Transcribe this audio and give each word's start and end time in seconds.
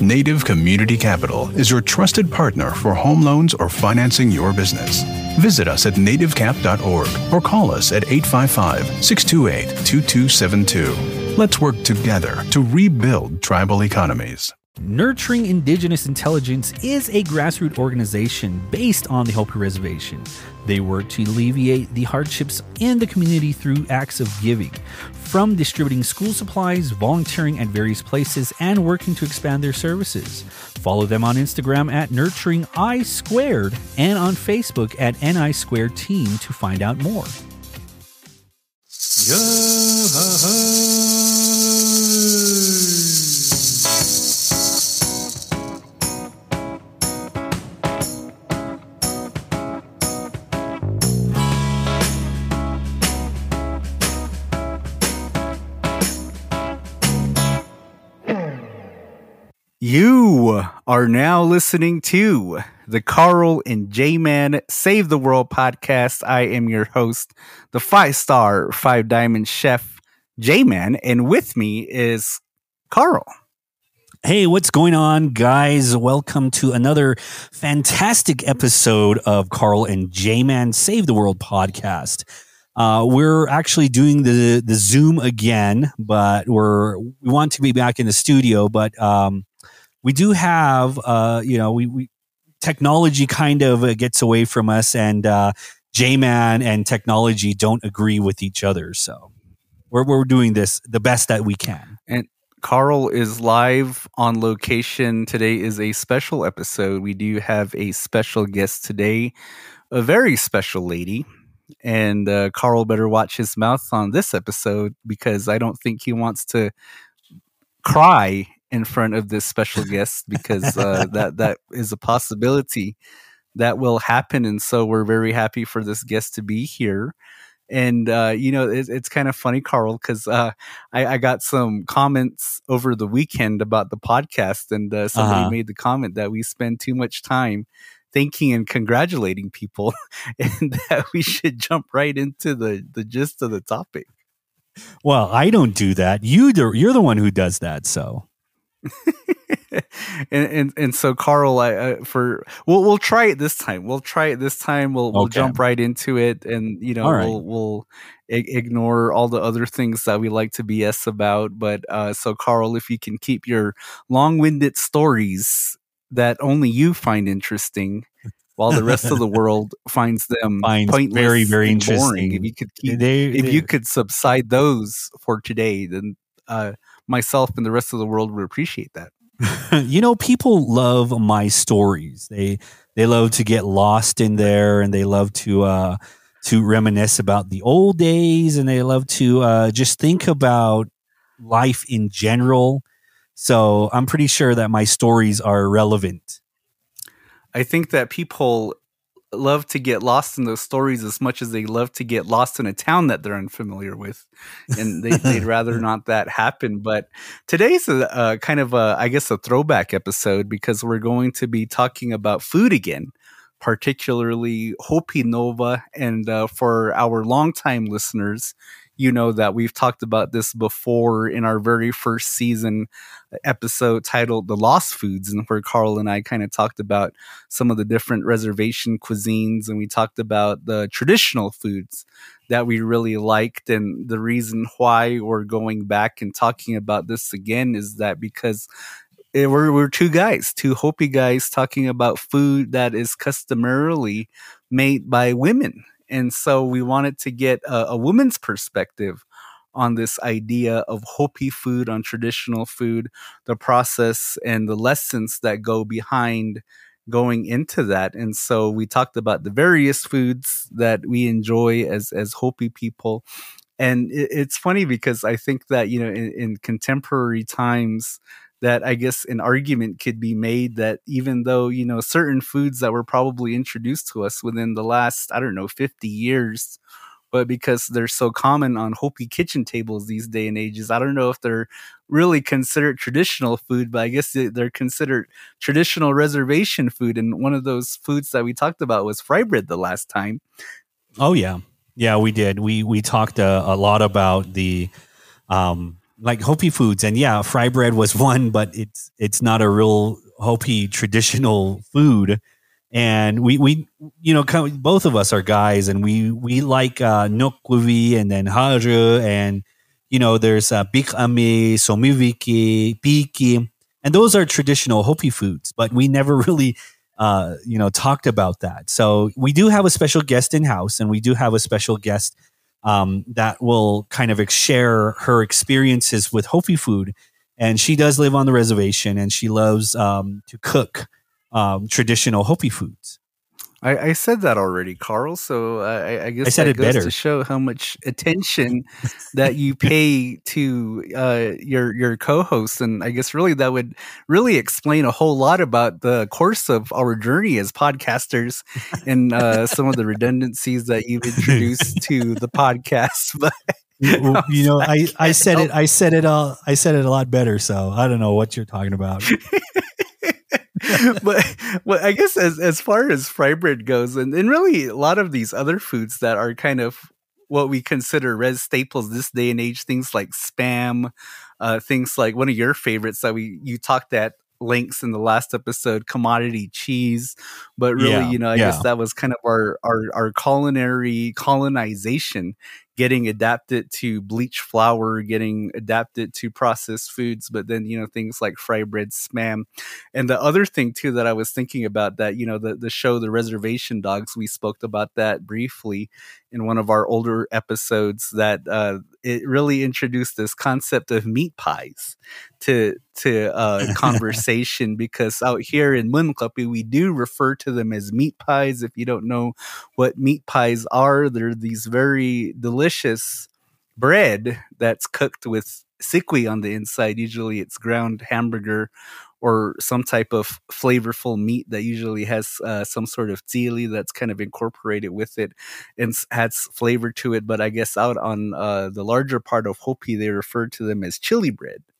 Native 0.00 0.44
Community 0.44 0.96
Capital 0.96 1.50
is 1.50 1.70
your 1.70 1.80
trusted 1.80 2.28
partner 2.28 2.72
for 2.72 2.94
home 2.94 3.22
loans 3.22 3.54
or 3.54 3.68
financing 3.68 4.28
your 4.28 4.52
business. 4.52 5.04
Visit 5.38 5.68
us 5.68 5.86
at 5.86 5.94
nativecap.org 5.94 7.32
or 7.32 7.40
call 7.40 7.70
us 7.70 7.92
at 7.92 8.02
855 8.10 9.04
628 9.04 9.86
2272. 9.86 11.36
Let's 11.36 11.60
work 11.60 11.80
together 11.84 12.44
to 12.50 12.60
rebuild 12.60 13.40
tribal 13.40 13.84
economies. 13.84 14.52
Nurturing 14.80 15.46
Indigenous 15.46 16.06
Intelligence 16.06 16.72
is 16.82 17.08
a 17.10 17.22
grassroots 17.22 17.78
organization 17.78 18.60
based 18.72 19.06
on 19.06 19.24
the 19.26 19.32
Hopi 19.32 19.60
Reservation. 19.60 20.20
They 20.66 20.80
work 20.80 21.08
to 21.10 21.22
alleviate 21.24 21.92
the 21.94 22.04
hardships 22.04 22.62
in 22.80 22.98
the 22.98 23.06
community 23.06 23.52
through 23.52 23.86
acts 23.90 24.20
of 24.20 24.32
giving, 24.42 24.72
from 25.12 25.54
distributing 25.56 26.02
school 26.02 26.32
supplies, 26.32 26.90
volunteering 26.90 27.58
at 27.58 27.68
various 27.68 28.02
places, 28.02 28.52
and 28.60 28.84
working 28.84 29.14
to 29.16 29.24
expand 29.24 29.62
their 29.62 29.72
services. 29.72 30.42
Follow 30.42 31.06
them 31.06 31.24
on 31.24 31.36
Instagram 31.36 31.92
at 31.92 32.10
Nurturing 32.10 32.66
I 32.76 33.02
Squared 33.02 33.74
and 33.96 34.18
on 34.18 34.34
Facebook 34.34 34.94
at 35.00 35.20
NI 35.22 35.52
Squared 35.52 35.96
Team 35.96 36.26
to 36.38 36.52
find 36.52 36.82
out 36.82 36.98
more. 36.98 37.24
You 59.94 60.64
are 60.88 61.06
now 61.06 61.44
listening 61.44 62.00
to 62.00 62.58
the 62.88 63.00
Carl 63.00 63.62
and 63.64 63.92
J 63.92 64.18
Man 64.18 64.60
Save 64.68 65.08
the 65.08 65.16
World 65.16 65.50
podcast. 65.50 66.26
I 66.26 66.40
am 66.48 66.68
your 66.68 66.86
host, 66.86 67.32
the 67.70 67.78
five 67.78 68.16
star, 68.16 68.72
five 68.72 69.06
diamond 69.06 69.46
chef, 69.46 70.00
J 70.40 70.64
Man, 70.64 70.96
and 70.96 71.28
with 71.28 71.56
me 71.56 71.82
is 71.82 72.40
Carl. 72.90 73.24
Hey, 74.24 74.48
what's 74.48 74.68
going 74.68 74.96
on, 74.96 75.28
guys? 75.28 75.96
Welcome 75.96 76.50
to 76.52 76.72
another 76.72 77.14
fantastic 77.52 78.48
episode 78.48 79.18
of 79.18 79.50
Carl 79.50 79.84
and 79.84 80.10
J 80.10 80.42
Man 80.42 80.72
Save 80.72 81.06
the 81.06 81.14
World 81.14 81.38
podcast. 81.38 82.24
Uh, 82.74 83.06
we're 83.08 83.46
actually 83.46 83.88
doing 83.88 84.24
the 84.24 84.60
the 84.60 84.74
Zoom 84.74 85.20
again, 85.20 85.92
but 86.00 86.48
we're 86.48 86.98
we 86.98 87.14
want 87.22 87.52
to 87.52 87.62
be 87.62 87.70
back 87.70 88.00
in 88.00 88.06
the 88.06 88.12
studio, 88.12 88.68
but 88.68 89.00
um, 89.00 89.44
we 90.04 90.12
do 90.12 90.32
have, 90.32 91.00
uh, 91.04 91.42
you 91.44 91.58
know, 91.58 91.72
we, 91.72 91.86
we 91.86 92.10
technology 92.60 93.26
kind 93.26 93.62
of 93.62 93.82
uh, 93.82 93.94
gets 93.94 94.22
away 94.22 94.44
from 94.44 94.68
us, 94.68 94.94
and 94.94 95.26
uh, 95.26 95.52
J 95.92 96.16
Man 96.16 96.62
and 96.62 96.86
technology 96.86 97.54
don't 97.54 97.82
agree 97.82 98.20
with 98.20 98.42
each 98.42 98.62
other. 98.62 98.94
So 98.94 99.32
we're 99.90 100.04
we're 100.04 100.24
doing 100.24 100.52
this 100.52 100.80
the 100.88 101.00
best 101.00 101.28
that 101.28 101.44
we 101.44 101.54
can. 101.54 101.98
And 102.06 102.28
Carl 102.60 103.08
is 103.08 103.40
live 103.40 104.06
on 104.16 104.40
location. 104.40 105.26
Today 105.26 105.58
is 105.58 105.80
a 105.80 105.92
special 105.92 106.44
episode. 106.44 107.02
We 107.02 107.14
do 107.14 107.40
have 107.40 107.74
a 107.74 107.92
special 107.92 108.46
guest 108.46 108.84
today, 108.84 109.32
a 109.90 110.02
very 110.02 110.36
special 110.36 110.86
lady. 110.86 111.24
And 111.82 112.28
uh, 112.28 112.50
Carl 112.50 112.84
better 112.84 113.08
watch 113.08 113.38
his 113.38 113.56
mouth 113.56 113.86
on 113.90 114.10
this 114.10 114.34
episode 114.34 114.94
because 115.06 115.48
I 115.48 115.56
don't 115.56 115.76
think 115.76 116.02
he 116.04 116.12
wants 116.12 116.44
to 116.46 116.70
cry 117.82 118.46
in 118.70 118.84
front 118.84 119.14
of 119.14 119.28
this 119.28 119.44
special 119.44 119.84
guest 119.84 120.24
because 120.28 120.76
uh, 120.76 121.06
that 121.12 121.36
that 121.36 121.58
is 121.72 121.92
a 121.92 121.96
possibility 121.96 122.96
that 123.54 123.78
will 123.78 123.98
happen, 123.98 124.44
and 124.44 124.60
so 124.60 124.84
we're 124.84 125.04
very 125.04 125.32
happy 125.32 125.64
for 125.64 125.84
this 125.84 126.02
guest 126.02 126.34
to 126.34 126.42
be 126.42 126.64
here. 126.64 127.14
And 127.70 128.08
uh, 128.08 128.34
you 128.36 128.52
know, 128.52 128.68
it, 128.68 128.88
it's 128.88 129.08
kind 129.08 129.28
of 129.28 129.36
funny, 129.36 129.60
Carl, 129.60 129.94
because 129.94 130.26
uh, 130.26 130.52
I, 130.92 131.06
I, 131.06 131.18
got 131.18 131.42
some 131.42 131.84
comments 131.86 132.60
over 132.68 132.94
the 132.94 133.06
weekend 133.06 133.62
about 133.62 133.90
the 133.90 133.96
podcast, 133.96 134.70
and 134.70 134.92
uh, 134.92 135.08
somebody 135.08 135.40
uh-huh. 135.40 135.50
made 135.50 135.66
the 135.66 135.74
comment 135.74 136.14
that 136.16 136.30
we 136.30 136.42
spend 136.42 136.80
too 136.80 136.94
much 136.94 137.22
time 137.22 137.66
thanking 138.12 138.52
and 138.52 138.66
congratulating 138.66 139.50
people, 139.50 139.94
and 140.38 140.78
that 140.90 141.06
we 141.14 141.22
should 141.22 141.58
jump 141.58 141.86
right 141.94 142.16
into 142.18 142.54
the 142.54 142.86
the 142.92 143.04
gist 143.04 143.40
of 143.40 143.50
the 143.50 143.62
topic. 143.62 144.06
Well, 145.02 145.30
I 145.32 145.50
don't 145.50 145.74
do 145.74 145.94
that. 145.94 146.24
You 146.24 146.52
do, 146.52 146.72
you're 146.74 146.92
the 146.92 147.00
one 147.00 147.16
who 147.16 147.30
does 147.30 147.60
that. 147.60 147.86
So 147.86 148.28
and, 150.30 150.52
and 150.52 150.72
and 150.76 150.94
so 150.94 151.14
Carl, 151.14 151.58
I, 151.58 151.74
uh, 151.74 152.04
for 152.04 152.44
we'll 152.66 152.82
we'll 152.82 152.98
try 152.98 153.26
it 153.26 153.38
this 153.38 153.56
time. 153.56 153.84
We'll 153.84 154.00
try 154.00 154.26
it 154.26 154.40
this 154.40 154.58
time. 154.58 154.94
We'll 154.94 155.12
we'll 155.12 155.24
okay. 155.24 155.34
jump 155.34 155.58
right 155.58 155.78
into 155.78 156.16
it, 156.16 156.44
and 156.44 156.82
you 156.82 156.94
know 156.94 157.10
right. 157.10 157.24
we'll 157.24 157.42
we'll 157.42 157.88
ignore 158.28 159.12
all 159.12 159.28
the 159.28 159.40
other 159.40 159.66
things 159.66 160.04
that 160.04 160.20
we 160.20 160.28
like 160.28 160.52
to 160.52 160.64
BS 160.64 161.06
about. 161.06 161.58
But 161.58 161.84
uh, 161.88 162.12
so 162.12 162.34
Carl, 162.34 162.76
if 162.76 162.90
you 162.90 162.98
can 162.98 163.18
keep 163.18 163.46
your 163.46 163.74
long-winded 164.08 164.76
stories 164.76 165.76
that 166.10 166.36
only 166.40 166.70
you 166.70 166.94
find 166.94 167.28
interesting, 167.28 168.04
while 168.56 168.72
the 168.72 168.84
rest 168.84 169.06
of 169.06 169.18
the 169.18 169.26
world 169.38 169.74
finds 169.88 170.26
them 170.26 170.60
Finds 170.60 170.90
pointless, 170.90 171.20
very 171.20 171.44
very 171.44 171.70
interesting. 171.70 171.98
Boring. 171.98 172.32
If 172.32 172.44
you 172.44 172.54
could 172.54 172.74
keep, 172.74 172.98
they, 172.98 173.26
if 173.26 173.52
you 173.52 173.62
could 173.62 173.86
subside 173.86 174.50
those 174.50 175.10
for 175.20 175.40
today, 175.40 175.86
then 175.86 176.16
uh, 176.48 176.72
myself 177.06 177.50
and 177.56 177.64
the 177.64 177.70
rest 177.70 177.92
of 177.92 177.98
the 177.98 178.06
world 178.06 178.30
would 178.30 178.44
appreciate 178.44 178.92
that. 178.94 179.12
you 179.84 180.00
know, 180.00 180.14
people 180.14 180.72
love 180.72 181.18
my 181.20 181.48
stories. 181.48 182.28
They 182.30 182.58
they 182.94 183.06
love 183.06 183.32
to 183.32 183.44
get 183.44 183.64
lost 183.64 184.20
in 184.20 184.36
there, 184.36 184.80
and 184.80 184.94
they 184.94 185.04
love 185.04 185.32
to 185.44 185.62
uh, 185.64 185.96
to 186.44 186.64
reminisce 186.64 187.18
about 187.18 187.50
the 187.50 187.62
old 187.62 187.98
days, 187.98 188.56
and 188.56 188.68
they 188.68 188.82
love 188.82 189.06
to 189.08 189.42
uh, 189.42 189.70
just 189.70 189.98
think 189.98 190.28
about 190.28 190.88
life 191.40 191.84
in 191.88 192.08
general. 192.10 192.82
So 193.34 193.90
I'm 193.92 194.06
pretty 194.06 194.28
sure 194.28 194.54
that 194.54 194.70
my 194.70 194.84
stories 194.84 195.40
are 195.40 195.68
relevant. 195.68 196.40
I 197.52 197.62
think 197.64 197.90
that 197.90 198.10
people 198.10 198.74
love 199.38 199.66
to 199.66 199.78
get 199.78 200.02
lost 200.02 200.38
in 200.38 200.44
those 200.44 200.60
stories 200.60 201.04
as 201.04 201.20
much 201.20 201.42
as 201.42 201.50
they 201.50 201.66
love 201.66 201.92
to 201.92 202.04
get 202.04 202.26
lost 202.26 202.60
in 202.60 202.66
a 202.66 202.72
town 202.72 203.08
that 203.08 203.22
they're 203.22 203.36
unfamiliar 203.36 203.96
with, 203.96 204.24
and 204.78 205.02
they, 205.02 205.10
would 205.10 205.44
rather 205.44 205.78
not 205.80 206.06
that 206.06 206.28
happen. 206.28 206.80
But 206.80 207.08
today's 207.46 207.88
a, 207.88 208.08
a, 208.12 208.38
kind 208.38 208.60
of 208.60 208.74
a, 208.74 208.96
I 208.98 209.08
guess, 209.08 209.30
a 209.30 209.38
throwback 209.38 209.94
episode 209.94 210.48
because 210.48 210.84
we're 210.84 210.98
going 210.98 211.32
to 211.32 211.46
be 211.46 211.66
talking 211.66 212.12
about 212.12 212.42
food 212.42 212.72
again, 212.72 213.08
particularly 213.60 214.74
Hopi 214.80 215.22
Nova, 215.22 215.84
and 215.94 216.28
uh, 216.28 216.46
for 216.46 216.94
our 216.94 217.24
longtime 217.24 217.86
listeners, 217.86 218.54
you 218.96 219.10
know 219.10 219.32
that 219.32 219.54
we've 219.54 219.74
talked 219.74 220.02
about 220.02 220.32
this 220.32 220.54
before 220.54 221.28
in 221.28 221.44
our 221.44 221.58
very 221.58 221.90
first 221.90 222.28
season 222.28 222.86
episode 223.42 224.04
titled 224.04 224.46
The 224.46 224.56
Lost 224.56 224.94
Foods, 224.94 225.32
and 225.32 225.44
where 225.46 225.60
Carl 225.60 225.98
and 225.98 226.08
I 226.08 226.22
kind 226.22 226.42
of 226.42 226.50
talked 226.50 226.78
about 226.78 227.14
some 227.48 227.70
of 227.70 227.76
the 227.76 227.84
different 227.84 228.24
reservation 228.24 228.98
cuisines 228.98 229.68
and 229.68 229.78
we 229.78 229.86
talked 229.86 230.18
about 230.18 230.66
the 230.66 230.88
traditional 230.92 231.50
foods 231.50 232.06
that 232.48 232.66
we 232.66 232.80
really 232.80 233.16
liked. 233.16 233.70
And 233.70 234.08
the 234.08 234.20
reason 234.20 234.66
why 234.76 235.18
we're 235.20 235.44
going 235.44 235.86
back 235.86 236.20
and 236.20 236.34
talking 236.34 236.76
about 236.76 237.06
this 237.06 237.32
again 237.32 237.74
is 237.74 237.96
that 237.96 238.20
because 238.20 238.68
it, 239.32 239.50
we're, 239.50 239.72
we're 239.72 239.88
two 239.88 240.08
guys, 240.08 240.52
two 240.54 240.74
Hopi 240.74 241.08
guys 241.08 241.50
talking 241.50 241.88
about 241.88 242.18
food 242.18 242.72
that 242.72 242.94
is 242.94 243.16
customarily 243.16 244.28
made 244.70 245.10
by 245.10 245.32
women 245.32 245.84
and 246.08 246.32
so 246.32 246.64
we 246.64 246.82
wanted 246.82 247.18
to 247.20 247.30
get 247.30 247.60
a, 247.66 247.86
a 247.88 247.96
woman's 247.96 248.38
perspective 248.38 249.24
on 249.74 249.96
this 249.96 250.18
idea 250.20 250.78
of 250.80 251.02
Hopi 251.04 251.50
food, 251.50 251.88
on 251.88 252.02
traditional 252.02 252.64
food, 252.64 253.08
the 253.46 253.56
process 253.56 254.38
and 254.44 254.68
the 254.68 254.76
lessons 254.76 255.40
that 255.42 255.62
go 255.62 255.84
behind 255.84 256.62
going 257.10 257.44
into 257.44 257.82
that. 257.84 258.14
And 258.14 258.34
so 258.36 258.70
we 258.70 258.86
talked 258.86 259.16
about 259.16 259.42
the 259.42 259.50
various 259.50 260.04
foods 260.04 260.68
that 260.72 261.00
we 261.06 261.28
enjoy 261.28 261.84
as 261.84 262.12
as 262.12 262.32
Hopi 262.34 262.68
people. 262.68 263.24
And 263.78 264.10
it, 264.12 264.28
it's 264.30 264.56
funny 264.56 264.84
because 264.84 265.24
I 265.24 265.36
think 265.36 265.66
that 265.68 265.88
you 265.88 266.00
know 266.00 266.08
in, 266.10 266.32
in 266.36 266.56
contemporary 266.58 267.44
times 267.44 268.20
that 268.64 268.82
I 268.82 268.94
guess 268.94 269.26
an 269.26 269.40
argument 269.40 270.00
could 270.00 270.18
be 270.18 270.34
made 270.34 270.76
that 270.76 271.00
even 271.06 271.42
though, 271.42 271.68
you 271.68 271.84
know, 271.84 272.00
certain 272.00 272.40
foods 272.40 272.80
that 272.80 272.92
were 272.92 273.04
probably 273.04 273.54
introduced 273.54 274.08
to 274.08 274.24
us 274.24 274.42
within 274.42 274.72
the 274.72 274.82
last, 274.82 275.30
I 275.30 275.38
don't 275.38 275.54
know, 275.54 275.68
50 275.68 276.08
years, 276.08 276.78
but 277.30 277.46
because 277.46 277.88
they're 277.88 278.08
so 278.08 278.30
common 278.30 278.78
on 278.78 278.94
Hopi 278.94 279.26
kitchen 279.26 279.66
tables 279.66 280.06
these 280.06 280.26
day 280.26 280.48
and 280.48 280.56
ages, 280.56 280.90
I 280.90 280.98
don't 280.98 281.14
know 281.14 281.28
if 281.28 281.42
they're 281.42 281.68
really 282.08 282.40
considered 282.40 282.96
traditional 282.96 283.58
food, 283.58 283.92
but 283.92 284.00
I 284.00 284.08
guess 284.08 284.32
they're 284.32 284.70
considered 284.70 285.28
traditional 285.60 286.14
reservation 286.14 286.88
food. 286.88 287.18
And 287.18 287.42
one 287.42 287.52
of 287.52 287.64
those 287.64 287.96
foods 287.96 288.30
that 288.30 288.44
we 288.44 288.54
talked 288.54 288.80
about 288.80 289.04
was 289.04 289.20
fry 289.20 289.42
bread 289.42 289.68
the 289.68 289.76
last 289.76 290.08
time. 290.08 290.40
Oh 291.18 291.34
yeah, 291.34 291.58
yeah, 291.96 292.16
we 292.16 292.32
did. 292.32 292.60
We 292.60 292.82
we 292.82 293.02
talked 293.02 293.38
a, 293.38 293.62
a 293.66 293.76
lot 293.76 294.00
about 294.00 294.54
the 294.54 294.88
um, 295.50 295.98
like 296.24 296.42
Hopi 296.42 296.70
foods, 296.70 297.04
and 297.04 297.16
yeah, 297.18 297.42
fry 297.42 297.68
bread 297.68 297.94
was 297.94 298.16
one, 298.32 298.50
but 298.50 298.76
it's 298.76 299.10
it's 299.18 299.42
not 299.42 299.62
a 299.62 299.68
real 299.70 300.18
Hopi 300.40 300.88
traditional 300.88 301.82
food. 301.92 302.40
And 302.92 303.40
we 303.40 303.58
we 303.58 303.88
you 304.20 304.34
know 304.34 304.44
kind 304.44 304.82
both 304.82 305.04
of 305.06 305.16
us 305.16 305.32
are 305.32 305.42
guys 305.42 305.88
and 305.88 306.02
we 306.04 306.30
we 306.30 306.60
like 306.60 307.00
uh 307.00 307.28
nokkuvi 307.28 308.16
and 308.16 308.30
then 308.30 308.46
haru 308.46 309.18
and 309.20 309.64
you 310.10 310.18
know 310.20 310.38
there's 310.38 310.70
uh 310.72 310.84
bikame 310.94 311.74
somiviki 311.74 313.00
piki. 313.00 313.68
And 314.04 314.14
those 314.14 314.36
are 314.36 314.44
traditional 314.46 315.02
hopi 315.02 315.30
foods 315.30 315.72
but 315.72 315.92
we 315.92 316.08
never 316.08 316.36
really 316.46 316.76
uh 317.18 317.56
you 317.66 317.78
know 317.78 317.90
talked 317.90 318.28
about 318.28 318.60
that. 318.60 318.90
So 318.90 319.30
we 319.36 319.52
do 319.52 319.68
have 319.68 319.84
a 319.84 319.90
special 319.90 320.22
guest 320.22 320.54
in 320.54 320.64
house 320.64 321.00
and 321.00 321.10
we 321.10 321.20
do 321.20 321.34
have 321.34 321.52
a 321.54 321.58
special 321.60 321.96
guest 321.96 322.36
um, 322.84 323.24
that 323.28 323.62
will 323.62 324.06
kind 324.10 324.30
of 324.30 324.50
share 324.50 325.12
her 325.20 325.42
experiences 325.42 326.32
with 326.32 326.46
hopi 326.46 326.76
food 326.76 327.14
and 327.56 327.78
she 327.78 327.96
does 327.96 328.18
live 328.18 328.34
on 328.34 328.46
the 328.46 328.52
reservation 328.52 329.16
and 329.18 329.32
she 329.32 329.48
loves 329.48 329.94
um, 329.94 330.42
to 330.48 330.58
cook 330.58 331.06
um, 331.52 331.86
traditional 331.88 332.44
Hopi 332.44 332.68
foods. 332.68 333.20
I, 333.84 333.98
I, 333.98 334.12
said 334.14 334.40
that 334.40 334.56
already, 334.56 334.94
Carl. 334.94 335.36
So 335.36 335.80
I, 335.80 336.26
I 336.26 336.30
guess 336.30 336.46
I 336.46 336.50
said 336.50 336.68
it 336.68 336.78
better 336.78 337.02
to 337.02 337.10
show 337.10 337.44
how 337.44 337.58
much 337.58 337.98
attention 338.06 338.84
that 339.34 339.56
you 339.56 339.74
pay 339.74 340.36
to 340.36 341.04
uh, 341.14 341.52
your 341.58 341.94
your 341.94 342.16
co-host, 342.16 342.80
and 342.80 343.04
I 343.04 343.10
guess 343.10 343.34
really 343.34 343.52
that 343.54 343.72
would 343.72 343.94
really 344.26 344.56
explain 344.56 345.04
a 345.04 345.10
whole 345.10 345.36
lot 345.36 345.60
about 345.60 346.00
the 346.00 346.26
course 346.28 346.70
of 346.70 346.92
our 346.94 347.14
journey 347.14 347.58
as 347.58 347.72
podcasters 347.72 348.62
and 349.06 349.34
uh, 349.34 349.66
some 349.66 349.86
of 349.86 349.96
the 349.96 350.06
redundancies 350.06 350.86
that 350.86 351.04
you've 351.04 351.24
introduced 351.24 351.96
to 352.02 352.34
the 352.34 352.48
podcast. 352.48 353.38
But 354.00 354.44
you 354.50 354.66
know, 354.66 354.80
I, 354.80 355.06
I 355.18 355.32
said 355.32 355.60
it. 355.60 355.70
I 355.70 355.86
said 355.86 356.12
it 356.14 356.24
all. 356.24 356.58
I 356.66 356.74
said 356.74 356.96
it 356.96 357.04
a 357.04 357.10
lot 357.10 357.30
better. 357.30 357.58
So 357.58 357.90
I 357.90 358.08
don't 358.08 358.18
know 358.18 358.34
what 358.34 358.56
you're 358.56 358.66
talking 358.66 358.92
about. 358.92 359.22
but 361.22 361.56
well, 361.84 362.04
I 362.04 362.12
guess 362.12 362.36
as 362.36 362.58
as 362.58 362.80
far 362.80 363.10
as 363.10 363.28
fry 363.28 363.54
bread 363.54 363.86
goes, 363.86 364.16
and, 364.16 364.34
and 364.34 364.50
really 364.50 364.86
a 364.86 364.96
lot 364.96 365.18
of 365.18 365.32
these 365.32 365.52
other 365.52 365.78
foods 365.78 366.18
that 366.18 366.36
are 366.36 366.54
kind 366.54 366.80
of 366.80 367.12
what 367.48 367.68
we 367.68 367.82
consider 367.82 368.36
res 368.36 368.62
staples 368.62 369.10
this 369.10 369.30
day 369.30 369.50
and 369.50 369.60
age, 369.60 369.84
things 369.84 370.14
like 370.14 370.30
spam, 370.30 371.10
uh, 371.60 371.80
things 371.80 372.18
like 372.18 372.36
one 372.36 372.48
of 372.48 372.56
your 372.56 372.74
favorites 372.74 373.20
that 373.20 373.34
we 373.34 373.58
you 373.62 373.78
talked 373.78 374.12
at 374.12 374.34
links 374.60 375.02
in 375.02 375.12
the 375.12 375.18
last 375.18 375.54
episode, 375.54 376.06
commodity 376.06 376.68
cheese. 376.72 377.36
But 377.76 377.94
really, 377.94 378.10
yeah, 378.10 378.30
you 378.30 378.38
know, 378.38 378.48
I 378.48 378.54
yeah. 378.54 378.70
guess 378.70 378.82
that 378.82 378.98
was 378.98 379.12
kind 379.12 379.32
of 379.32 379.38
our, 379.46 379.78
our 379.84 380.02
our 380.14 380.32
culinary 380.32 381.32
colonization 381.36 382.56
getting 382.96 383.26
adapted 383.28 383.90
to 383.90 384.20
bleach 384.20 384.60
flour, 384.60 385.22
getting 385.22 385.70
adapted 385.74 386.32
to 386.34 386.50
processed 386.50 387.10
foods, 387.10 387.48
but 387.50 387.66
then, 387.66 387.86
you 387.86 387.98
know, 387.98 388.06
things 388.06 388.38
like 388.40 388.56
fry 388.56 388.84
bread, 388.84 389.10
spam. 389.10 389.64
And 390.12 390.30
the 390.30 390.40
other 390.40 390.64
thing 390.64 390.92
too 390.92 391.12
that 391.12 391.26
I 391.26 391.32
was 391.32 391.50
thinking 391.50 391.84
about 391.84 392.16
that, 392.18 392.36
you 392.36 392.46
know, 392.46 392.58
the, 392.58 392.76
the 392.76 392.90
show, 392.90 393.18
The 393.18 393.30
Reservation 393.30 394.00
Dogs, 394.00 394.36
we 394.36 394.46
spoke 394.46 394.82
about 394.82 395.10
that 395.16 395.46
briefly 395.46 396.08
in 396.54 396.66
one 396.66 396.78
of 396.78 396.88
our 396.88 397.04
older 397.06 397.48
episodes 397.50 398.30
that 398.30 398.60
uh, 398.70 399.00
it 399.24 399.46
really 399.46 399.82
introduced 399.82 400.36
this 400.36 400.54
concept 400.54 401.10
of 401.10 401.26
meat 401.26 401.56
pies 401.56 402.16
to 402.60 402.94
to 403.16 403.54
uh, 403.54 403.92
conversation 403.96 404.94
because 404.94 405.42
out 405.42 405.62
here 405.62 405.94
in 405.94 406.12
Munkapi 406.12 406.66
we 406.70 406.84
do 406.84 407.12
refer 407.12 407.56
to 407.56 407.72
them 407.72 407.92
as 407.92 408.12
meat 408.12 408.38
pies. 408.38 408.84
If 408.84 408.92
you 408.96 409.04
don't 409.04 409.26
know 409.26 409.54
what 409.96 410.16
meat 410.16 410.46
pies 410.46 410.86
are, 410.92 411.28
they're 411.28 411.56
these 411.56 411.86
very 411.86 412.54
delicious 412.60 412.83
bread 413.96 414.58
that's 414.78 415.06
cooked 415.06 415.46
with 415.46 415.84
sikwi 416.02 416.50
on 416.50 416.60
the 416.60 416.74
inside. 416.74 417.18
Usually 417.18 417.60
it's 417.60 417.78
ground 417.78 418.22
hamburger 418.28 418.90
or 419.40 419.74
some 419.78 420.02
type 420.02 420.32
of 420.32 420.58
flavorful 420.72 421.38
meat 421.38 421.68
that 421.68 421.82
usually 421.82 422.24
has 422.24 422.56
uh, 422.64 422.82
some 422.82 423.04
sort 423.04 423.28
of 423.28 423.46
chili 423.46 423.86
that's 423.86 424.10
kind 424.10 424.30
of 424.30 424.40
incorporated 424.40 425.10
with 425.10 425.36
it 425.38 425.52
and 425.98 426.14
adds 426.30 426.68
flavor 426.72 427.12
to 427.12 427.34
it. 427.34 427.46
But 427.46 427.60
I 427.60 427.68
guess 427.68 427.96
out 427.96 428.16
on 428.16 428.54
uh, 428.54 428.88
the 428.88 429.04
larger 429.04 429.40
part 429.40 429.66
of 429.66 429.78
Hopi, 429.78 430.16
they 430.16 430.30
refer 430.30 430.68
to 430.68 430.86
them 430.86 431.04
as 431.04 431.18
chili 431.18 431.50
bread. 431.50 431.82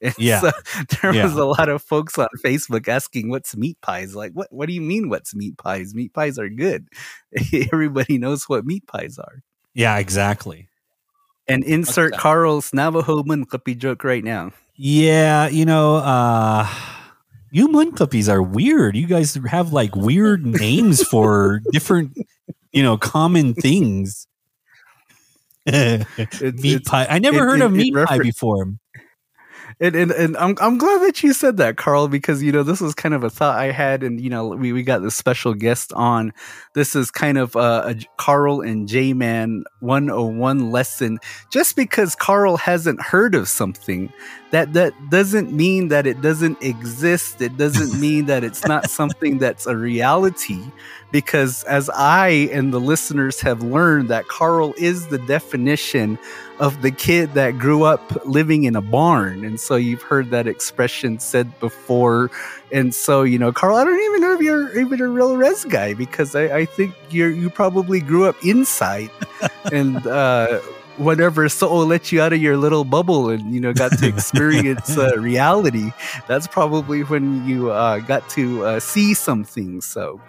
And 0.00 0.14
yeah, 0.16 0.38
so 0.38 0.52
there 1.02 1.12
yeah. 1.12 1.24
was 1.24 1.34
a 1.34 1.44
lot 1.44 1.68
of 1.68 1.82
folks 1.82 2.16
on 2.18 2.28
Facebook 2.44 2.86
asking, 2.86 3.30
"What's 3.30 3.56
meat 3.56 3.78
pies?" 3.82 4.14
Like, 4.14 4.30
what? 4.30 4.46
What 4.52 4.68
do 4.68 4.72
you 4.72 4.80
mean? 4.80 5.08
What's 5.08 5.34
meat 5.34 5.58
pies? 5.58 5.92
Meat 5.92 6.14
pies 6.14 6.38
are 6.38 6.48
good. 6.48 6.86
Everybody 7.72 8.16
knows 8.16 8.44
what 8.44 8.64
meat 8.64 8.86
pies 8.86 9.18
are. 9.18 9.42
Yeah, 9.78 9.98
exactly. 9.98 10.66
And 11.46 11.62
insert 11.62 12.12
okay. 12.12 12.20
Carl's 12.20 12.74
Navajo 12.74 13.22
Munkapi 13.22 13.78
joke 13.78 14.02
right 14.02 14.24
now. 14.24 14.50
Yeah, 14.74 15.46
you 15.46 15.64
know, 15.64 15.96
uh 15.98 16.68
you 17.52 17.68
Munkapis 17.68 18.28
are 18.28 18.42
weird. 18.42 18.96
You 18.96 19.06
guys 19.06 19.38
have 19.48 19.72
like 19.72 19.94
weird 19.94 20.44
names 20.60 21.04
for 21.04 21.62
different, 21.70 22.18
you 22.72 22.82
know, 22.82 22.98
common 22.98 23.54
things. 23.54 24.26
meat 25.64 26.06
it's, 26.16 26.88
pie. 26.88 27.06
I 27.08 27.20
never 27.20 27.38
it, 27.38 27.42
heard 27.42 27.60
it, 27.60 27.66
of 27.66 27.72
meat 27.72 27.94
pie 27.94 28.18
before 28.18 28.74
and, 29.80 29.94
and 29.94 30.10
and 30.10 30.36
I'm 30.36 30.56
I'm 30.60 30.76
glad 30.76 31.02
that 31.02 31.22
you 31.22 31.32
said 31.32 31.56
that, 31.58 31.76
Carl, 31.76 32.08
because 32.08 32.42
you 32.42 32.50
know 32.50 32.62
this 32.62 32.80
was 32.80 32.94
kind 32.94 33.14
of 33.14 33.22
a 33.22 33.30
thought 33.30 33.58
I 33.58 33.70
had, 33.70 34.02
and 34.02 34.20
you 34.20 34.28
know 34.28 34.48
we, 34.48 34.72
we 34.72 34.82
got 34.82 35.02
this 35.02 35.14
special 35.14 35.54
guest 35.54 35.92
on. 35.92 36.32
This 36.74 36.96
is 36.96 37.10
kind 37.10 37.38
of 37.38 37.54
a, 37.54 37.58
a 37.86 37.94
Carl 38.16 38.60
and 38.60 38.88
J 38.88 39.12
Man 39.12 39.64
101 39.80 40.72
lesson. 40.72 41.18
Just 41.50 41.76
because 41.76 42.16
Carl 42.16 42.56
hasn't 42.56 43.00
heard 43.00 43.34
of 43.34 43.48
something, 43.48 44.12
that 44.50 44.72
that 44.72 44.94
doesn't 45.10 45.52
mean 45.52 45.88
that 45.88 46.06
it 46.06 46.20
doesn't 46.20 46.62
exist. 46.62 47.40
It 47.40 47.56
doesn't 47.56 48.00
mean 48.00 48.26
that 48.26 48.44
it's 48.44 48.66
not 48.66 48.90
something 48.90 49.38
that's 49.38 49.66
a 49.66 49.76
reality 49.76 50.62
because 51.10 51.64
as 51.64 51.90
I 51.90 52.48
and 52.52 52.72
the 52.72 52.80
listeners 52.80 53.40
have 53.40 53.62
learned 53.62 54.08
that 54.08 54.28
Carl 54.28 54.74
is 54.78 55.08
the 55.08 55.18
definition 55.18 56.18
of 56.60 56.82
the 56.82 56.90
kid 56.90 57.34
that 57.34 57.58
grew 57.58 57.84
up 57.84 58.26
living 58.26 58.64
in 58.64 58.74
a 58.74 58.80
barn. 58.82 59.44
And 59.44 59.60
so 59.60 59.76
you've 59.76 60.02
heard 60.02 60.30
that 60.30 60.46
expression 60.46 61.18
said 61.20 61.58
before. 61.60 62.30
And 62.72 62.94
so, 62.94 63.22
you 63.22 63.38
know, 63.38 63.52
Carl, 63.52 63.76
I 63.76 63.84
don't 63.84 64.00
even 64.00 64.20
know 64.20 64.34
if 64.34 64.40
you're 64.40 64.78
even 64.78 65.00
a 65.00 65.08
real 65.08 65.36
res 65.36 65.64
guy 65.64 65.94
because 65.94 66.34
I, 66.34 66.58
I 66.58 66.64
think 66.64 66.94
you're 67.10 67.30
you 67.30 67.48
probably 67.48 68.00
grew 68.00 68.26
up 68.26 68.36
inside 68.44 69.10
and 69.72 70.06
uh 70.06 70.60
whatever 70.98 71.48
soul 71.48 71.86
let 71.86 72.12
you 72.12 72.20
out 72.20 72.32
of 72.32 72.42
your 72.42 72.56
little 72.56 72.84
bubble 72.84 73.30
and 73.30 73.54
you 73.54 73.60
know 73.60 73.72
got 73.72 73.92
to 73.98 74.06
experience 74.06 74.98
uh, 74.98 75.12
reality 75.18 75.90
that's 76.26 76.46
probably 76.46 77.02
when 77.04 77.46
you 77.46 77.70
uh, 77.70 77.98
got 78.00 78.28
to 78.30 78.64
uh, 78.64 78.80
see 78.80 79.14
something. 79.14 79.80
so 79.80 80.20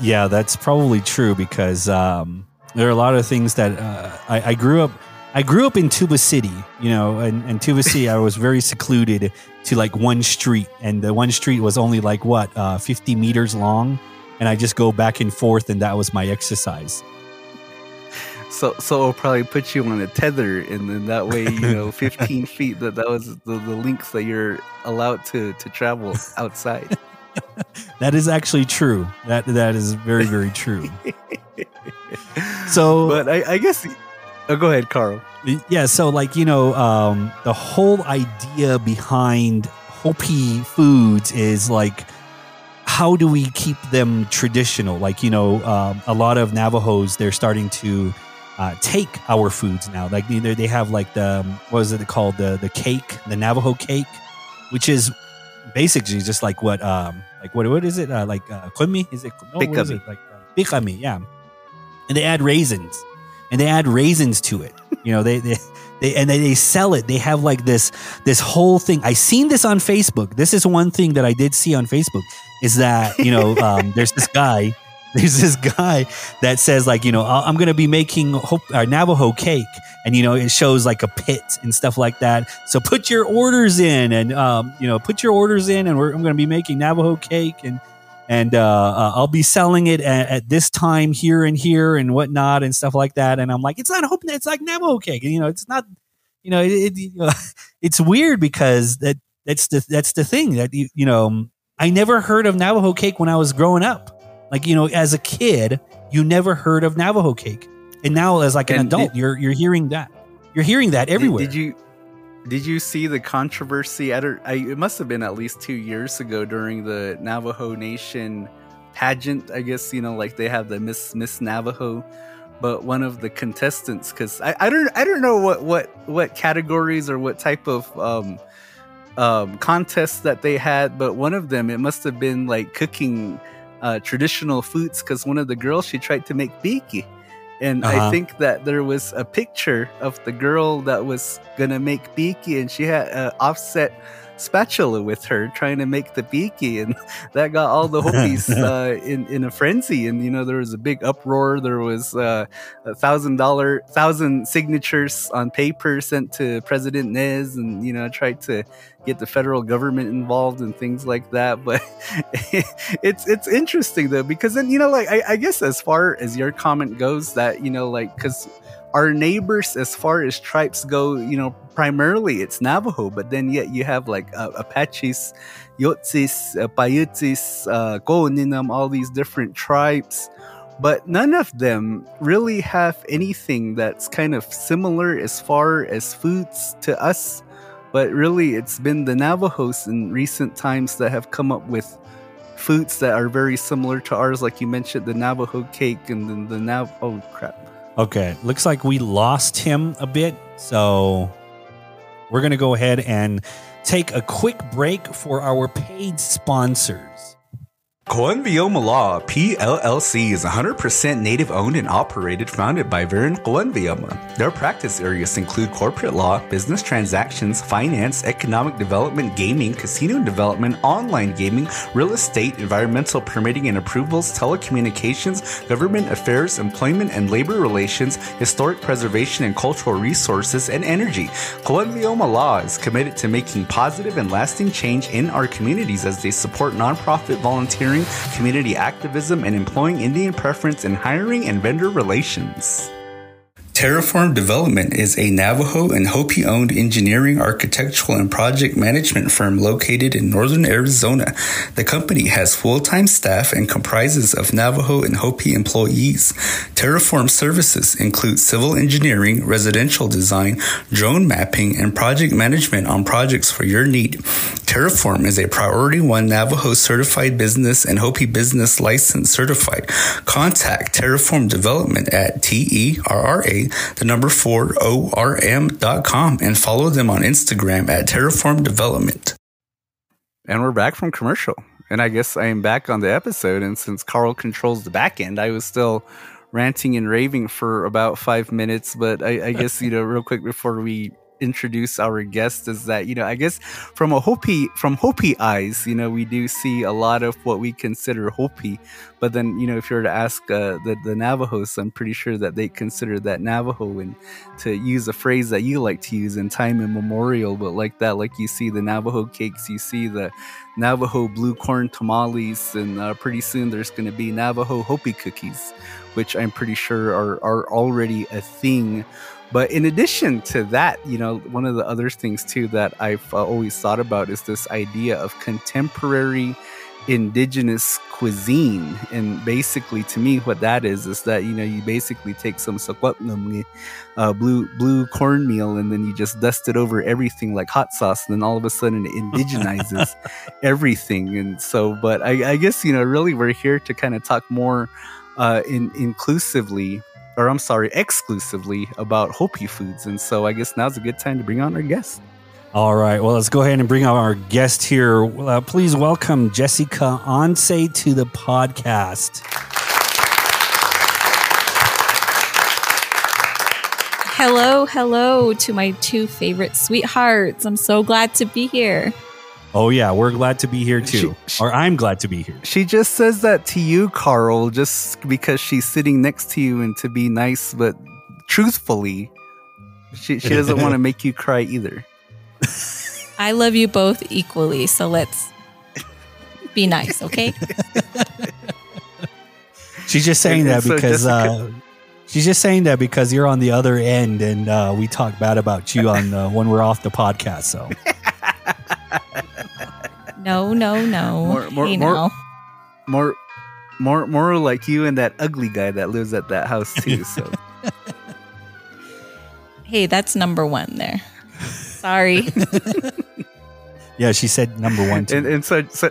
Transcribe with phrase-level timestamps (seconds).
[0.00, 4.50] yeah, that's probably true because um, there are a lot of things that uh, I,
[4.50, 4.90] I, grew up.
[5.34, 8.60] I grew up in Tuba City, you know, and, and Tuba City, I was very
[8.60, 9.32] secluded
[9.64, 13.54] to like one street, and the one street was only like what uh, fifty meters
[13.54, 13.98] long,
[14.40, 17.02] and I just go back and forth, and that was my exercise.
[18.54, 21.90] So, so it'll probably put you on a tether, and then that way, you know,
[22.04, 22.78] fifteen feet.
[22.78, 26.96] That that was the, the links that you're allowed to to travel outside.
[27.98, 29.08] that is actually true.
[29.26, 30.88] That that is very very true.
[32.68, 33.86] so, but I, I guess.
[34.48, 35.20] Oh, go ahead, Carl.
[35.68, 42.04] Yeah, so like you know, um, the whole idea behind Hopi foods is like,
[42.84, 44.96] how do we keep them traditional?
[44.96, 48.14] Like you know, um, a lot of Navajos they're starting to
[48.58, 50.08] uh, take our foods now.
[50.08, 52.36] Like either they have like the um, what is it called?
[52.36, 54.06] The the cake, the Navajo cake
[54.74, 55.12] which is
[55.72, 58.10] basically just like what um like what what is it?
[58.10, 59.96] Uh, like uh, kunmi is it no, what is Bikami.
[59.96, 60.08] it?
[60.08, 61.20] Like uh, bikami yeah.
[62.08, 63.02] And they add raisins.
[63.52, 64.74] And they add raisins to it.
[65.04, 65.56] You know they they
[66.00, 67.06] they and they, they sell it.
[67.06, 67.92] They have like this
[68.24, 69.00] this whole thing.
[69.04, 70.34] I seen this on facebook.
[70.34, 72.24] This is one thing that i did see on facebook
[72.62, 74.74] is that you know um, there's this guy
[75.20, 76.06] there's this guy
[76.42, 79.64] that says like you know "I- i'm gonna be making Hope, uh, navajo cake
[80.04, 83.24] and you know it shows like a pit and stuff like that so put your
[83.24, 86.78] orders in and um, you know put your orders in and i'm gonna be making
[86.78, 87.80] navajo cake and
[88.28, 92.14] and uh, uh, I'll be selling it at, at this time here and here and
[92.14, 93.38] whatnot and stuff like that.
[93.38, 95.22] And I'm like, it's not hope, it's like Navajo cake.
[95.24, 95.84] You know, it's not,
[96.42, 97.30] you know, it, it, you know,
[97.82, 101.46] it's weird because that that's the that's the thing that you you know
[101.78, 104.13] I never heard of Navajo cake when I was growing up.
[104.54, 105.80] Like you know, as a kid,
[106.12, 107.68] you never heard of Navajo cake,
[108.04, 110.12] and now as like an And adult, did- you're you're hearing that.
[110.54, 111.44] You're hearing that Did- everywhere.
[111.44, 111.74] Did, you
[112.46, 114.14] did you see the controversy?
[114.14, 114.40] I don't.
[114.44, 118.48] I, it must have been at least two years ago during the Navajo Nation
[118.92, 119.50] pageant.
[119.50, 122.04] I guess you know, like they have the Miss Miss Navajo,
[122.60, 126.36] but one of the contestants, because I, I don't I don't know what what what
[126.36, 128.38] categories or what type of um
[129.16, 133.40] um contests that they had, but one of them it must have been like cooking
[133.84, 137.04] uh traditional foods because one of the girls she tried to make biki
[137.60, 138.10] and I Uh-huh.
[138.10, 142.68] think that there was a picture of the girl that was gonna make biki, and
[142.68, 143.92] she had an offset
[144.36, 146.94] spatula with her trying to make the biki, and
[147.32, 150.06] that got all the Hopis uh, in in a frenzy.
[150.06, 151.60] And you know there was a big uproar.
[151.60, 152.46] There was uh,
[152.84, 158.40] a thousand dollar thousand signatures on paper sent to President Nez, and you know tried
[158.42, 158.64] to
[159.06, 161.64] get the federal government involved and things like that.
[161.64, 161.82] But
[163.02, 166.36] it's it's interesting though because then you know like I, I guess as far as
[166.36, 168.48] your comment goes that you know like because
[168.94, 173.68] our neighbors as far as tribes go you know primarily it's navajo but then yet
[173.70, 175.34] you have like uh, apaches
[175.78, 180.30] yotsis uh, paiutis uh, Koninam, all these different tribes.
[180.80, 186.74] But none of them really have anything that's kind of similar as far as foods
[186.82, 187.42] to us.
[187.92, 191.96] But really it's been the navajos in recent times that have come up with
[192.56, 196.48] foods that are very similar to ours like you mentioned the navajo cake and then
[196.48, 200.34] the nav oh crap Okay, looks like we lost him a bit.
[200.56, 201.32] So
[202.30, 203.44] we're going to go ahead and
[203.84, 207.33] take a quick break for our paid sponsors.
[208.06, 214.36] Coenvioma Law PLLC is 100% native owned and operated, founded by Varen Coenvioma.
[214.36, 221.34] Their practice areas include corporate law, business transactions, finance, economic development, gaming, casino development, online
[221.34, 228.82] gaming, real estate, environmental permitting and approvals, telecommunications, government affairs, employment and labor relations, historic
[228.82, 231.28] preservation and cultural resources, and energy.
[231.64, 236.30] Coenvioma Law is committed to making positive and lasting change in our communities as they
[236.30, 237.93] support nonprofit volunteering,
[238.34, 242.90] community activism, and employing Indian preference in hiring and vendor relations.
[243.74, 250.14] Terraform Development is a Navajo and Hopi owned engineering, architectural, and project management firm located
[250.14, 251.34] in northern Arizona.
[251.74, 256.32] The company has full time staff and comprises of Navajo and Hopi employees.
[256.76, 263.64] Terraform services include civil engineering, residential design, drone mapping, and project management on projects for
[263.64, 264.22] your need.
[264.74, 269.88] Terraform is a Priority 1 Navajo certified business and Hopi business license certified.
[270.26, 273.63] Contact Terraform Development at T E R R A,
[273.96, 278.62] the number 4 O R M dot com, and follow them on Instagram at Terraform
[278.64, 279.34] Development.
[280.46, 281.54] And we're back from commercial.
[281.90, 283.62] And I guess I am back on the episode.
[283.62, 286.04] And since Carl controls the back end, I was still
[286.52, 288.94] ranting and raving for about five minutes.
[288.94, 293.06] But I, I guess, you know, real quick before we introduce our guest is that
[293.06, 296.82] you know i guess from a hopi from hopi eyes you know we do see
[296.82, 298.78] a lot of what we consider hopi.
[299.20, 302.12] But then you know if you were to ask uh, the, the navajos i'm pretty
[302.12, 304.14] sure that they consider that navajo and
[304.58, 308.18] to use a phrase that you like to use in time immemorial but like that
[308.18, 310.30] like you see the navajo cakes you see the
[310.76, 315.72] navajo blue corn tamales and uh, pretty soon there's going to be navajo hopi cookies
[316.14, 319.04] which i'm pretty sure are, are already a thing
[319.54, 323.32] but in addition to that, you know, one of the other things too that I've
[323.32, 326.56] uh, always thought about is this idea of contemporary
[327.06, 328.98] indigenous cuisine.
[329.12, 332.78] And basically, to me, what that is is that you know you basically take some
[334.16, 338.26] uh, blue blue cornmeal, and then you just dust it over everything like hot sauce,
[338.26, 340.16] and then all of a sudden it indigenizes
[340.64, 341.38] everything.
[341.38, 344.50] And so, but I, I guess you know, really, we're here to kind of talk
[344.50, 344.88] more
[345.36, 347.02] uh, in inclusively
[347.36, 350.06] or I'm sorry, exclusively about Hopi foods.
[350.06, 352.20] And so I guess now's a good time to bring on our guest.
[352.74, 353.22] All right.
[353.22, 355.24] Well, let's go ahead and bring on our guest here.
[355.40, 359.42] Uh, please welcome Jessica Onse to the podcast.
[364.36, 367.64] Hello, hello to my two favorite sweethearts.
[367.64, 369.12] I'm so glad to be here.
[369.76, 371.34] Oh yeah, we're glad to be here too.
[371.46, 372.54] She- she- or I'm glad to be here.
[372.62, 376.96] She just says that to you, Carl, just because she's sitting next to you and
[376.98, 377.96] to be nice, but
[378.46, 379.30] truthfully,
[380.14, 382.06] she, she doesn't want to make you cry either.
[383.38, 385.50] I love you both equally, so let's
[386.72, 387.52] be nice, okay?
[390.06, 391.70] She's just saying that so because uh,
[392.26, 395.58] she's just saying that because you're on the other end and uh, we talk bad
[395.58, 397.62] about you on uh, when we're off the podcast.
[397.64, 397.88] So
[400.44, 401.46] No, no, no.
[401.46, 402.30] More- more- hey, more- now.
[403.06, 403.34] More,
[403.98, 407.24] more, more like you and that ugly guy that lives at that house too.
[407.34, 407.50] So
[409.84, 411.20] Hey, that's number one there.
[411.60, 412.48] Sorry.
[414.18, 415.26] yeah, she said number one.
[415.26, 415.36] Too.
[415.36, 416.10] and and so so.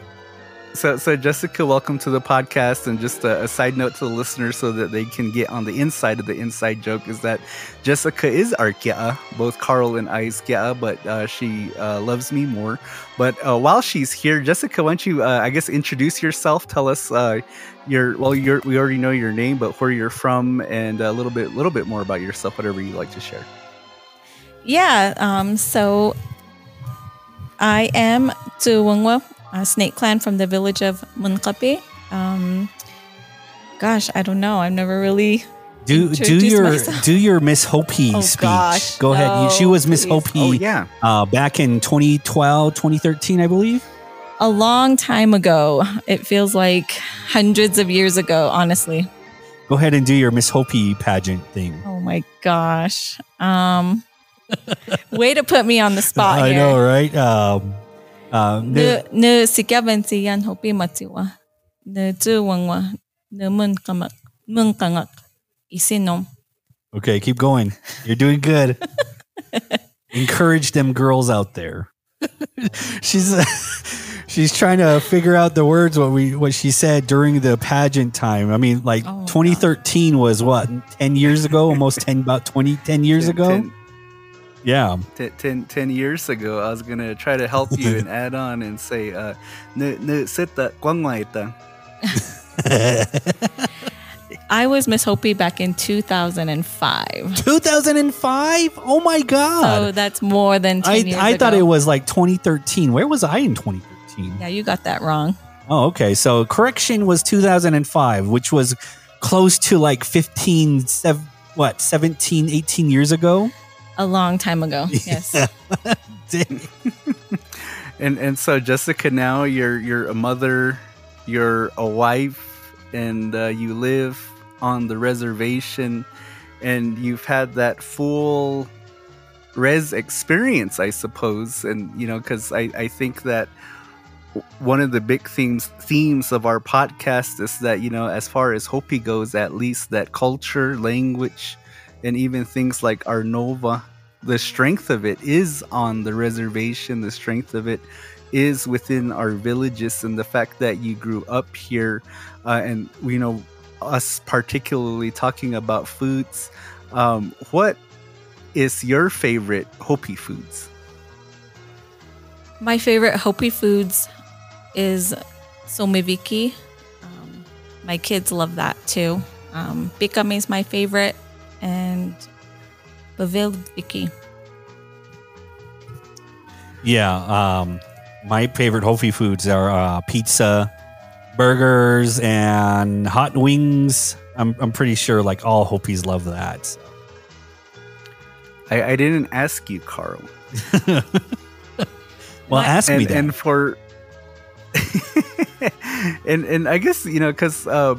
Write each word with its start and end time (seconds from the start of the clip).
So, 0.74 0.98
so 0.98 1.15
Jessica, 1.15 1.68
welcome 1.68 2.00
to 2.00 2.10
the 2.10 2.20
podcast. 2.20 2.88
And 2.88 3.00
just 3.00 3.24
a, 3.24 3.44
a 3.44 3.48
side 3.48 3.77
note 3.77 3.94
to 3.96 4.06
the 4.06 4.13
listeners, 4.13 4.58
so 4.58 4.72
that 4.72 4.92
they 4.92 5.06
can 5.06 5.32
get 5.32 5.50
on 5.50 5.65
the 5.65 5.80
inside 5.80 6.20
of 6.20 6.25
the 6.25 6.34
inside 6.34 6.82
joke, 6.82 7.08
is 7.08 7.22
that 7.22 7.39
Jessica 7.84 8.27
is 8.27 8.53
our 8.56 8.72
kia, 8.74 9.18
both 9.38 9.60
Carl 9.60 9.96
and 9.98 10.10
I's 10.10 10.42
kia, 10.42 10.74
but 10.74 11.03
uh, 11.06 11.27
she 11.27 11.74
uh, 11.75 12.01
loves 12.01 12.32
me 12.32 12.46
more. 12.48 12.80
But 13.20 13.36
uh, 13.48 13.58
while 13.60 13.82
she's 13.82 14.12
here, 14.12 14.42
Jessica, 14.42 14.82
why 14.82 14.92
don't 14.92 15.06
you, 15.06 15.24
uh, 15.24 15.39
I 15.44 15.51
guess, 15.51 15.70
introduce 15.70 16.24
yourself? 16.24 16.68
Tell 16.68 16.88
us 16.88 17.12
uh, 17.12 17.42
your 17.88 18.18
well, 18.18 18.32
we 18.32 18.77
already 18.77 18.98
know 18.98 19.12
your 19.12 19.32
name, 19.32 19.58
but 19.58 19.80
where 19.80 19.92
you're 19.92 20.10
from, 20.10 20.62
and 20.62 21.01
a 21.01 21.12
little 21.12 21.32
bit, 21.32 21.53
little 21.53 21.72
bit 21.72 21.86
more 21.86 22.01
about 22.01 22.20
yourself, 22.20 22.58
whatever 22.58 22.82
you 22.82 22.94
like 22.94 23.12
to 23.12 23.20
share. 23.20 23.46
yeah, 24.65 25.13
um, 25.18 25.56
so 25.58 26.15
I 27.60 27.92
am 27.94 28.30
Tuwangwa, 28.60 29.22
a 29.54 29.66
snake 29.66 29.96
clan 29.96 30.20
from 30.20 30.38
the 30.38 30.48
village 30.48 30.82
of 30.82 31.06
Munkapi. 31.18 31.82
Um, 32.12 32.68
gosh, 33.80 34.10
I 34.16 34.22
don't 34.24 34.40
know. 34.40 34.58
I've 34.58 34.74
never 34.74 35.00
really 35.00 35.46
do 35.86 36.10
do 36.14 36.38
your 36.46 36.64
myself. 36.64 37.04
do 37.04 37.14
your 37.18 37.40
Miss 37.40 37.64
Hopi 37.66 38.12
Oh, 38.16 38.22
speech. 38.22 38.42
gosh, 38.42 38.98
Go 38.98 39.14
ahead. 39.14 39.52
She 39.52 39.66
was 39.66 39.86
Miss. 39.88 40.06
Hopi 40.06 40.40
Oh 40.40 40.52
yeah, 40.52 40.88
uh, 41.02 41.26
back 41.26 41.60
in 41.60 41.80
2012, 41.80 42.74
2013, 42.74 43.40
I 43.42 43.48
believe. 43.48 43.84
a 44.40 44.50
long 44.50 44.98
time 44.98 45.34
ago. 45.34 45.84
It 46.08 46.26
feels 46.26 46.54
like 46.56 46.92
hundreds 47.28 47.78
of 47.78 47.90
years 47.90 48.18
ago, 48.18 48.50
honestly. 48.50 49.08
Go 49.70 49.76
ahead 49.76 49.94
and 49.94 50.06
do 50.06 50.14
your 50.14 50.32
Miss 50.32 50.50
Hopi 50.50 50.94
pageant 50.96 51.46
thing. 51.48 51.74
Oh 51.86 52.00
my 52.00 52.24
gosh. 52.42 53.20
Um 53.40 54.04
way 55.12 55.34
to 55.34 55.44
put 55.44 55.66
me 55.66 55.80
on 55.80 55.96
the 55.96 56.02
spot 56.02 56.40
I 56.40 56.50
here. 56.50 56.58
know, 56.60 56.80
right? 56.80 57.14
Um, 57.16 57.74
uh, 58.34 58.62
Ne 58.66 59.04
ne 59.13 59.46
sikyaban 59.48 60.04
si 60.06 60.25
yan 60.25 60.42
hopi 60.44 60.74
matiwa. 60.74 61.32
Ne 61.86 62.13
tuwangwa. 62.13 62.94
Ne 63.32 63.50
mun 63.50 63.76
kamak. 63.76 64.12
Mun 64.48 64.74
kangak. 64.74 65.08
Isinom. 65.72 66.26
Okay, 66.96 67.19
keep 67.19 67.38
going. 67.38 67.74
You're 68.06 68.15
doing 68.19 68.39
good. 68.41 68.78
Encourage 70.13 70.72
them 70.74 70.93
girls 70.93 71.30
out 71.30 71.54
there. 71.56 71.89
she's 73.02 73.34
she's 74.28 74.54
trying 74.54 74.78
to 74.78 75.00
figure 75.00 75.36
out 75.36 75.56
the 75.56 75.65
words 75.65 75.98
what 75.98 76.12
we 76.12 76.36
what 76.36 76.54
she 76.54 76.69
said 76.72 77.08
during 77.08 77.39
the 77.41 77.58
pageant 77.58 78.13
time. 78.13 78.52
I 78.54 78.58
mean, 78.58 78.84
like 78.84 79.04
Oh, 79.08 79.26
2013 79.26 80.17
was 80.19 80.43
what 80.43 80.69
10 81.00 81.15
years 81.15 81.46
ago, 81.46 81.69
almost 81.69 82.02
10 82.02 82.22
about 82.22 82.46
20 82.46 82.78
10 82.86 83.04
years 83.04 83.26
Ten- 83.26 83.36
ago. 83.36 83.50
ten- 83.50 83.74
Yeah. 84.63 84.97
Ten, 85.15 85.32
ten, 85.38 85.65
10 85.65 85.89
years 85.89 86.30
ago, 86.30 86.60
I 86.60 86.69
was 86.69 86.82
gonna 86.82 87.15
try 87.15 87.36
to 87.38 87.47
help 87.47 87.69
you 87.78 87.97
and 87.97 88.08
add 88.23 88.34
on 88.34 88.62
and 88.62 88.80
say, 88.80 89.13
uh, 89.13 89.34
"Nu- 89.76 89.97
nu. 89.99 90.26
I 94.49 94.67
was 94.67 94.88
Miss 94.88 95.04
Hopi 95.04 95.34
back 95.34 95.60
in 95.60 95.73
2005. 95.73 97.36
2005? 97.43 98.80
Oh 98.84 98.99
my 99.02 99.19
So 99.19 99.23
god. 99.26 99.95
that's 99.95 100.21
more 100.21 100.60
than 100.60 100.82
10 100.82 100.91
I 100.91 100.95
years 100.97 101.17
I 101.19 101.38
thought 101.38 101.54
it 101.54 101.63
was 101.63 101.88
like 101.88 102.06
2013. 102.06 102.93
Where 102.93 103.08
was 103.08 103.23
I 103.23 103.39
in 103.39 103.56
2013? 103.56 104.38
Yeah, 104.39 104.47
you 104.47 104.63
got 104.63 104.84
that 104.84 105.02
wrong. 105.02 105.36
Oh, 105.69 105.86
okay. 105.86 106.13
So 106.13 106.45
correction 106.45 107.06
was 107.06 107.23
2005, 107.23 108.28
which 108.28 108.52
was 108.52 108.76
close 109.21 109.58
to 109.60 109.78
like 109.78 110.04
15, 110.04 110.88
sev- 110.88 111.21
what, 111.56 111.80
17, 111.82 112.49
18 112.49 112.89
years 112.91 113.12
ago? 113.12 113.49
A 113.97 114.06
long 114.06 114.38
time 114.38 114.63
ago. 114.63 114.88
Yes. 115.06 115.32
Dang. 116.29 116.62
And 117.99 118.17
and 118.17 118.39
so 118.39 118.60
Jessica, 118.60 119.12
now 119.12 119.43
you're 119.43 119.79
you're 119.79 120.08
a 120.08 120.13
mother, 120.13 120.79
you're 121.25 121.71
a 121.77 121.86
wife, 121.86 122.73
and 122.91 123.36
uh, 123.36 123.47
you 123.47 123.73
live 123.73 124.17
on 124.62 124.88
the 124.88 124.97
reservation, 124.97 126.06
and 126.62 126.97
you've 126.97 127.25
had 127.25 127.53
that 127.53 127.84
full 127.84 128.67
res 129.56 129.93
experience, 129.93 130.79
I 130.79 130.89
suppose. 130.89 131.63
And 131.63 131.93
you 131.99 132.08
know, 132.08 132.17
because 132.17 132.51
I 132.51 132.71
I 132.75 132.88
think 132.88 133.23
that 133.23 133.47
one 134.60 134.82
of 134.82 134.91
the 134.91 135.01
big 135.01 135.27
themes 135.29 135.67
themes 135.79 136.32
of 136.32 136.45
our 136.45 136.60
podcast 136.60 137.39
is 137.39 137.60
that 137.60 137.82
you 137.82 137.89
know, 137.89 138.08
as 138.08 138.27
far 138.27 138.53
as 138.53 138.65
Hopi 138.65 138.97
goes, 138.99 139.36
at 139.36 139.53
least 139.53 139.91
that 139.91 140.12
culture, 140.13 140.77
language, 140.77 141.58
and 142.04 142.18
even 142.18 142.46
things 142.46 142.84
like 142.84 143.08
our 143.08 143.24
Nova, 143.24 143.84
the 144.22 144.38
strength 144.38 144.89
of 144.89 145.06
it 145.06 145.22
is 145.22 145.63
on 145.72 146.04
the 146.04 146.13
reservation. 146.13 147.02
The 147.02 147.12
strength 147.12 147.54
of 147.54 147.68
it 147.68 147.80
is 148.32 148.68
within 148.68 149.12
our 149.12 149.32
villages, 149.32 150.04
and 150.04 150.18
the 150.18 150.24
fact 150.24 150.60
that 150.60 150.80
you 150.80 150.96
grew 150.96 151.24
up 151.26 151.56
here, 151.56 152.02
uh, 152.46 152.62
and 152.63 152.89
you 153.04 153.20
know, 153.20 153.44
us 153.82 154.22
particularly 154.26 155.12
talking 155.12 155.56
about 155.56 155.88
foods. 155.88 156.52
Um, 156.92 157.34
what 157.52 157.78
is 158.54 158.84
your 158.84 159.10
favorite 159.10 159.68
Hopi 159.80 160.16
foods? 160.16 160.70
My 162.60 162.78
favorite 162.78 163.18
Hopi 163.18 163.50
foods 163.50 164.08
is 164.76 165.13
somiviki. 165.66 166.54
Um, 167.04 167.46
my 167.84 167.98
kids 167.98 168.32
love 168.32 168.56
that 168.56 168.78
too. 168.88 169.22
Um, 169.54 169.92
is 170.00 170.50
my 170.50 170.63
favorite, 170.63 171.16
and 171.63 172.13
Bavilviki. 173.17 174.12
Yeah. 176.84 177.15
Um, 177.62 177.80
my 178.26 178.47
favorite 178.47 178.84
Hopi 178.84 179.12
foods 179.12 179.47
are 179.47 179.71
uh, 179.71 180.02
pizza, 180.02 180.71
burgers, 181.38 182.19
and 182.19 183.08
hot 183.08 183.36
wings. 183.38 184.15
I'm, 184.36 184.56
I'm 184.60 184.71
pretty 184.71 184.95
sure 184.95 185.23
like 185.23 185.45
all 185.45 185.63
Hopis 185.65 186.06
love 186.06 186.26
that. 186.26 186.65
so. 186.65 186.80
I, 188.71 188.84
I 188.91 188.95
didn't 188.95 189.30
ask 189.32 189.69
you, 189.69 189.80
Carl. 189.80 190.21
Well, 192.49 192.62
What? 192.62 192.67
ask 192.67 192.89
me 192.89 192.95
and, 192.95 193.06
that. 193.08 193.17
and 193.17 193.36
for 193.36 193.78
and 196.28 196.43
and 196.43 196.67
I 196.67 196.78
guess 196.78 197.06
you 197.06 197.19
know 197.19 197.32
because 197.32 197.65
uh, 197.65 197.95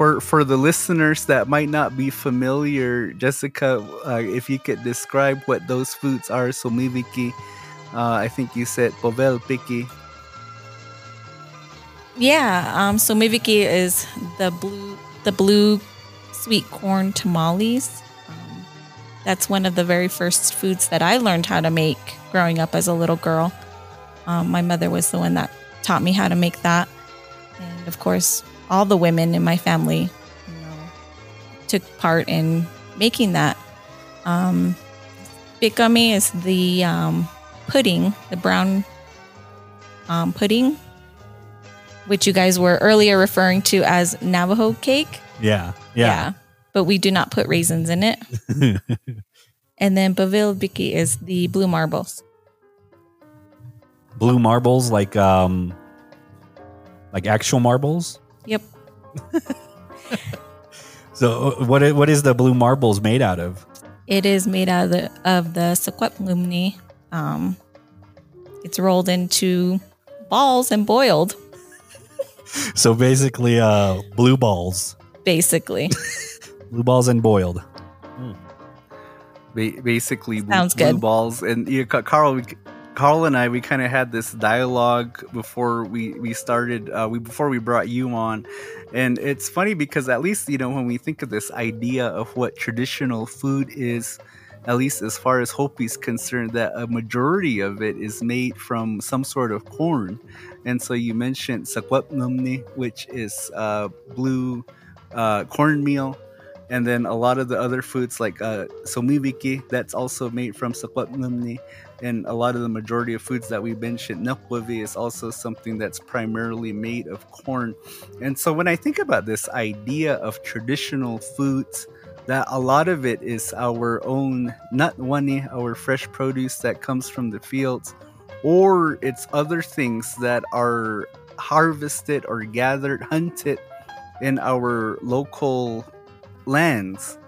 for 0.00 0.18
for 0.18 0.44
the 0.44 0.56
listeners 0.56 1.26
that 1.26 1.46
might 1.46 1.68
not 1.68 1.92
be 1.94 2.08
familiar, 2.08 3.12
Jessica, 3.12 3.84
uh, 4.08 4.16
if 4.16 4.48
you 4.48 4.58
could 4.58 4.82
describe 4.82 5.44
what 5.44 5.68
those 5.68 5.92
foods 5.92 6.30
are, 6.30 6.52
so 6.52 6.70
miviki, 6.70 7.36
uh, 7.92 8.16
I 8.16 8.26
think 8.26 8.56
you 8.56 8.64
said 8.64 8.94
bovel 9.02 9.38
piki. 9.38 9.84
Yeah. 12.16 12.72
Um, 12.72 12.96
somiviki 12.96 13.60
is 13.60 14.06
the 14.38 14.50
blue, 14.50 14.96
the 15.24 15.32
blue 15.32 15.80
sweet 16.32 16.64
corn 16.70 17.12
tamales. 17.12 18.00
Um, 18.26 18.64
that's 19.26 19.50
one 19.50 19.66
of 19.66 19.74
the 19.74 19.84
very 19.84 20.08
first 20.08 20.54
foods 20.54 20.88
that 20.88 21.02
I 21.02 21.18
learned 21.18 21.44
how 21.44 21.60
to 21.60 21.68
make 21.68 22.00
growing 22.32 22.58
up 22.58 22.74
as 22.74 22.88
a 22.88 22.94
little 22.94 23.20
girl. 23.20 23.52
Um, 24.24 24.48
my 24.48 24.62
mother 24.62 24.88
was 24.88 25.10
the 25.10 25.18
one 25.18 25.34
that 25.34 25.52
taught 25.82 26.00
me 26.00 26.12
how 26.12 26.28
to 26.28 26.36
make 26.36 26.62
that, 26.62 26.88
and 27.60 27.86
of 27.86 27.98
course, 27.98 28.42
all 28.70 28.84
the 28.84 28.96
women 28.96 29.34
in 29.34 29.42
my 29.42 29.56
family, 29.56 30.08
you 30.48 30.60
know, 30.62 30.90
took 31.68 31.98
part 31.98 32.28
in 32.28 32.66
making 32.96 33.32
that. 33.32 33.58
Um, 34.24 34.76
Bikami 35.60 36.12
is 36.14 36.30
the 36.30 36.84
um, 36.84 37.28
pudding, 37.66 38.14
the 38.30 38.36
brown 38.36 38.84
um, 40.08 40.32
pudding, 40.32 40.78
which 42.06 42.26
you 42.26 42.32
guys 42.32 42.58
were 42.58 42.78
earlier 42.80 43.18
referring 43.18 43.62
to 43.62 43.82
as 43.82 44.20
Navajo 44.22 44.72
cake. 44.74 45.20
Yeah. 45.40 45.72
Yeah. 45.94 46.32
but 46.72 46.84
we 46.84 46.98
do 46.98 47.10
not 47.10 47.30
put 47.30 47.46
raisins 47.48 47.90
in 47.90 48.02
it. 48.02 48.18
and 49.78 49.96
then 49.96 50.14
Bavilbiki 50.14 50.92
is 50.92 51.16
the 51.16 51.48
blue 51.48 51.66
marbles. 51.66 52.22
Blue 54.16 54.38
marbles, 54.38 54.90
like 54.90 55.16
um, 55.16 55.74
like 57.12 57.26
actual 57.26 57.60
marbles. 57.60 58.20
Yep. 58.46 58.62
So 61.12 61.48
uh, 61.60 61.64
what 61.66 61.82
i- 61.82 61.92
what 61.92 62.08
is 62.08 62.22
the 62.22 62.34
blue 62.34 62.54
marbles 62.54 63.00
made 63.02 63.20
out 63.20 63.38
of? 63.38 63.66
It 64.06 64.24
is 64.24 64.46
made 64.46 64.68
out 64.70 64.84
of 64.86 64.90
the 64.90 65.10
of 65.24 65.52
the 65.54 65.76
Sequeplumni. 65.76 66.76
Um, 67.12 67.56
it's 68.64 68.78
rolled 68.78 69.08
into 69.08 69.80
balls 70.30 70.70
and 70.72 70.86
boiled, 70.86 71.36
So 72.74 72.94
basically, 72.94 73.60
uh, 73.60 74.00
blue 74.16 74.36
balls, 74.38 74.96
basically. 75.24 75.90
blue 76.72 76.82
balls 76.82 77.06
and 77.08 77.22
boiled. 77.22 77.62
ba- 79.54 79.82
basically 79.82 80.40
Sounds 80.40 80.74
blue 80.74 80.92
good. 80.92 81.00
balls 81.00 81.42
and 81.42 81.68
yeah, 81.68 81.84
Ca- 81.84 82.02
carl 82.02 82.34
we, 82.36 82.44
carl 83.00 83.24
and 83.24 83.34
i 83.34 83.48
we 83.48 83.62
kind 83.62 83.80
of 83.80 83.90
had 83.90 84.12
this 84.12 84.32
dialogue 84.34 85.24
before 85.32 85.84
we 85.84 86.12
we 86.20 86.34
started 86.34 86.90
uh 86.90 87.08
we 87.10 87.18
before 87.18 87.48
we 87.48 87.58
brought 87.58 87.88
you 87.88 88.10
on. 88.10 88.46
And 88.92 89.18
it's 89.18 89.48
funny 89.48 89.72
because 89.72 90.10
at 90.10 90.20
least 90.20 90.50
you 90.50 90.58
know 90.58 90.68
when 90.68 90.84
we 90.84 90.98
think 90.98 91.22
of 91.22 91.30
this 91.30 91.50
idea 91.52 92.08
of 92.08 92.36
what 92.36 92.56
traditional 92.56 93.24
food 93.24 93.70
is 93.70 94.18
at 94.66 94.76
least 94.76 95.00
as 95.00 95.16
far 95.16 95.40
as 95.40 95.50
hopi's 95.50 95.96
concerned 95.96 96.52
that 96.52 96.72
a 96.76 96.86
majority 96.88 97.60
of 97.60 97.80
it 97.80 97.96
is 97.96 98.22
made 98.22 98.58
from 98.58 99.00
some 99.00 99.24
sort 99.24 99.50
of 99.50 99.64
corn. 99.64 100.20
And 100.66 100.82
so 100.82 100.92
you 100.92 101.14
mentioned 101.14 101.64
sakwapnumni 101.64 102.68
which 102.76 103.06
is 103.08 103.50
uh 103.54 103.88
blue 104.14 104.62
uh 105.14 105.44
cornmeal. 105.44 106.18
And 106.68 106.86
then 106.86 107.04
a 107.04 107.14
lot 107.14 107.38
of 107.38 107.48
the 107.48 107.58
other 107.58 107.82
foods 107.82 108.20
like 108.20 108.40
uh, 108.40 108.66
somiviki 108.84 109.68
that's 109.70 109.92
also 109.92 110.30
made 110.30 110.54
from 110.54 110.72
sakwatnumni 110.72 111.58
and 112.02 112.26
a 112.26 112.32
lot 112.32 112.54
of 112.54 112.62
the 112.62 112.68
majority 112.68 113.14
of 113.14 113.22
foods 113.22 113.48
that 113.48 113.62
we 113.62 113.74
mentioned 113.74 114.26
nakwavi 114.26 114.82
is 114.82 114.96
also 114.96 115.30
something 115.30 115.78
that's 115.78 115.98
primarily 115.98 116.72
made 116.72 117.06
of 117.06 117.30
corn 117.30 117.74
and 118.22 118.38
so 118.38 118.52
when 118.52 118.68
i 118.68 118.76
think 118.76 118.98
about 118.98 119.26
this 119.26 119.48
idea 119.50 120.14
of 120.14 120.42
traditional 120.42 121.18
foods 121.18 121.86
that 122.26 122.46
a 122.48 122.60
lot 122.60 122.88
of 122.88 123.04
it 123.04 123.22
is 123.22 123.54
our 123.56 124.04
own 124.06 124.54
nutwani 124.72 125.50
our 125.52 125.74
fresh 125.74 126.10
produce 126.12 126.56
that 126.58 126.80
comes 126.82 127.08
from 127.08 127.30
the 127.30 127.40
fields 127.40 127.94
or 128.42 128.98
it's 129.02 129.26
other 129.32 129.62
things 129.62 130.14
that 130.16 130.44
are 130.52 131.06
harvested 131.38 132.24
or 132.26 132.44
gathered 132.44 133.02
hunted 133.02 133.58
in 134.20 134.38
our 134.38 134.98
local 135.02 135.84
lands. 136.46 137.18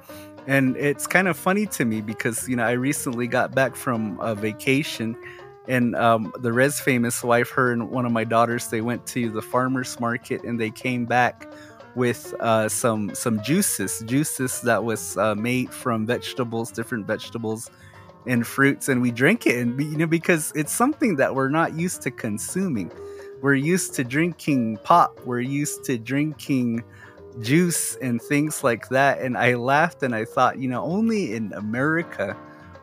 And 0.47 0.77
it's 0.77 1.07
kind 1.07 1.29
of 1.29 1.37
funny 1.37 1.67
to 1.67 1.85
me 1.85 2.01
because, 2.01 2.49
you 2.49 2.57
know, 2.57 2.65
I 2.65 2.73
recently 2.73 3.29
got 3.29 3.55
back 3.55 3.77
from 3.77 4.19
a 4.21 4.35
vacation 4.35 5.17
and 5.69 5.95
um, 5.95 6.33
the 6.41 6.53
Res 6.53 6.81
famous 6.81 7.23
wife, 7.23 7.51
her 7.51 7.73
and 7.73 7.91
one 7.91 8.05
of 8.05 8.13
my 8.13 8.25
daughters, 8.25 8.69
they 8.69 8.81
went 8.81 9.07
to 9.09 9.31
the 9.31 9.43
farmer's 9.43 9.99
market 10.01 10.43
and 10.43 10.61
they 10.61 10.71
came 10.71 11.05
back 11.05 11.49
with 11.95 12.35
uh, 12.41 12.69
some 12.69 13.15
some 13.15 13.43
juices, 13.43 14.03
juices 14.07 14.61
that 14.63 14.83
was 14.83 15.17
uh, 15.19 15.35
made 15.35 15.71
from 15.71 16.07
vegetables, 16.07 16.73
different 16.73 17.07
vegetables 17.07 17.71
and 18.27 18.47
fruits, 18.47 18.89
and 18.89 19.03
we 19.03 19.11
drink 19.11 19.47
it, 19.47 19.59
and 19.59 19.79
you 19.81 19.97
know 19.97 20.07
because 20.07 20.53
it's 20.55 20.73
something 20.73 21.17
that 21.17 21.35
we're 21.35 21.51
not 21.51 21.75
used 21.75 22.03
to 22.03 22.11
consuming. 22.11 22.91
We're 23.41 23.55
used 23.55 23.95
to 23.95 24.05
drinking 24.05 24.79
pop. 24.85 25.21
We're 25.27 25.41
used 25.41 25.85
to 25.85 25.99
drinking 25.99 26.85
juice 27.41 27.97
and 27.97 28.21
things 28.21 28.63
like 28.63 28.89
that. 28.89 29.21
And 29.21 29.37
I 29.37 29.55
laughed 29.55 30.03
and 30.03 30.15
I 30.15 30.25
thought, 30.25 30.59
you 30.59 30.69
know, 30.69 30.83
only 30.83 31.35
in 31.35 31.53
America 31.55 32.37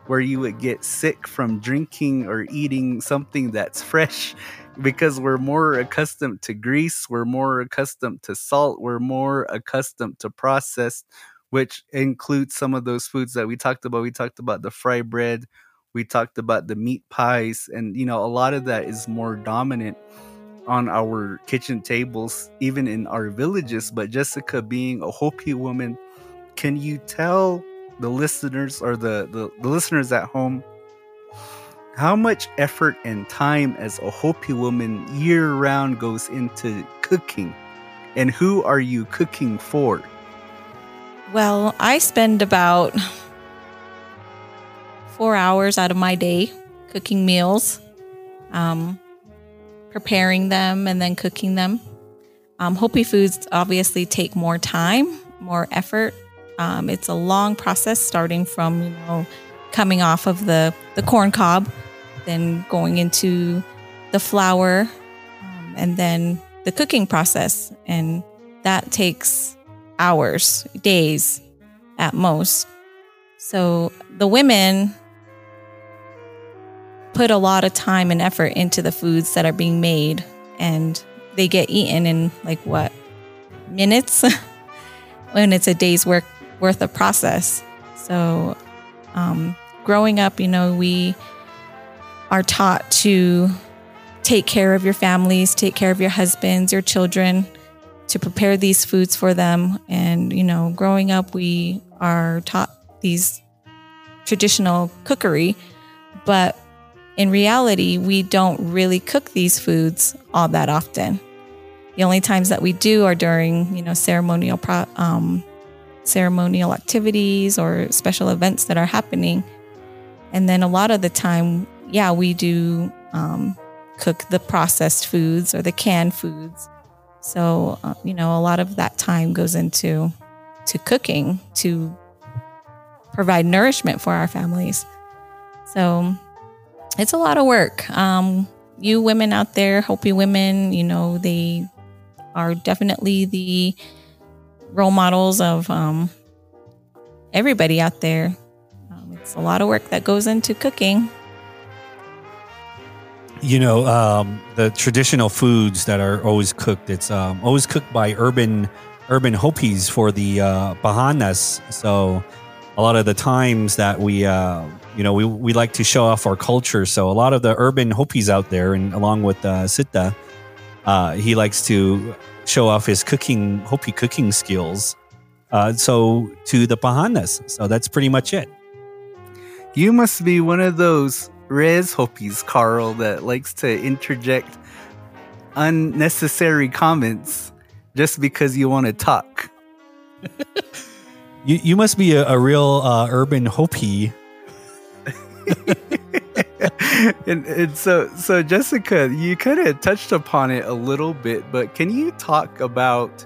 where 0.06 0.20
you 0.20 0.40
would 0.40 0.58
get 0.58 0.84
sick 0.84 1.28
from 1.28 1.60
drinking 1.60 2.26
or 2.26 2.46
eating 2.50 3.00
something 3.00 3.52
that's 3.52 3.82
fresh 3.82 4.34
because 4.82 5.20
we're 5.20 5.38
more 5.38 5.74
accustomed 5.74 6.42
to 6.42 6.54
grease, 6.54 7.08
we're 7.08 7.24
more 7.24 7.60
accustomed 7.60 8.22
to 8.24 8.34
salt, 8.34 8.80
we're 8.80 8.98
more 8.98 9.46
accustomed 9.50 10.18
to 10.18 10.30
processed, 10.30 11.06
which 11.50 11.84
includes 11.92 12.54
some 12.54 12.74
of 12.74 12.84
those 12.84 13.06
foods 13.06 13.34
that 13.34 13.46
we 13.46 13.56
talked 13.56 13.84
about. 13.84 14.02
We 14.02 14.10
talked 14.10 14.38
about 14.38 14.62
the 14.62 14.70
fry 14.70 15.02
bread, 15.02 15.44
we 15.92 16.04
talked 16.04 16.38
about 16.38 16.66
the 16.66 16.76
meat 16.76 17.02
pies, 17.10 17.68
and 17.72 17.96
you 17.96 18.06
know, 18.06 18.24
a 18.24 18.26
lot 18.26 18.54
of 18.54 18.64
that 18.64 18.84
is 18.84 19.06
more 19.06 19.36
dominant 19.36 19.96
on 20.70 20.88
our 20.88 21.40
kitchen 21.46 21.82
tables, 21.82 22.48
even 22.60 22.86
in 22.86 23.08
our 23.08 23.28
villages. 23.28 23.90
But 23.90 24.10
Jessica, 24.10 24.62
being 24.62 25.02
a 25.02 25.10
Hopi 25.10 25.52
woman, 25.52 25.98
can 26.54 26.76
you 26.76 26.98
tell 26.98 27.64
the 27.98 28.08
listeners 28.08 28.80
or 28.80 28.96
the, 28.96 29.28
the, 29.32 29.50
the 29.60 29.68
listeners 29.68 30.12
at 30.12 30.26
home 30.26 30.62
how 31.96 32.14
much 32.14 32.48
effort 32.56 32.94
and 33.04 33.28
time 33.28 33.74
as 33.78 33.98
a 33.98 34.10
Hopi 34.10 34.52
woman 34.52 35.04
year 35.20 35.54
round 35.54 35.98
goes 35.98 36.28
into 36.28 36.86
cooking? 37.02 37.52
And 38.14 38.30
who 38.30 38.62
are 38.62 38.80
you 38.80 39.06
cooking 39.06 39.58
for? 39.58 40.00
Well, 41.32 41.74
I 41.80 41.98
spend 41.98 42.42
about 42.42 42.94
four 45.16 45.34
hours 45.34 45.78
out 45.78 45.90
of 45.90 45.96
my 45.96 46.14
day 46.14 46.52
cooking 46.90 47.26
meals, 47.26 47.80
um, 48.52 48.99
preparing 49.90 50.48
them, 50.48 50.86
and 50.86 51.00
then 51.00 51.16
cooking 51.16 51.54
them. 51.54 51.80
Um, 52.58 52.76
Hopi 52.76 53.04
foods 53.04 53.46
obviously 53.52 54.06
take 54.06 54.36
more 54.36 54.58
time, 54.58 55.18
more 55.40 55.66
effort. 55.72 56.14
Um, 56.58 56.90
it's 56.90 57.08
a 57.08 57.14
long 57.14 57.56
process, 57.56 57.98
starting 57.98 58.44
from 58.44 58.82
you 58.82 58.90
know 58.90 59.26
coming 59.72 60.02
off 60.02 60.26
of 60.26 60.46
the 60.46 60.74
the 60.94 61.02
corn 61.02 61.32
cob, 61.32 61.70
then 62.26 62.64
going 62.68 62.98
into 62.98 63.62
the 64.12 64.20
flour, 64.20 64.88
um, 65.42 65.74
and 65.76 65.96
then 65.96 66.40
the 66.64 66.72
cooking 66.72 67.06
process, 67.06 67.72
and 67.86 68.22
that 68.62 68.90
takes 68.90 69.56
hours, 69.98 70.66
days 70.82 71.40
at 71.98 72.14
most. 72.14 72.66
So 73.38 73.92
the 74.18 74.26
women 74.26 74.94
put 77.14 77.30
a 77.30 77.36
lot 77.36 77.64
of 77.64 77.74
time 77.74 78.10
and 78.10 78.22
effort 78.22 78.52
into 78.54 78.82
the 78.82 78.92
foods 78.92 79.34
that 79.34 79.44
are 79.44 79.52
being 79.52 79.80
made 79.80 80.24
and 80.58 81.02
they 81.36 81.48
get 81.48 81.70
eaten 81.70 82.06
in 82.06 82.30
like 82.44 82.58
what 82.60 82.92
minutes 83.68 84.24
when 85.32 85.52
it's 85.52 85.68
a 85.68 85.74
day's 85.74 86.04
work 86.04 86.24
worth 86.60 86.82
of 86.82 86.92
process. 86.92 87.62
So 87.96 88.56
um, 89.14 89.56
growing 89.84 90.20
up, 90.20 90.40
you 90.40 90.48
know, 90.48 90.74
we 90.74 91.14
are 92.30 92.42
taught 92.42 92.88
to 92.90 93.48
take 94.22 94.46
care 94.46 94.74
of 94.74 94.84
your 94.84 94.94
families, 94.94 95.54
take 95.54 95.74
care 95.74 95.90
of 95.90 96.00
your 96.00 96.10
husbands, 96.10 96.72
your 96.72 96.82
children, 96.82 97.46
to 98.08 98.18
prepare 98.18 98.56
these 98.56 98.84
foods 98.84 99.16
for 99.16 99.34
them. 99.34 99.78
And, 99.88 100.32
you 100.32 100.44
know, 100.44 100.72
growing 100.74 101.10
up, 101.10 101.34
we 101.34 101.80
are 102.00 102.40
taught 102.42 102.70
these 103.00 103.40
traditional 104.26 104.90
cookery, 105.04 105.56
but 106.24 106.56
in 107.20 107.28
reality, 107.28 107.98
we 107.98 108.22
don't 108.22 108.72
really 108.72 108.98
cook 108.98 109.32
these 109.32 109.58
foods 109.58 110.16
all 110.32 110.48
that 110.48 110.70
often. 110.70 111.20
The 111.96 112.04
only 112.04 112.22
times 112.22 112.48
that 112.48 112.62
we 112.62 112.72
do 112.72 113.04
are 113.04 113.14
during, 113.14 113.76
you 113.76 113.82
know, 113.82 113.92
ceremonial 113.92 114.56
pro- 114.56 114.86
um, 114.96 115.44
ceremonial 116.02 116.72
activities 116.72 117.58
or 117.58 117.92
special 117.92 118.30
events 118.30 118.64
that 118.64 118.78
are 118.78 118.86
happening. 118.86 119.44
And 120.32 120.48
then 120.48 120.62
a 120.62 120.66
lot 120.66 120.90
of 120.90 121.02
the 121.02 121.10
time, 121.10 121.66
yeah, 121.90 122.10
we 122.10 122.32
do 122.32 122.90
um, 123.12 123.54
cook 123.98 124.24
the 124.30 124.40
processed 124.40 125.06
foods 125.06 125.54
or 125.54 125.60
the 125.60 125.72
canned 125.72 126.14
foods. 126.14 126.70
So, 127.20 127.78
uh, 127.84 127.92
you 128.02 128.14
know, 128.14 128.38
a 128.38 128.40
lot 128.40 128.60
of 128.60 128.76
that 128.76 128.96
time 128.96 129.34
goes 129.34 129.54
into 129.54 130.10
to 130.64 130.78
cooking 130.78 131.38
to 131.56 131.94
provide 133.12 133.44
nourishment 133.44 134.00
for 134.00 134.14
our 134.14 134.26
families. 134.26 134.86
So, 135.74 136.16
it's 136.98 137.12
a 137.12 137.18
lot 137.18 137.38
of 137.38 137.46
work. 137.46 137.88
Um, 137.90 138.48
you 138.78 139.00
women 139.00 139.32
out 139.32 139.54
there, 139.54 139.80
Hopi 139.80 140.12
women, 140.12 140.72
you 140.72 140.84
know, 140.84 141.18
they 141.18 141.66
are 142.34 142.54
definitely 142.54 143.24
the 143.26 143.74
role 144.72 144.90
models 144.90 145.40
of 145.40 145.68
um, 145.68 146.10
everybody 147.32 147.80
out 147.80 148.00
there. 148.00 148.36
Um, 148.90 149.18
it's 149.20 149.34
a 149.34 149.40
lot 149.40 149.62
of 149.62 149.68
work 149.68 149.88
that 149.90 150.04
goes 150.04 150.26
into 150.26 150.54
cooking. 150.54 151.10
You 153.42 153.58
know, 153.58 153.86
um, 153.86 154.40
the 154.54 154.70
traditional 154.70 155.28
foods 155.28 155.86
that 155.86 155.98
are 156.00 156.22
always 156.24 156.52
cooked. 156.52 156.90
It's 156.90 157.10
um, 157.10 157.40
always 157.42 157.66
cooked 157.66 157.90
by 157.92 158.14
urban 158.14 158.68
urban 159.10 159.34
Hopis 159.34 159.88
for 159.88 160.12
the 160.12 160.40
uh, 160.40 160.74
Bahanas. 160.82 161.60
So 161.72 162.22
a 162.76 162.82
lot 162.82 162.96
of 162.96 163.04
the 163.04 163.14
times 163.14 163.76
that 163.76 163.98
we, 163.98 164.24
uh, 164.24 164.64
you 165.00 165.04
know, 165.04 165.14
we, 165.14 165.24
we 165.24 165.54
like 165.54 165.72
to 165.72 165.82
show 165.82 166.04
off 166.04 166.26
our 166.26 166.36
culture. 166.36 166.84
So 166.84 167.10
a 167.10 167.16
lot 167.16 167.32
of 167.32 167.40
the 167.40 167.54
urban 167.56 167.90
Hopis 167.90 168.28
out 168.28 168.50
there, 168.50 168.74
and 168.74 168.92
along 168.92 169.22
with 169.22 169.42
uh, 169.46 169.66
Sita, 169.66 170.14
uh, 170.84 171.12
he 171.12 171.34
likes 171.34 171.64
to 171.68 172.14
show 172.44 172.68
off 172.68 172.84
his 172.84 173.02
cooking, 173.02 173.60
Hopi 173.60 173.92
cooking 173.92 174.30
skills. 174.30 174.96
Uh, 175.52 175.72
so 175.72 176.30
to 176.44 176.66
the 176.66 176.76
Pahanas. 176.76 177.48
So 177.48 177.66
that's 177.66 177.88
pretty 177.88 178.10
much 178.10 178.34
it. 178.34 178.46
You 179.72 179.90
must 179.90 180.22
be 180.22 180.38
one 180.38 180.60
of 180.60 180.76
those 180.76 181.30
res 181.48 181.94
Hopis, 181.94 182.42
Carl, 182.42 182.92
that 182.94 183.22
likes 183.22 183.54
to 183.54 183.82
interject 183.82 184.58
unnecessary 185.56 186.68
comments 186.68 187.54
just 187.96 188.20
because 188.20 188.54
you 188.54 188.68
want 188.68 188.84
to 188.84 188.92
talk. 188.92 189.50
you 191.46 191.58
you 191.62 191.74
must 191.74 191.96
be 191.96 192.12
a, 192.12 192.28
a 192.28 192.38
real 192.38 192.82
uh, 192.84 193.08
urban 193.08 193.46
Hopi. 193.46 194.12
And, 197.26 197.46
and 197.46 197.76
so 197.76 198.08
so 198.16 198.42
Jessica, 198.42 199.08
you 199.12 199.36
kind 199.36 199.60
of 199.60 199.80
touched 199.80 200.12
upon 200.12 200.50
it 200.50 200.64
a 200.64 200.72
little 200.74 201.14
bit, 201.14 201.50
but 201.52 201.74
can 201.74 201.90
you 201.90 202.10
talk 202.12 202.60
about 202.60 203.24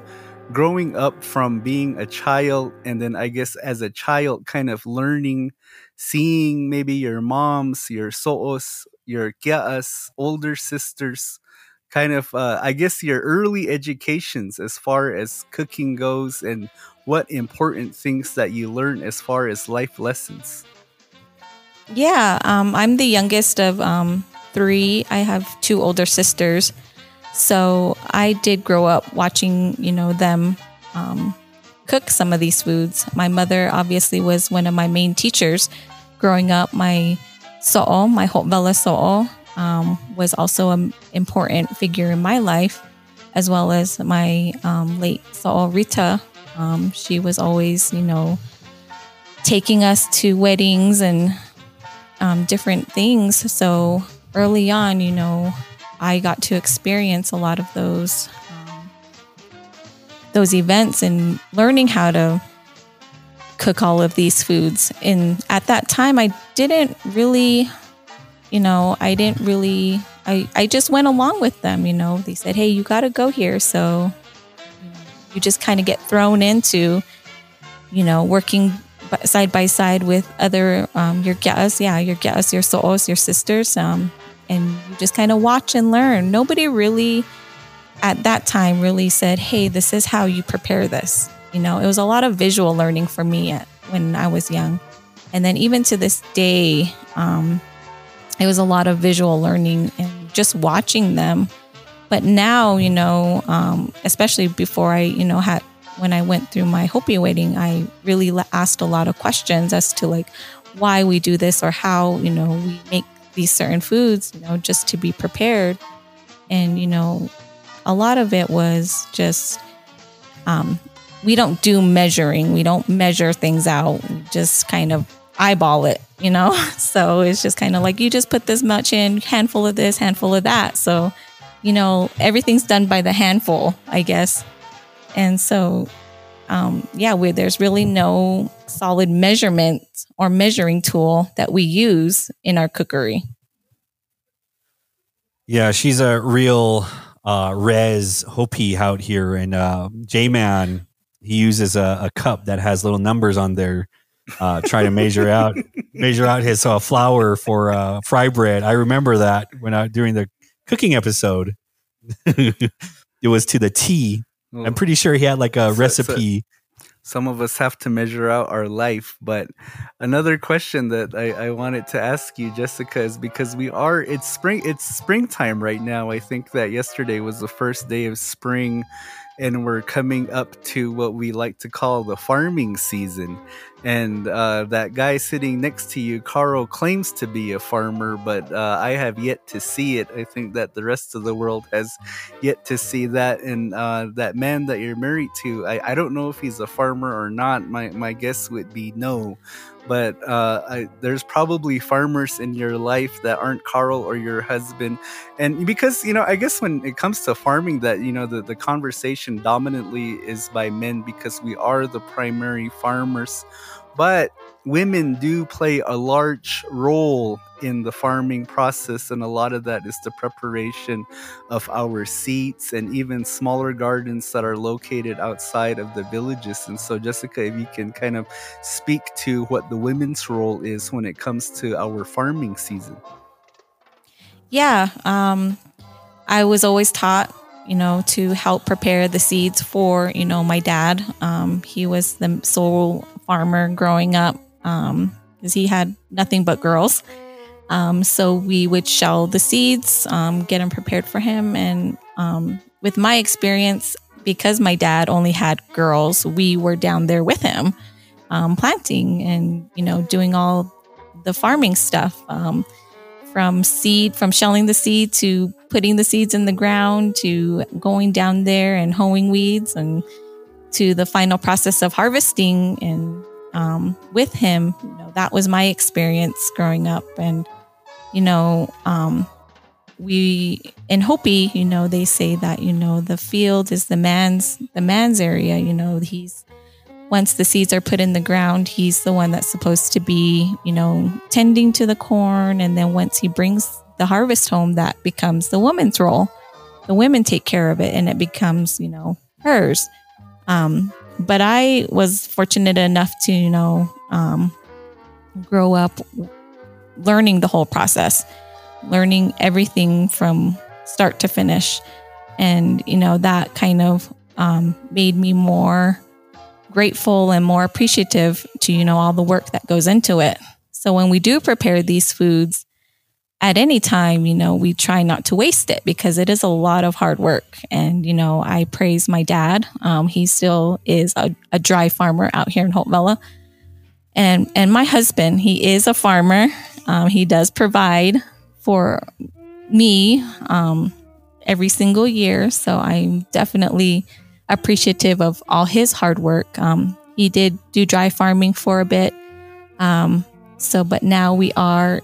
growing 0.52 0.96
up 0.96 1.24
from 1.24 1.60
being 1.60 1.98
a 1.98 2.06
child 2.06 2.72
and 2.84 3.00
then 3.00 3.16
I 3.16 3.28
guess 3.28 3.56
as 3.56 3.80
a 3.80 3.90
child 3.90 4.46
kind 4.46 4.70
of 4.70 4.84
learning 4.86 5.52
seeing 5.96 6.68
maybe 6.70 6.94
your 6.94 7.20
moms, 7.20 7.86
your 7.90 8.10
soos, 8.10 8.86
your 9.06 9.32
kias, 9.44 10.10
older 10.18 10.56
sisters 10.56 11.40
kind 11.90 12.12
of 12.12 12.34
uh, 12.34 12.58
i 12.62 12.72
guess 12.72 13.02
your 13.02 13.20
early 13.20 13.68
educations 13.68 14.58
as 14.58 14.78
far 14.78 15.14
as 15.14 15.44
cooking 15.50 15.94
goes 15.94 16.42
and 16.42 16.68
what 17.04 17.30
important 17.30 17.94
things 17.94 18.34
that 18.34 18.52
you 18.52 18.70
learn 18.70 19.02
as 19.02 19.20
far 19.20 19.46
as 19.48 19.68
life 19.68 19.98
lessons 19.98 20.64
yeah 21.92 22.38
um, 22.44 22.74
i'm 22.74 22.96
the 22.96 23.04
youngest 23.06 23.60
of 23.60 23.80
um, 23.80 24.24
three. 24.54 25.04
I 25.10 25.18
have 25.18 25.60
two 25.60 25.82
older 25.82 26.06
sisters. 26.06 26.72
So 27.34 27.98
i 28.10 28.32
did 28.32 28.64
grow 28.64 28.86
up 28.86 29.12
watching 29.12 29.74
you 29.78 29.92
know 29.92 30.14
them 30.14 30.56
um, 30.94 31.34
cook 31.86 32.08
some 32.08 32.32
of 32.32 32.40
these 32.40 32.62
foods. 32.62 33.04
My 33.14 33.28
mother 33.28 33.68
obviously 33.70 34.20
was 34.20 34.50
one 34.50 34.66
of 34.66 34.72
my 34.72 34.86
main 34.86 35.14
teachers 35.14 35.68
growing 36.18 36.50
up. 36.50 36.72
My 36.72 37.18
so'o 37.60 38.06
my 38.06 38.26
hopvela 38.26 38.74
so'o 38.74 39.28
um, 39.56 39.98
was 40.16 40.32
also 40.34 40.70
an 40.70 40.94
important 41.12 41.76
figure 41.76 42.10
in 42.12 42.22
my 42.22 42.38
life, 42.38 42.80
as 43.34 43.50
well 43.50 43.72
as 43.72 43.98
my 43.98 44.52
um, 44.62 45.00
late 45.00 45.22
Saul 45.34 45.68
Rita. 45.68 46.22
Um, 46.56 46.92
she 46.92 47.18
was 47.18 47.40
always, 47.40 47.92
you 47.92 48.02
know, 48.02 48.38
taking 49.42 49.82
us 49.82 50.06
to 50.20 50.36
weddings 50.36 51.02
and 51.02 51.34
um, 52.20 52.44
different 52.44 52.90
things. 52.90 53.50
So 53.50 54.04
early 54.34 54.70
on, 54.70 55.00
you 55.00 55.12
know, 55.12 55.52
I 56.00 56.18
got 56.18 56.42
to 56.42 56.54
experience 56.56 57.30
a 57.30 57.36
lot 57.36 57.58
of 57.58 57.72
those 57.74 58.28
um, 58.50 58.90
those 60.32 60.54
events 60.54 61.02
and 61.02 61.38
learning 61.52 61.88
how 61.88 62.10
to 62.10 62.42
cook 63.58 63.82
all 63.82 64.02
of 64.02 64.14
these 64.14 64.42
foods. 64.42 64.92
And 65.00 65.44
at 65.48 65.66
that 65.66 65.88
time, 65.88 66.18
I 66.18 66.34
didn't 66.54 66.96
really 67.04 67.68
you 68.54 68.60
know, 68.60 68.96
I 69.00 69.16
didn't 69.16 69.40
really, 69.40 70.00
I, 70.26 70.48
I 70.54 70.68
just 70.68 70.88
went 70.88 71.08
along 71.08 71.40
with 71.40 71.60
them, 71.62 71.86
you 71.86 71.92
know. 71.92 72.18
They 72.18 72.36
said, 72.36 72.54
hey, 72.54 72.68
you 72.68 72.84
got 72.84 73.00
to 73.00 73.10
go 73.10 73.28
here. 73.28 73.58
So 73.58 74.12
you 75.34 75.40
just 75.40 75.60
kind 75.60 75.80
of 75.80 75.86
get 75.86 76.00
thrown 76.00 76.40
into, 76.40 77.02
you 77.90 78.04
know, 78.04 78.22
working 78.22 78.72
side 79.24 79.52
by 79.52 79.66
side 79.66 80.02
with 80.02 80.30
other, 80.38 80.88
um, 80.94 81.22
your 81.22 81.34
guests, 81.34 81.80
yeah, 81.80 81.98
your 81.98 82.16
guests, 82.16 82.52
your 82.52 82.62
soos, 82.62 83.08
your 83.08 83.16
sisters. 83.16 83.76
Um, 83.76 84.10
and 84.48 84.70
you 84.70 84.96
just 84.98 85.14
kind 85.14 85.32
of 85.32 85.40
watch 85.40 85.74
and 85.74 85.90
learn. 85.90 86.30
Nobody 86.30 86.68
really, 86.68 87.24
at 88.02 88.22
that 88.24 88.46
time, 88.46 88.80
really 88.80 89.08
said, 89.08 89.38
hey, 89.38 89.68
this 89.68 89.92
is 89.92 90.06
how 90.06 90.26
you 90.26 90.42
prepare 90.42 90.86
this. 90.88 91.30
You 91.52 91.60
know, 91.60 91.78
it 91.78 91.86
was 91.86 91.98
a 91.98 92.04
lot 92.04 92.24
of 92.24 92.36
visual 92.36 92.76
learning 92.76 93.06
for 93.06 93.24
me 93.24 93.52
at, 93.52 93.66
when 93.90 94.14
I 94.16 94.26
was 94.28 94.50
young. 94.50 94.80
And 95.32 95.44
then 95.44 95.56
even 95.56 95.82
to 95.84 95.96
this 95.96 96.22
day, 96.34 96.92
um, 97.16 97.60
it 98.38 98.46
was 98.46 98.58
a 98.58 98.64
lot 98.64 98.86
of 98.86 98.98
visual 98.98 99.40
learning 99.40 99.92
and 99.98 100.32
just 100.34 100.54
watching 100.54 101.14
them. 101.14 101.48
But 102.08 102.22
now, 102.22 102.76
you 102.76 102.90
know, 102.90 103.42
um, 103.48 103.92
especially 104.04 104.48
before 104.48 104.92
I, 104.92 105.00
you 105.00 105.24
know, 105.24 105.40
had 105.40 105.62
when 105.98 106.12
I 106.12 106.22
went 106.22 106.50
through 106.50 106.66
my 106.66 106.86
Hopi 106.86 107.18
wedding, 107.18 107.56
I 107.56 107.86
really 108.02 108.30
asked 108.52 108.80
a 108.80 108.86
lot 108.86 109.08
of 109.08 109.18
questions 109.18 109.72
as 109.72 109.92
to 109.94 110.06
like 110.06 110.28
why 110.78 111.04
we 111.04 111.20
do 111.20 111.36
this 111.36 111.62
or 111.62 111.70
how, 111.70 112.18
you 112.18 112.30
know, 112.30 112.52
we 112.52 112.80
make 112.90 113.04
these 113.34 113.50
certain 113.50 113.80
foods, 113.80 114.32
you 114.34 114.40
know, 114.40 114.56
just 114.56 114.88
to 114.88 114.96
be 114.96 115.12
prepared. 115.12 115.78
And, 116.50 116.78
you 116.78 116.86
know, 116.86 117.30
a 117.86 117.94
lot 117.94 118.18
of 118.18 118.32
it 118.32 118.50
was 118.50 119.06
just, 119.12 119.60
um, 120.46 120.78
we 121.22 121.34
don't 121.34 121.60
do 121.62 121.80
measuring, 121.80 122.52
we 122.52 122.62
don't 122.62 122.88
measure 122.88 123.32
things 123.32 123.66
out, 123.66 124.08
we 124.10 124.22
just 124.30 124.68
kind 124.68 124.92
of 124.92 125.06
eyeball 125.38 125.86
it, 125.86 126.00
you 126.18 126.30
know? 126.30 126.52
So 126.78 127.22
it's 127.22 127.42
just 127.42 127.56
kind 127.56 127.74
of 127.74 127.82
like 127.82 127.98
you 127.98 128.08
just 128.08 128.30
put 128.30 128.46
this 128.46 128.62
much 128.62 128.92
in, 128.92 129.20
handful 129.20 129.66
of 129.66 129.74
this, 129.74 129.98
handful 129.98 130.34
of 130.34 130.44
that. 130.44 130.76
So, 130.76 131.12
you 131.62 131.72
know, 131.72 132.08
everything's 132.20 132.62
done 132.62 132.86
by 132.86 133.02
the 133.02 133.12
handful, 133.12 133.74
I 133.88 134.02
guess. 134.02 134.44
And 135.14 135.40
so, 135.40 135.88
um, 136.48 136.86
yeah, 136.94 137.14
where 137.14 137.32
there's 137.32 137.60
really 137.60 137.84
no 137.84 138.50
solid 138.66 139.08
measurement 139.08 139.82
or 140.18 140.28
measuring 140.28 140.82
tool 140.82 141.30
that 141.36 141.52
we 141.52 141.62
use 141.62 142.30
in 142.42 142.58
our 142.58 142.68
cookery. 142.68 143.22
Yeah, 145.46 145.72
she's 145.72 146.00
a 146.00 146.20
real 146.20 146.86
uh, 147.24 147.52
res 147.56 148.22
Hopi 148.22 148.76
out 148.76 149.00
here. 149.00 149.34
And 149.34 149.54
uh, 149.54 149.88
J 150.06 150.28
Man, 150.28 150.86
he 151.20 151.36
uses 151.36 151.76
a, 151.76 151.98
a 152.02 152.10
cup 152.14 152.46
that 152.46 152.58
has 152.58 152.84
little 152.84 152.98
numbers 152.98 153.36
on 153.36 153.54
there 153.54 153.88
uh, 154.40 154.60
trying 154.62 154.84
to 154.84 154.90
measure 154.90 155.28
out 155.28 155.56
measure 155.94 156.26
out 156.26 156.42
his 156.42 156.64
uh, 156.64 156.78
flour 156.78 157.36
for 157.36 157.72
uh, 157.72 158.00
fry 158.04 158.28
bread. 158.28 158.62
I 158.62 158.72
remember 158.72 159.18
that 159.18 159.48
when 159.60 159.74
I 159.74 159.88
during 159.88 160.14
the 160.14 160.28
cooking 160.66 160.94
episode, 160.94 161.54
it 162.26 163.28
was 163.28 163.46
to 163.46 163.58
the 163.58 163.70
T. 163.70 164.22
am 164.54 164.74
pretty 164.74 164.94
sure 164.94 165.14
he 165.14 165.24
had 165.24 165.38
like 165.38 165.56
a 165.56 165.74
so, 165.74 165.80
recipe. 165.80 166.44
So 166.78 166.86
some 167.06 167.28
of 167.28 167.42
us 167.42 167.58
have 167.58 167.76
to 167.78 167.90
measure 167.90 168.30
out 168.30 168.48
our 168.48 168.66
life, 168.66 169.18
but 169.20 169.48
another 170.00 170.38
question 170.38 170.88
that 170.88 171.14
I, 171.14 171.32
I 171.32 171.50
wanted 171.50 171.86
to 171.88 172.00
ask 172.00 172.38
you, 172.38 172.50
Jessica, 172.52 173.02
is 173.02 173.18
because 173.18 173.54
we 173.54 173.68
are 173.68 174.02
it's 174.02 174.26
spring 174.26 174.62
it's 174.64 174.84
springtime 174.84 175.62
right 175.62 175.82
now. 175.82 176.10
I 176.10 176.18
think 176.18 176.52
that 176.52 176.70
yesterday 176.70 177.20
was 177.20 177.40
the 177.40 177.48
first 177.48 177.90
day 177.90 178.06
of 178.06 178.18
spring 178.18 178.84
and 179.38 179.66
we're 179.66 179.82
coming 179.82 180.30
up 180.30 180.62
to 180.64 180.92
what 180.92 181.12
we 181.14 181.32
like 181.32 181.58
to 181.58 181.68
call 181.68 182.04
the 182.04 182.16
farming 182.16 182.78
season. 182.78 183.38
And 183.84 184.26
uh, 184.26 184.64
that 184.70 184.94
guy 184.94 185.18
sitting 185.18 185.60
next 185.60 185.90
to 185.90 186.00
you, 186.00 186.22
Carl, 186.22 186.66
claims 186.66 187.12
to 187.12 187.26
be 187.26 187.52
a 187.52 187.58
farmer, 187.58 188.16
but 188.16 188.50
uh, 188.50 188.78
I 188.80 188.92
have 188.92 189.18
yet 189.18 189.46
to 189.48 189.60
see 189.60 189.98
it. 189.98 190.08
I 190.16 190.24
think 190.24 190.54
that 190.54 190.72
the 190.72 190.82
rest 190.82 191.14
of 191.14 191.24
the 191.24 191.34
world 191.34 191.64
has 191.70 191.92
yet 192.40 192.64
to 192.66 192.78
see 192.78 193.06
that. 193.06 193.40
And 193.42 193.74
uh, 193.74 194.08
that 194.14 194.36
man 194.36 194.66
that 194.66 194.80
you're 194.80 194.96
married 194.96 195.30
to, 195.42 195.66
I, 195.66 195.92
I 195.92 195.94
don't 195.94 196.14
know 196.14 196.30
if 196.30 196.40
he's 196.40 196.60
a 196.60 196.66
farmer 196.66 197.14
or 197.14 197.28
not. 197.28 197.68
My, 197.68 197.90
my 197.90 198.14
guess 198.14 198.50
would 198.50 198.72
be 198.72 198.92
no 198.96 199.36
but 199.86 200.16
uh, 200.26 200.62
I, 200.68 200.88
there's 201.00 201.22
probably 201.22 201.78
farmers 201.78 202.38
in 202.38 202.54
your 202.54 202.78
life 202.78 203.20
that 203.22 203.38
aren't 203.38 203.64
Carl 203.64 204.00
or 204.00 204.16
your 204.16 204.40
husband. 204.40 204.98
And 205.38 205.66
because, 205.66 206.04
you 206.04 206.12
know, 206.12 206.24
I 206.26 206.36
guess 206.36 206.60
when 206.60 206.84
it 206.84 206.96
comes 206.96 207.20
to 207.22 207.34
farming, 207.34 207.80
that, 207.80 208.00
you 208.00 208.12
know, 208.12 208.26
the, 208.26 208.42
the 208.42 208.54
conversation 208.54 209.36
dominantly 209.38 210.12
is 210.12 210.48
by 210.48 210.70
men 210.70 211.02
because 211.02 211.42
we 211.42 211.56
are 211.56 211.86
the 211.86 212.00
primary 212.00 212.68
farmers. 212.68 213.44
But 213.96 214.32
women 214.64 215.14
do 215.14 215.44
play 215.44 215.80
a 215.80 215.96
large 215.96 216.64
role 216.70 217.38
in 217.62 217.82
the 217.82 217.92
farming 217.92 218.46
process, 218.46 219.10
and 219.10 219.22
a 219.22 219.26
lot 219.26 219.52
of 219.52 219.64
that 219.64 219.86
is 219.86 219.96
the 220.04 220.10
preparation 220.12 221.04
of 221.50 221.68
our 221.70 222.04
seeds 222.04 222.72
and 222.72 222.94
even 222.94 223.24
smaller 223.24 223.72
gardens 223.72 224.32
that 224.32 224.44
are 224.44 224.56
located 224.56 225.18
outside 225.18 225.78
of 225.78 225.92
the 225.94 226.02
villages. 226.04 226.66
And 226.66 226.78
so, 226.78 226.98
Jessica, 226.98 227.44
if 227.44 227.58
you 227.58 227.66
can 227.74 227.92
kind 227.92 228.16
of 228.16 228.26
speak 228.62 229.02
to 229.16 229.44
what 229.46 229.70
the 229.70 229.76
women's 229.76 230.28
role 230.28 230.62
is 230.62 230.92
when 230.92 231.04
it 231.04 231.18
comes 231.18 231.50
to 231.60 231.76
our 231.76 232.04
farming 232.04 232.56
season. 232.56 232.96
Yeah, 234.50 234.90
um, 235.04 235.56
I 236.28 236.44
was 236.44 236.64
always 236.64 236.92
taught 236.92 237.34
you 237.66 237.74
know, 237.74 238.02
to 238.06 238.30
help 238.34 238.66
prepare 238.66 239.08
the 239.08 239.18
seeds 239.18 239.62
for, 239.62 240.12
you 240.14 240.24
know, 240.24 240.44
my 240.44 240.60
dad. 240.60 241.02
Um, 241.20 241.62
he 241.62 241.86
was 241.86 242.16
the 242.16 242.40
sole 242.42 243.08
farmer 243.26 243.68
growing 243.74 244.16
up 244.16 244.36
because 244.62 244.90
um, 244.90 245.12
he 245.52 245.66
had 245.66 245.94
nothing 246.10 246.44
but 246.44 246.60
girls. 246.60 247.02
Um, 247.70 248.04
so 248.04 248.34
we 248.34 248.66
would 248.66 248.86
shell 248.88 249.26
the 249.26 249.38
seeds, 249.38 250.06
um, 250.10 250.44
get 250.44 250.58
them 250.58 250.70
prepared 250.70 251.06
for 251.06 251.20
him. 251.20 251.56
And 251.56 251.98
um, 252.16 252.60
with 252.82 252.96
my 252.96 253.16
experience, 253.16 253.96
because 254.24 254.60
my 254.60 254.74
dad 254.74 255.08
only 255.08 255.32
had 255.32 255.60
girls, 255.72 256.24
we 256.26 256.56
were 256.56 256.76
down 256.76 257.06
there 257.06 257.24
with 257.24 257.42
him. 257.42 257.74
um, 258.30 258.56
planting 258.56 259.22
and 259.22 259.70
you 259.74 259.84
know 259.84 260.02
doing 260.02 260.34
all 260.34 260.72
the 261.24 261.34
farming 261.34 261.76
stuff 261.76 262.22
um, 262.28 262.64
from 263.32 263.64
seed 263.64 264.16
from 264.16 264.30
shelling 264.30 264.66
the 264.66 264.74
seed 264.74 265.12
to 265.12 265.52
putting 265.70 265.96
the 265.96 266.04
seeds 266.04 266.34
in 266.34 266.44
the 266.44 266.52
ground 266.52 267.16
to 267.16 267.64
going 267.78 268.12
down 268.12 268.44
there 268.44 268.76
and 268.76 268.94
hoeing 268.94 269.30
weeds 269.30 269.76
and 269.76 270.02
to 270.74 270.94
the 270.94 271.06
final 271.06 271.38
process 271.38 271.82
of 271.82 271.92
harvesting 271.92 272.78
and 272.82 273.24
um, 273.54 273.96
with 274.12 274.32
him 274.32 274.74
you 274.82 274.90
know 274.98 275.12
that 275.14 275.32
was 275.32 275.48
my 275.48 275.64
experience 275.64 276.50
growing 276.56 276.88
up 276.88 277.04
and 277.18 277.46
you 278.12 278.20
know 278.20 278.72
um, 278.84 279.26
we 279.98 280.60
in 280.88 281.00
Hopi, 281.00 281.50
you 281.54 281.64
know, 281.64 281.88
they 281.88 282.04
say 282.04 282.36
that 282.36 282.60
you 282.60 282.72
know 282.72 283.00
the 283.00 283.16
field 283.16 283.72
is 283.72 283.86
the 283.86 283.96
man's 283.96 284.58
the 284.74 284.80
man's 284.80 285.20
area. 285.20 285.58
You 285.58 285.72
know, 285.72 285.98
he's 285.98 286.44
once 287.10 287.34
the 287.34 287.44
seeds 287.44 287.72
are 287.72 287.80
put 287.80 288.00
in 288.00 288.12
the 288.12 288.20
ground, 288.20 288.68
he's 288.68 289.04
the 289.04 289.12
one 289.12 289.30
that's 289.30 289.50
supposed 289.50 289.92
to 289.92 290.00
be, 290.00 290.52
you 290.64 290.72
know, 290.72 291.12
tending 291.30 291.72
to 291.74 291.86
the 291.86 291.96
corn, 291.96 292.60
and 292.60 292.76
then 292.76 292.92
once 292.92 293.18
he 293.18 293.28
brings 293.28 293.82
the 293.98 294.06
harvest 294.06 294.48
home, 294.48 294.74
that 294.74 295.00
becomes 295.02 295.48
the 295.48 295.58
woman's 295.58 296.00
role. 296.00 296.28
The 296.86 296.94
women 296.94 297.24
take 297.24 297.44
care 297.44 297.70
of 297.70 297.80
it, 297.80 297.94
and 297.94 298.08
it 298.08 298.18
becomes, 298.18 298.80
you 298.80 298.88
know, 298.88 299.16
hers. 299.40 299.88
Um, 300.46 300.92
but 301.18 301.40
I 301.40 301.86
was 301.90 302.26
fortunate 302.26 302.78
enough 302.78 303.12
to, 303.24 303.32
you 303.32 303.50
know, 303.50 303.92
um, 304.10 304.52
grow 305.44 305.74
up 305.74 306.00
learning 306.96 307.40
the 307.40 307.46
whole 307.48 307.66
process 307.66 308.24
learning 308.90 309.32
everything 309.40 310.08
from 310.08 310.56
start 310.84 311.20
to 311.20 311.28
finish. 311.28 311.80
And, 312.38 312.82
you 312.86 312.96
know, 312.96 313.18
that 313.18 313.54
kind 313.54 313.80
of 313.80 314.12
um, 314.36 314.74
made 314.90 315.16
me 315.16 315.32
more 315.32 316.00
grateful 316.70 317.30
and 317.30 317.44
more 317.44 317.64
appreciative 317.64 318.46
to, 318.60 318.72
you 318.72 318.84
know, 318.84 318.96
all 318.96 319.12
the 319.12 319.22
work 319.22 319.50
that 319.52 319.66
goes 319.66 319.86
into 319.86 320.20
it. 320.20 320.38
So 320.72 320.92
when 320.92 321.08
we 321.08 321.20
do 321.20 321.40
prepare 321.40 321.82
these 321.82 322.12
foods 322.12 322.66
at 323.44 323.58
any 323.58 323.78
time, 323.78 324.24
you 324.24 324.34
know, 324.34 324.54
we 324.54 324.72
try 324.72 325.02
not 325.02 325.26
to 325.26 325.34
waste 325.34 325.68
it 325.68 325.84
because 325.84 326.16
it 326.16 326.30
is 326.30 326.42
a 326.42 326.48
lot 326.48 326.82
of 326.82 326.94
hard 326.94 327.18
work. 327.18 327.58
And, 327.70 328.06
you 328.06 328.14
know, 328.14 328.42
I 328.42 328.64
praise 328.64 329.06
my 329.06 329.22
dad. 329.22 329.66
Um, 329.82 330.08
he 330.08 330.24
still 330.24 330.80
is 330.86 331.12
a, 331.14 331.36
a, 331.52 331.58
dry 331.58 331.90
farmer 331.90 332.30
out 332.32 332.48
here 332.48 332.64
in 332.64 332.72
Valley. 332.72 333.16
And, 334.16 334.50
and 334.56 334.72
my 334.72 334.84
husband, 334.84 335.42
he 335.42 335.74
is 335.74 335.86
a 335.86 335.92
farmer. 335.92 336.46
Um, 336.86 337.08
he 337.08 337.26
does 337.26 337.50
provide 337.50 338.16
for 338.60 339.02
me 339.68 340.24
um, 340.46 340.90
every 341.42 341.68
single 341.68 342.08
year. 342.08 342.50
So 342.50 342.78
I'm 342.78 343.26
definitely 343.30 344.06
appreciative 344.48 345.20
of 345.20 345.42
all 345.48 345.66
his 345.66 345.92
hard 345.92 346.18
work. 346.18 346.58
Um, 346.58 346.96
he 347.14 347.28
did 347.28 347.58
do 347.72 347.84
dry 347.84 348.08
farming 348.08 348.54
for 348.54 348.80
a 348.80 348.86
bit. 348.86 349.12
Um, 349.78 350.24
so, 350.56 350.82
but 350.82 351.02
now 351.02 351.34
we 351.34 351.52
are 351.52 352.00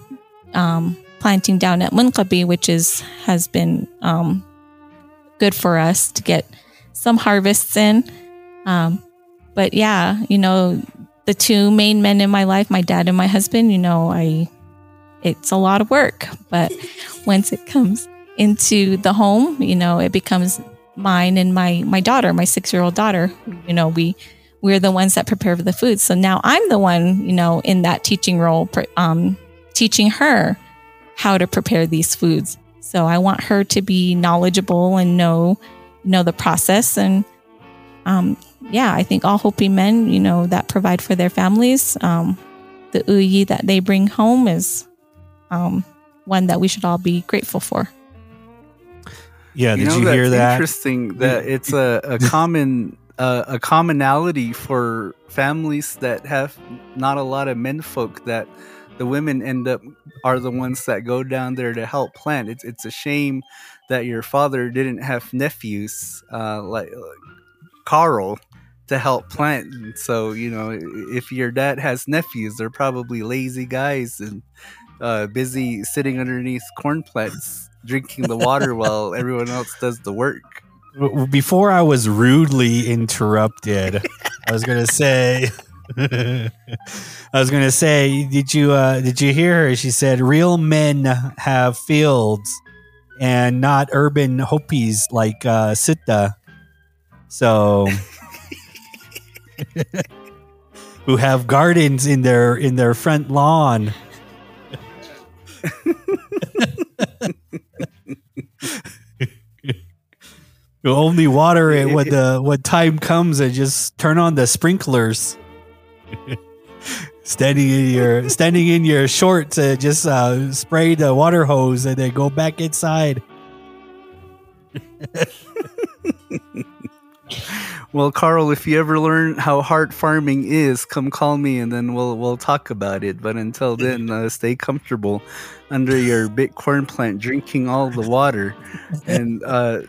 um, 0.53 0.99
planting 1.21 1.59
down 1.59 1.83
at 1.83 1.93
Moenkopi, 1.93 2.45
which 2.45 2.69
is 2.69 3.01
has 3.25 3.47
been 3.47 3.87
um, 4.03 4.45
good 5.39 5.55
for 5.55 5.79
us 5.79 6.11
to 6.13 6.23
get 6.23 6.47
some 6.93 7.17
harvests 7.17 7.77
in. 7.77 8.05
Um, 8.67 9.03
but 9.55 9.75
yeah, 9.75 10.23
you 10.29 10.39
know, 10.39 10.83
the 11.27 11.35
two 11.35 11.71
main 11.71 12.03
men 12.03 12.21
in 12.21 12.31
my 12.31 12.45
life, 12.45 12.71
my 12.71 12.83
dad 12.83 13.09
and 13.09 13.17
my 13.17 13.27
husband, 13.27 13.71
you 13.71 13.79
know, 13.79 14.11
I 14.11 14.49
it's 15.23 15.51
a 15.51 15.57
lot 15.57 15.81
of 15.81 15.91
work, 15.91 16.27
but 16.49 16.73
once 17.27 17.53
it 17.53 17.67
comes 17.67 18.09
into 18.37 18.97
the 18.97 19.13
home, 19.13 19.63
you 19.63 19.77
know, 19.77 20.01
it 20.01 20.13
becomes 20.13 20.61
mine 20.97 21.39
and 21.39 21.55
my 21.55 21.83
my 21.87 22.01
daughter, 22.01 22.33
my 22.33 22.45
6-year-old 22.45 22.95
daughter. 22.95 23.33
You 23.67 23.75
know, 23.75 23.89
we 23.89 24.17
we're 24.63 24.81
the 24.81 24.91
ones 24.91 25.15
that 25.15 25.27
prepare 25.27 25.57
for 25.57 25.63
the 25.63 25.73
food. 25.73 26.01
So 26.01 26.15
now 26.15 26.41
I'm 26.45 26.69
the 26.69 26.79
one, 26.79 27.27
you 27.27 27.33
know, 27.33 27.61
in 27.61 27.83
that 27.83 28.05
teaching 28.05 28.39
role 28.39 28.69
um 28.97 29.37
teaching 29.75 30.11
her 30.11 30.57
how 31.21 31.37
to 31.37 31.47
prepare 31.47 31.87
these 31.87 32.15
foods. 32.15 32.57
So 32.81 33.07
I 33.07 33.19
want 33.19 33.45
her 33.45 33.63
to 33.65 33.83
be 33.83 34.15
knowledgeable 34.15 34.97
and 34.97 35.17
know 35.17 35.59
know 36.03 36.23
the 36.23 36.33
process 36.33 36.97
and 36.97 37.25
um 38.07 38.39
yeah, 38.71 38.95
I 38.95 39.03
think 39.03 39.25
all 39.25 39.39
Hopi 39.39 39.69
men, 39.69 40.11
you 40.11 40.21
know, 40.21 40.47
that 40.47 40.69
provide 40.69 41.03
for 41.03 41.15
their 41.15 41.31
families, 41.31 41.97
um, 42.03 42.39
the 42.93 43.01
uyi 43.05 43.47
that 43.47 43.67
they 43.67 43.81
bring 43.81 44.07
home 44.07 44.47
is 44.49 44.87
um, 45.51 45.85
one 46.25 46.47
that 46.47 46.61
we 46.61 46.69
should 46.69 46.85
all 46.85 46.99
be 46.99 47.23
grateful 47.23 47.61
for. 47.61 47.89
Yeah, 49.55 49.75
did 49.75 49.83
you, 49.83 49.89
know, 49.89 49.99
you 49.99 50.09
hear 50.09 50.31
that? 50.31 50.53
Interesting 50.53 51.19
that 51.19 51.47
it's 51.47 51.73
a, 51.73 52.01
a 52.05 52.19
common 52.31 52.97
uh, 53.19 53.45
a 53.49 53.59
commonality 53.59 54.53
for 54.53 55.15
families 55.29 55.97
that 55.97 56.25
have 56.27 56.57
not 56.97 57.19
a 57.19 57.23
lot 57.23 57.49
of 57.49 57.57
men 57.57 57.81
folk 57.81 58.25
that 58.25 58.47
the 59.01 59.07
women 59.07 59.41
end 59.41 59.67
up 59.67 59.81
are 60.25 60.39
the 60.39 60.51
ones 60.51 60.85
that 60.85 61.05
go 61.05 61.25
down 61.25 61.55
there 61.55 61.73
to 61.73 61.87
help 61.87 62.13
plant. 62.13 62.51
It's 62.51 62.65
it's 62.65 62.85
a 62.85 62.91
shame 62.91 63.43
that 63.89 64.05
your 64.05 64.21
father 64.21 64.69
didn't 64.69 64.99
have 64.99 65.33
nephews 65.33 66.23
uh, 66.31 66.63
like, 66.63 66.91
like 66.95 67.37
Carl 67.87 68.39
to 68.89 68.99
help 68.99 69.31
plant. 69.31 69.73
And 69.73 69.99
so 69.99 70.33
you 70.33 70.51
know, 70.51 70.79
if 71.17 71.33
your 71.33 71.51
dad 71.51 71.79
has 71.79 72.07
nephews, 72.07 72.57
they're 72.59 72.69
probably 72.69 73.23
lazy 73.23 73.65
guys 73.65 74.21
and 74.21 74.43
uh, 75.01 75.29
busy 75.29 75.83
sitting 75.83 76.21
underneath 76.21 76.63
corn 76.77 77.03
plants 77.03 77.71
drinking 77.87 78.29
the 78.29 78.37
water 78.37 78.75
while 78.83 79.15
everyone 79.15 79.49
else 79.49 79.75
does 79.81 79.99
the 80.01 80.13
work. 80.13 80.63
Before 81.31 81.73
I 81.73 81.81
was 81.81 82.07
rudely 82.07 82.87
interrupted, 82.87 84.05
I 84.47 84.53
was 84.53 84.63
gonna 84.63 84.87
say. 84.87 85.49
I 85.99 86.51
was 87.33 87.51
gonna 87.51 87.71
say, 87.71 88.27
did 88.27 88.55
you 88.55 88.73
uh, 88.73 89.01
did 89.01 89.21
you 89.21 89.33
hear 89.33 89.69
her? 89.69 89.77
She 89.77 89.91
said, 89.91 90.21
"Real 90.21 90.59
men 90.59 91.05
have 91.39 91.79
fields, 91.79 92.51
and 93.21 93.61
not 93.61 93.89
urban 93.93 94.39
hopis 94.39 95.09
like 95.11 95.45
uh, 95.45 95.75
Sita." 95.75 96.37
So, 97.29 97.89
who 101.07 101.17
have 101.17 101.47
gardens 101.47 102.07
in 102.07 102.23
their 102.23 102.57
in 102.57 102.77
their 102.77 102.95
front 102.95 103.31
lawn 103.31 103.93
you 109.63 109.75
only 110.87 111.27
water 111.27 111.71
it 111.71 111.91
when 111.91 112.09
the 112.09 112.41
when 112.43 112.63
time 112.63 112.99
comes 112.99 113.41
and 113.41 113.53
just 113.53 113.97
turn 113.99 114.19
on 114.19 114.35
the 114.35 114.47
sprinklers. 114.47 115.37
Standing 117.25 117.71
in 117.71 117.91
your 117.91 118.29
standing 118.29 118.69
in 118.69 118.85
your 118.85 119.09
shorts 119.09 119.59
and 119.59 119.81
just 119.81 120.07
uh, 120.07 120.53
spray 120.53 120.95
the 120.95 121.15
water 121.15 121.45
hose 121.45 121.87
and 121.87 121.97
then 121.97 122.11
go 122.11 122.31
back 122.31 122.61
inside. 122.61 123.23
well, 127.93 128.13
Carl, 128.13 128.51
if 128.51 128.67
you 128.67 128.79
ever 128.79 128.99
learn 128.99 129.37
how 129.37 129.63
hard 129.63 129.95
farming 129.95 130.45
is, 130.45 130.85
come 130.85 131.11
call 131.11 131.39
me 131.39 131.59
and 131.59 131.73
then 131.73 131.95
we'll 131.95 132.17
we'll 132.17 132.37
talk 132.37 132.71
about 132.71 133.05
it. 133.05 133.21
But 133.21 133.37
until 133.37 133.77
then, 133.77 134.11
uh, 134.11 134.29
stay 134.29 134.57
comfortable 134.57 135.23
under 135.71 135.97
your 135.97 136.29
big 136.29 136.55
corn 136.55 136.87
plant, 136.87 137.21
drinking 137.21 137.69
all 137.69 137.91
the 137.91 138.09
water, 138.09 138.55
and 139.07 139.43
uh, 139.45 139.83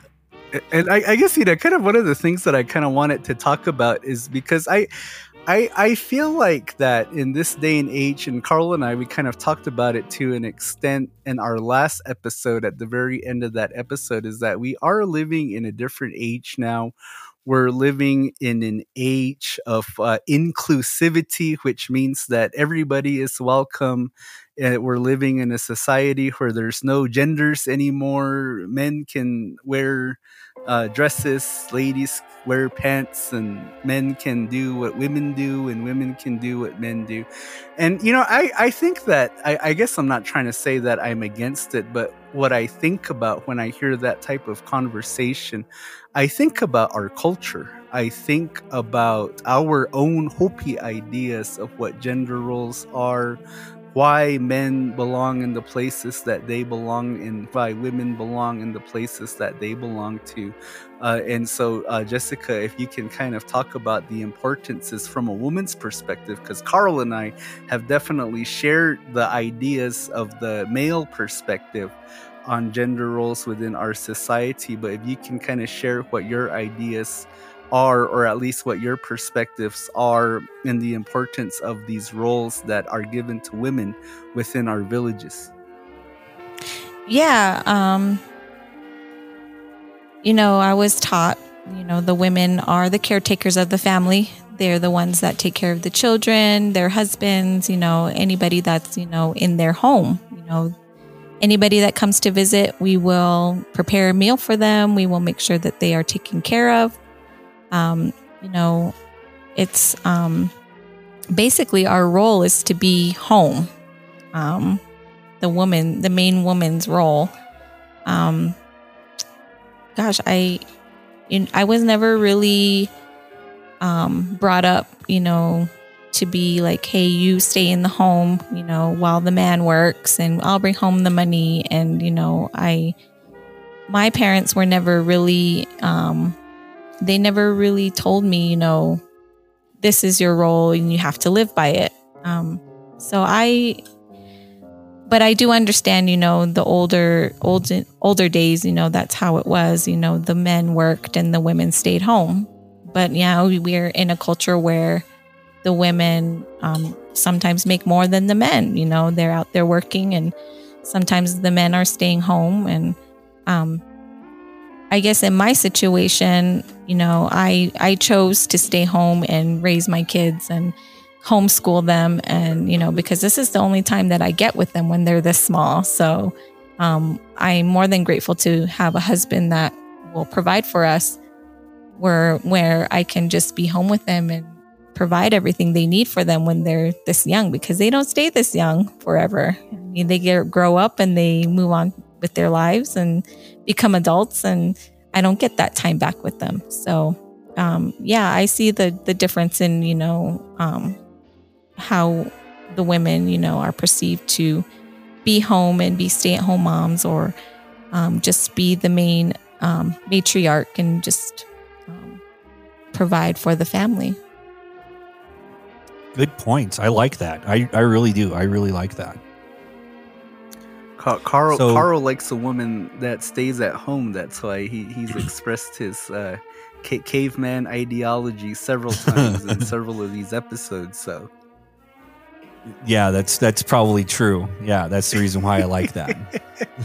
and 0.71 0.89
I, 0.89 1.11
I 1.11 1.15
guess 1.15 1.37
you 1.37 1.45
know, 1.45 1.55
kind 1.55 1.75
of 1.75 1.83
one 1.83 1.95
of 1.95 2.05
the 2.05 2.15
things 2.15 2.43
that 2.43 2.55
I 2.55 2.63
kind 2.63 2.85
of 2.85 2.91
wanted 2.91 3.23
to 3.25 3.35
talk 3.35 3.67
about 3.67 4.03
is 4.03 4.27
because 4.27 4.67
I. 4.67 4.87
I, 5.47 5.69
I 5.75 5.95
feel 5.95 6.31
like 6.31 6.77
that 6.77 7.11
in 7.11 7.33
this 7.33 7.55
day 7.55 7.79
and 7.79 7.89
age, 7.89 8.27
and 8.27 8.43
Carl 8.43 8.73
and 8.73 8.85
I, 8.85 8.95
we 8.95 9.05
kind 9.05 9.27
of 9.27 9.37
talked 9.37 9.67
about 9.67 9.95
it 9.95 10.09
to 10.11 10.33
an 10.33 10.45
extent 10.45 11.09
in 11.25 11.39
our 11.39 11.59
last 11.59 12.01
episode 12.05 12.63
at 12.63 12.77
the 12.77 12.85
very 12.85 13.25
end 13.25 13.43
of 13.43 13.53
that 13.53 13.71
episode, 13.75 14.25
is 14.25 14.39
that 14.39 14.59
we 14.59 14.77
are 14.81 15.05
living 15.05 15.51
in 15.51 15.65
a 15.65 15.71
different 15.71 16.13
age 16.17 16.55
now 16.57 16.91
we're 17.45 17.69
living 17.71 18.33
in 18.39 18.61
an 18.61 18.83
age 18.95 19.59
of 19.65 19.87
uh, 19.99 20.19
inclusivity, 20.29 21.57
which 21.63 21.89
means 21.89 22.27
that 22.27 22.51
everybody 22.55 23.19
is 23.19 23.41
welcome. 23.41 24.11
Uh, 24.63 24.79
we're 24.79 24.99
living 24.99 25.39
in 25.39 25.51
a 25.51 25.57
society 25.57 26.29
where 26.29 26.51
there's 26.51 26.83
no 26.83 27.07
genders 27.07 27.67
anymore. 27.67 28.61
Men 28.67 29.05
can 29.11 29.55
wear 29.65 30.19
uh, 30.67 30.87
dresses, 30.87 31.67
ladies 31.71 32.21
wear 32.45 32.69
pants, 32.69 33.33
and 33.33 33.61
men 33.83 34.15
can 34.15 34.47
do 34.47 34.75
what 34.75 34.97
women 34.97 35.33
do, 35.33 35.69
and 35.69 35.83
women 35.83 36.15
can 36.15 36.37
do 36.37 36.59
what 36.59 36.79
men 36.79 37.05
do. 37.05 37.23
And, 37.77 38.01
you 38.01 38.11
know, 38.11 38.25
I, 38.27 38.51
I 38.57 38.71
think 38.71 39.05
that, 39.05 39.31
I, 39.45 39.59
I 39.61 39.73
guess 39.73 39.97
I'm 39.97 40.07
not 40.07 40.25
trying 40.25 40.45
to 40.45 40.53
say 40.53 40.79
that 40.79 40.99
I'm 40.99 41.23
against 41.23 41.75
it, 41.75 41.93
but 41.93 42.13
what 42.33 42.51
I 42.51 42.65
think 42.65 43.09
about 43.09 43.47
when 43.47 43.59
I 43.59 43.69
hear 43.69 43.95
that 43.97 44.21
type 44.21 44.47
of 44.47 44.65
conversation, 44.65 45.65
I 46.15 46.27
think 46.27 46.61
about 46.61 46.93
our 46.95 47.09
culture. 47.09 47.69
I 47.91 48.09
think 48.09 48.61
about 48.71 49.41
our 49.45 49.89
own 49.93 50.27
Hopi 50.27 50.79
ideas 50.79 51.59
of 51.59 51.77
what 51.77 51.99
gender 51.99 52.39
roles 52.39 52.87
are, 52.93 53.37
why 53.93 54.37
men 54.37 54.95
belong 54.95 55.41
in 55.41 55.53
the 55.53 55.61
places 55.61 56.23
that 56.23 56.47
they 56.47 56.63
belong 56.63 57.21
in, 57.21 57.47
why 57.51 57.73
women 57.73 58.15
belong 58.15 58.61
in 58.61 58.71
the 58.71 58.79
places 58.79 59.35
that 59.35 59.59
they 59.59 59.73
belong 59.73 60.19
to. 60.19 60.53
Uh, 61.01 61.19
and 61.27 61.49
so, 61.49 61.83
uh, 61.85 62.03
Jessica, 62.03 62.61
if 62.61 62.79
you 62.79 62.87
can 62.87 63.09
kind 63.09 63.35
of 63.35 63.45
talk 63.47 63.75
about 63.75 64.07
the 64.07 64.21
importances 64.21 65.07
from 65.07 65.27
a 65.27 65.33
woman's 65.33 65.75
perspective, 65.75 66.39
because 66.39 66.61
Carl 66.61 67.01
and 67.01 67.13
I 67.13 67.33
have 67.69 67.87
definitely 67.87 68.45
shared 68.45 68.99
the 69.13 69.27
ideas 69.27 70.09
of 70.09 70.39
the 70.39 70.65
male 70.69 71.05
perspective 71.05 71.91
on 72.45 72.71
gender 72.71 73.09
roles 73.11 73.45
within 73.45 73.75
our 73.75 73.93
society. 73.93 74.75
But 74.75 74.91
if 74.91 75.05
you 75.05 75.17
can 75.17 75.37
kind 75.37 75.61
of 75.61 75.69
share 75.69 76.03
what 76.03 76.25
your 76.25 76.51
ideas 76.51 77.27
are, 77.71 78.05
or 78.05 78.25
at 78.25 78.37
least 78.37 78.65
what 78.65 78.79
your 78.81 78.97
perspectives 78.97 79.89
are 79.95 80.41
in 80.65 80.79
the 80.79 80.93
importance 80.93 81.59
of 81.59 81.85
these 81.87 82.13
roles 82.13 82.61
that 82.63 82.87
are 82.89 83.03
given 83.03 83.39
to 83.41 83.55
women 83.55 83.95
within 84.35 84.67
our 84.67 84.81
villages. 84.81 85.51
Yeah. 87.07 87.63
Um, 87.65 88.19
you 90.23 90.33
know, 90.33 90.59
I 90.59 90.73
was 90.73 90.99
taught, 90.99 91.37
you 91.75 91.83
know, 91.83 92.01
the 92.01 92.15
women 92.15 92.59
are 92.59 92.89
the 92.89 92.99
caretakers 92.99 93.57
of 93.57 93.69
the 93.69 93.77
family. 93.77 94.29
They're 94.57 94.79
the 94.79 94.91
ones 94.91 95.21
that 95.21 95.39
take 95.39 95.55
care 95.55 95.71
of 95.71 95.81
the 95.81 95.89
children, 95.89 96.73
their 96.73 96.89
husbands, 96.89 97.69
you 97.69 97.77
know, 97.77 98.05
anybody 98.05 98.61
that's, 98.61 98.97
you 98.97 99.07
know, 99.07 99.33
in 99.33 99.57
their 99.57 99.73
home. 99.73 100.19
You 100.35 100.43
know, 100.43 100.75
anybody 101.41 101.79
that 101.79 101.95
comes 101.95 102.19
to 102.19 102.31
visit, 102.31 102.75
we 102.79 102.97
will 102.97 103.65
prepare 103.73 104.09
a 104.09 104.13
meal 104.13 104.37
for 104.37 104.55
them. 104.55 104.93
We 104.93 105.07
will 105.07 105.19
make 105.19 105.39
sure 105.39 105.57
that 105.57 105.79
they 105.79 105.95
are 105.95 106.03
taken 106.03 106.41
care 106.43 106.71
of. 106.83 106.97
Um, 107.71 108.13
you 108.41 108.49
know, 108.49 108.93
it's 109.55 109.95
um, 110.05 110.49
basically 111.33 111.85
our 111.85 112.07
role 112.07 112.43
is 112.43 112.63
to 112.63 112.73
be 112.73 113.11
home. 113.13 113.67
Um, 114.33 114.79
the 115.39 115.49
woman, 115.49 116.01
the 116.01 116.09
main 116.09 116.43
woman's 116.43 116.87
role. 116.87 117.29
Um, 118.05 118.55
gosh, 119.95 120.19
I, 120.25 120.59
I 121.53 121.63
was 121.63 121.83
never 121.83 122.17
really 122.17 122.89
um, 123.81 124.35
brought 124.39 124.65
up, 124.65 124.87
you 125.07 125.19
know, 125.19 125.67
to 126.13 126.25
be 126.25 126.61
like, 126.61 126.85
hey, 126.85 127.05
you 127.05 127.39
stay 127.39 127.69
in 127.69 127.81
the 127.81 127.89
home, 127.89 128.39
you 128.53 128.63
know, 128.63 128.93
while 128.93 129.21
the 129.21 129.31
man 129.31 129.63
works, 129.63 130.19
and 130.19 130.41
I'll 130.41 130.59
bring 130.59 130.73
home 130.73 131.03
the 131.03 131.09
money. 131.09 131.65
And 131.71 132.01
you 132.01 132.11
know, 132.11 132.49
I, 132.53 132.95
my 133.89 134.09
parents 134.09 134.55
were 134.55 134.65
never 134.65 135.01
really 135.01 135.67
um, 135.81 136.35
they 137.01 137.17
never 137.17 137.53
really 137.53 137.91
told 137.91 138.23
me, 138.23 138.49
you 138.49 138.57
know, 138.57 139.01
this 139.81 140.03
is 140.03 140.21
your 140.21 140.35
role 140.35 140.71
and 140.71 140.91
you 140.91 140.97
have 140.99 141.17
to 141.19 141.29
live 141.29 141.53
by 141.55 141.67
it. 141.67 141.91
Um, 142.23 142.61
so 142.97 143.23
I, 143.25 143.81
but 145.07 145.21
I 145.21 145.33
do 145.33 145.51
understand, 145.51 146.09
you 146.09 146.17
know, 146.17 146.45
the 146.45 146.63
older, 146.63 147.33
old, 147.41 147.69
older 148.01 148.29
days, 148.29 148.63
you 148.63 148.71
know, 148.71 148.89
that's 148.89 149.15
how 149.15 149.37
it 149.37 149.45
was. 149.45 149.87
You 149.87 149.97
know, 149.97 150.17
the 150.17 150.35
men 150.35 150.73
worked 150.73 151.17
and 151.17 151.33
the 151.33 151.39
women 151.39 151.71
stayed 151.71 152.01
home. 152.01 152.47
But 152.93 153.11
yeah, 153.11 153.43
we're 153.43 153.87
in 153.87 154.09
a 154.09 154.17
culture 154.17 154.57
where 154.57 155.03
the 155.63 155.73
women 155.73 156.45
um, 156.61 156.95
sometimes 157.13 157.65
make 157.65 157.85
more 157.85 158.07
than 158.07 158.27
the 158.27 158.35
men. 158.35 158.77
You 158.77 158.85
know, 158.85 159.11
they're 159.11 159.31
out 159.31 159.53
there 159.53 159.65
working, 159.65 160.13
and 160.13 160.33
sometimes 160.83 161.41
the 161.41 161.51
men 161.51 161.73
are 161.73 161.85
staying 161.85 162.21
home. 162.21 162.67
And 162.67 162.95
um, 163.47 163.81
I 164.91 164.99
guess 164.99 165.23
in 165.23 165.33
my 165.33 165.53
situation, 165.53 166.63
you 166.85 166.95
know, 166.95 167.29
I 167.31 167.71
I 167.79 167.95
chose 167.95 168.45
to 168.47 168.57
stay 168.57 168.83
home 168.83 169.23
and 169.29 169.63
raise 169.63 169.87
my 169.87 170.03
kids 170.03 170.49
and 170.49 170.73
homeschool 171.23 171.85
them 171.85 172.19
and 172.23 172.71
you 172.71 172.77
know 172.77 172.91
because 172.91 173.21
this 173.21 173.37
is 173.37 173.51
the 173.51 173.59
only 173.59 173.83
time 173.83 174.09
that 174.09 174.23
I 174.23 174.31
get 174.31 174.55
with 174.55 174.73
them 174.73 174.89
when 174.89 175.05
they're 175.05 175.21
this 175.21 175.39
small. 175.39 175.83
So 175.83 176.35
um, 176.79 177.19
I'm 177.37 177.67
more 177.67 177.87
than 177.87 178.03
grateful 178.03 178.35
to 178.35 178.65
have 178.65 178.95
a 178.95 178.99
husband 178.99 179.51
that 179.51 179.73
will 180.13 180.25
provide 180.25 180.65
for 180.65 180.83
us 180.83 181.17
where 181.97 182.37
where 182.39 182.87
I 182.91 183.03
can 183.03 183.29
just 183.29 183.55
be 183.55 183.67
home 183.67 183.87
with 183.87 184.05
them 184.05 184.29
and 184.29 184.45
provide 184.93 185.33
everything 185.33 185.71
they 185.71 185.87
need 185.87 186.07
for 186.09 186.25
them 186.25 186.45
when 186.45 186.63
they're 186.63 186.91
this 187.05 187.25
young 187.25 187.49
because 187.49 187.77
they 187.77 187.89
don't 187.89 188.05
stay 188.05 188.29
this 188.29 188.53
young 188.53 188.89
forever. 188.99 189.57
I 189.71 189.75
mean, 189.75 190.07
they 190.07 190.19
get 190.19 190.51
grow 190.51 190.75
up 190.75 190.99
and 190.99 191.17
they 191.17 191.45
move 191.47 191.71
on 191.71 191.93
with 192.19 192.33
their 192.33 192.49
lives 192.49 192.97
and 192.97 193.25
become 193.65 193.95
adults 193.95 194.43
and 194.43 194.77
I 195.13 195.21
don't 195.21 195.39
get 195.39 195.57
that 195.57 195.75
time 195.75 195.97
back 195.97 196.23
with 196.23 196.39
them. 196.39 196.61
So 196.69 197.17
um, 197.57 197.93
yeah, 197.99 198.31
I 198.31 198.45
see 198.45 198.71
the 198.71 198.97
the 199.05 199.13
difference 199.13 199.61
in 199.61 199.83
you 199.83 199.95
know 199.95 200.43
um, 200.57 200.95
how 201.77 202.31
the 202.75 202.83
women 202.83 203.27
you 203.27 203.37
know 203.37 203.57
are 203.57 203.71
perceived 203.71 204.27
to 204.29 204.63
be 205.23 205.39
home 205.39 205.81
and 205.81 205.97
be 205.97 206.09
stay 206.09 206.35
at 206.35 206.41
home 206.41 206.63
moms 206.63 207.05
or 207.05 207.33
um, 207.91 208.21
just 208.21 208.55
be 208.55 208.75
the 208.75 208.89
main 208.89 209.33
um, 209.61 209.95
matriarch 210.09 210.67
and 210.77 211.03
just 211.03 211.45
um, 211.87 212.21
provide 212.93 213.37
for 213.37 213.55
the 213.55 213.65
family. 213.65 214.15
Good 216.15 216.35
points. 216.37 216.79
I 216.79 216.87
like 216.89 217.17
that. 217.17 217.41
I, 217.47 217.69
I 217.71 217.79
really 217.79 218.11
do. 218.11 218.33
I 218.33 218.43
really 218.43 218.71
like 218.71 218.95
that. 218.95 219.17
Carl 221.01 221.57
so, 221.57 221.73
Carl 221.73 221.99
likes 221.99 222.29
a 222.31 222.35
woman 222.35 222.91
that 222.99 223.23
stays 223.23 223.59
at 223.59 223.73
home. 223.73 224.11
That's 224.11 224.43
why 224.43 224.67
he, 224.67 224.83
he's 224.83 225.15
expressed 225.15 225.75
his 225.77 226.09
uh, 226.11 226.37
ca- 226.83 226.99
caveman 226.99 227.67
ideology 227.67 228.53
several 228.53 228.93
times 229.07 229.45
in 229.45 229.61
several 229.61 230.01
of 230.01 230.13
these 230.13 230.31
episodes. 230.31 230.99
So, 230.99 231.29
yeah, 232.85 233.09
that's 233.09 233.39
that's 233.39 233.63
probably 233.63 234.03
true. 234.03 234.47
Yeah, 234.63 234.87
that's 234.87 235.09
the 235.09 235.19
reason 235.19 235.41
why 235.41 235.61
I 235.61 235.63
like 235.63 235.93
that. 235.93 236.15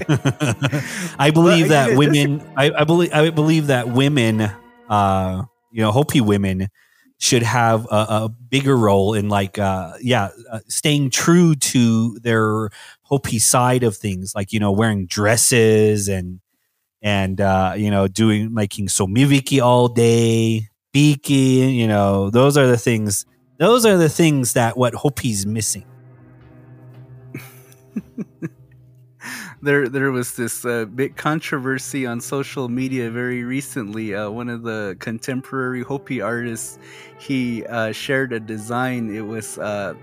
I 1.18 1.30
believe 1.30 1.68
well, 1.68 1.88
that 1.88 1.98
women. 1.98 2.42
I, 2.56 2.70
I, 2.70 2.84
believe 2.84 3.12
I 3.12 3.30
believe 3.30 3.66
that 3.66 3.88
women. 3.88 4.50
Uh, 4.88 5.42
you 5.70 5.82
know, 5.82 5.92
Hopi 5.92 6.22
women 6.22 6.68
should 7.18 7.42
have 7.42 7.86
a, 7.86 8.06
a 8.08 8.28
bigger 8.28 8.76
role 8.76 9.14
in 9.14 9.28
like 9.28 9.58
uh, 9.58 9.92
yeah 10.00 10.30
uh, 10.50 10.60
staying 10.68 11.10
true 11.10 11.54
to 11.54 12.18
their 12.20 12.70
Hopi 13.08 13.38
side 13.38 13.84
of 13.84 13.96
things, 13.96 14.32
like 14.34 14.52
you 14.52 14.58
know 14.58 14.72
wearing 14.72 15.06
dresses 15.06 16.08
and 16.08 16.40
and 17.02 17.40
uh, 17.40 17.74
you 17.76 17.90
know 17.90 18.08
doing 18.08 18.52
making 18.52 18.88
somiviki 18.88 19.62
all 19.62 19.88
day, 19.88 20.68
biki. 20.92 21.74
You 21.74 21.86
know 21.86 22.30
those 22.30 22.56
are 22.56 22.66
the 22.66 22.76
things. 22.76 23.24
Those 23.58 23.86
are 23.86 23.96
the 23.96 24.08
things 24.08 24.54
that 24.54 24.76
what 24.76 24.94
Hopi's 24.94 25.46
missing. 25.46 25.86
there 29.62 29.88
there 29.88 30.10
was 30.10 30.34
this 30.34 30.64
uh, 30.64 30.84
big 30.86 31.16
controversy 31.16 32.06
on 32.06 32.20
social 32.20 32.68
media 32.68 33.10
very 33.10 33.44
recently. 33.44 34.14
Uh, 34.14 34.30
one 34.30 34.48
of 34.48 34.62
the 34.62 34.96
contemporary 34.98 35.82
Hopi 35.82 36.20
artists 36.20 36.78
he 37.18 37.64
uh, 37.66 37.92
shared 37.92 38.32
a 38.32 38.40
design. 38.40 39.14
It 39.14 39.26
was 39.26 39.58
uh, 39.58 39.94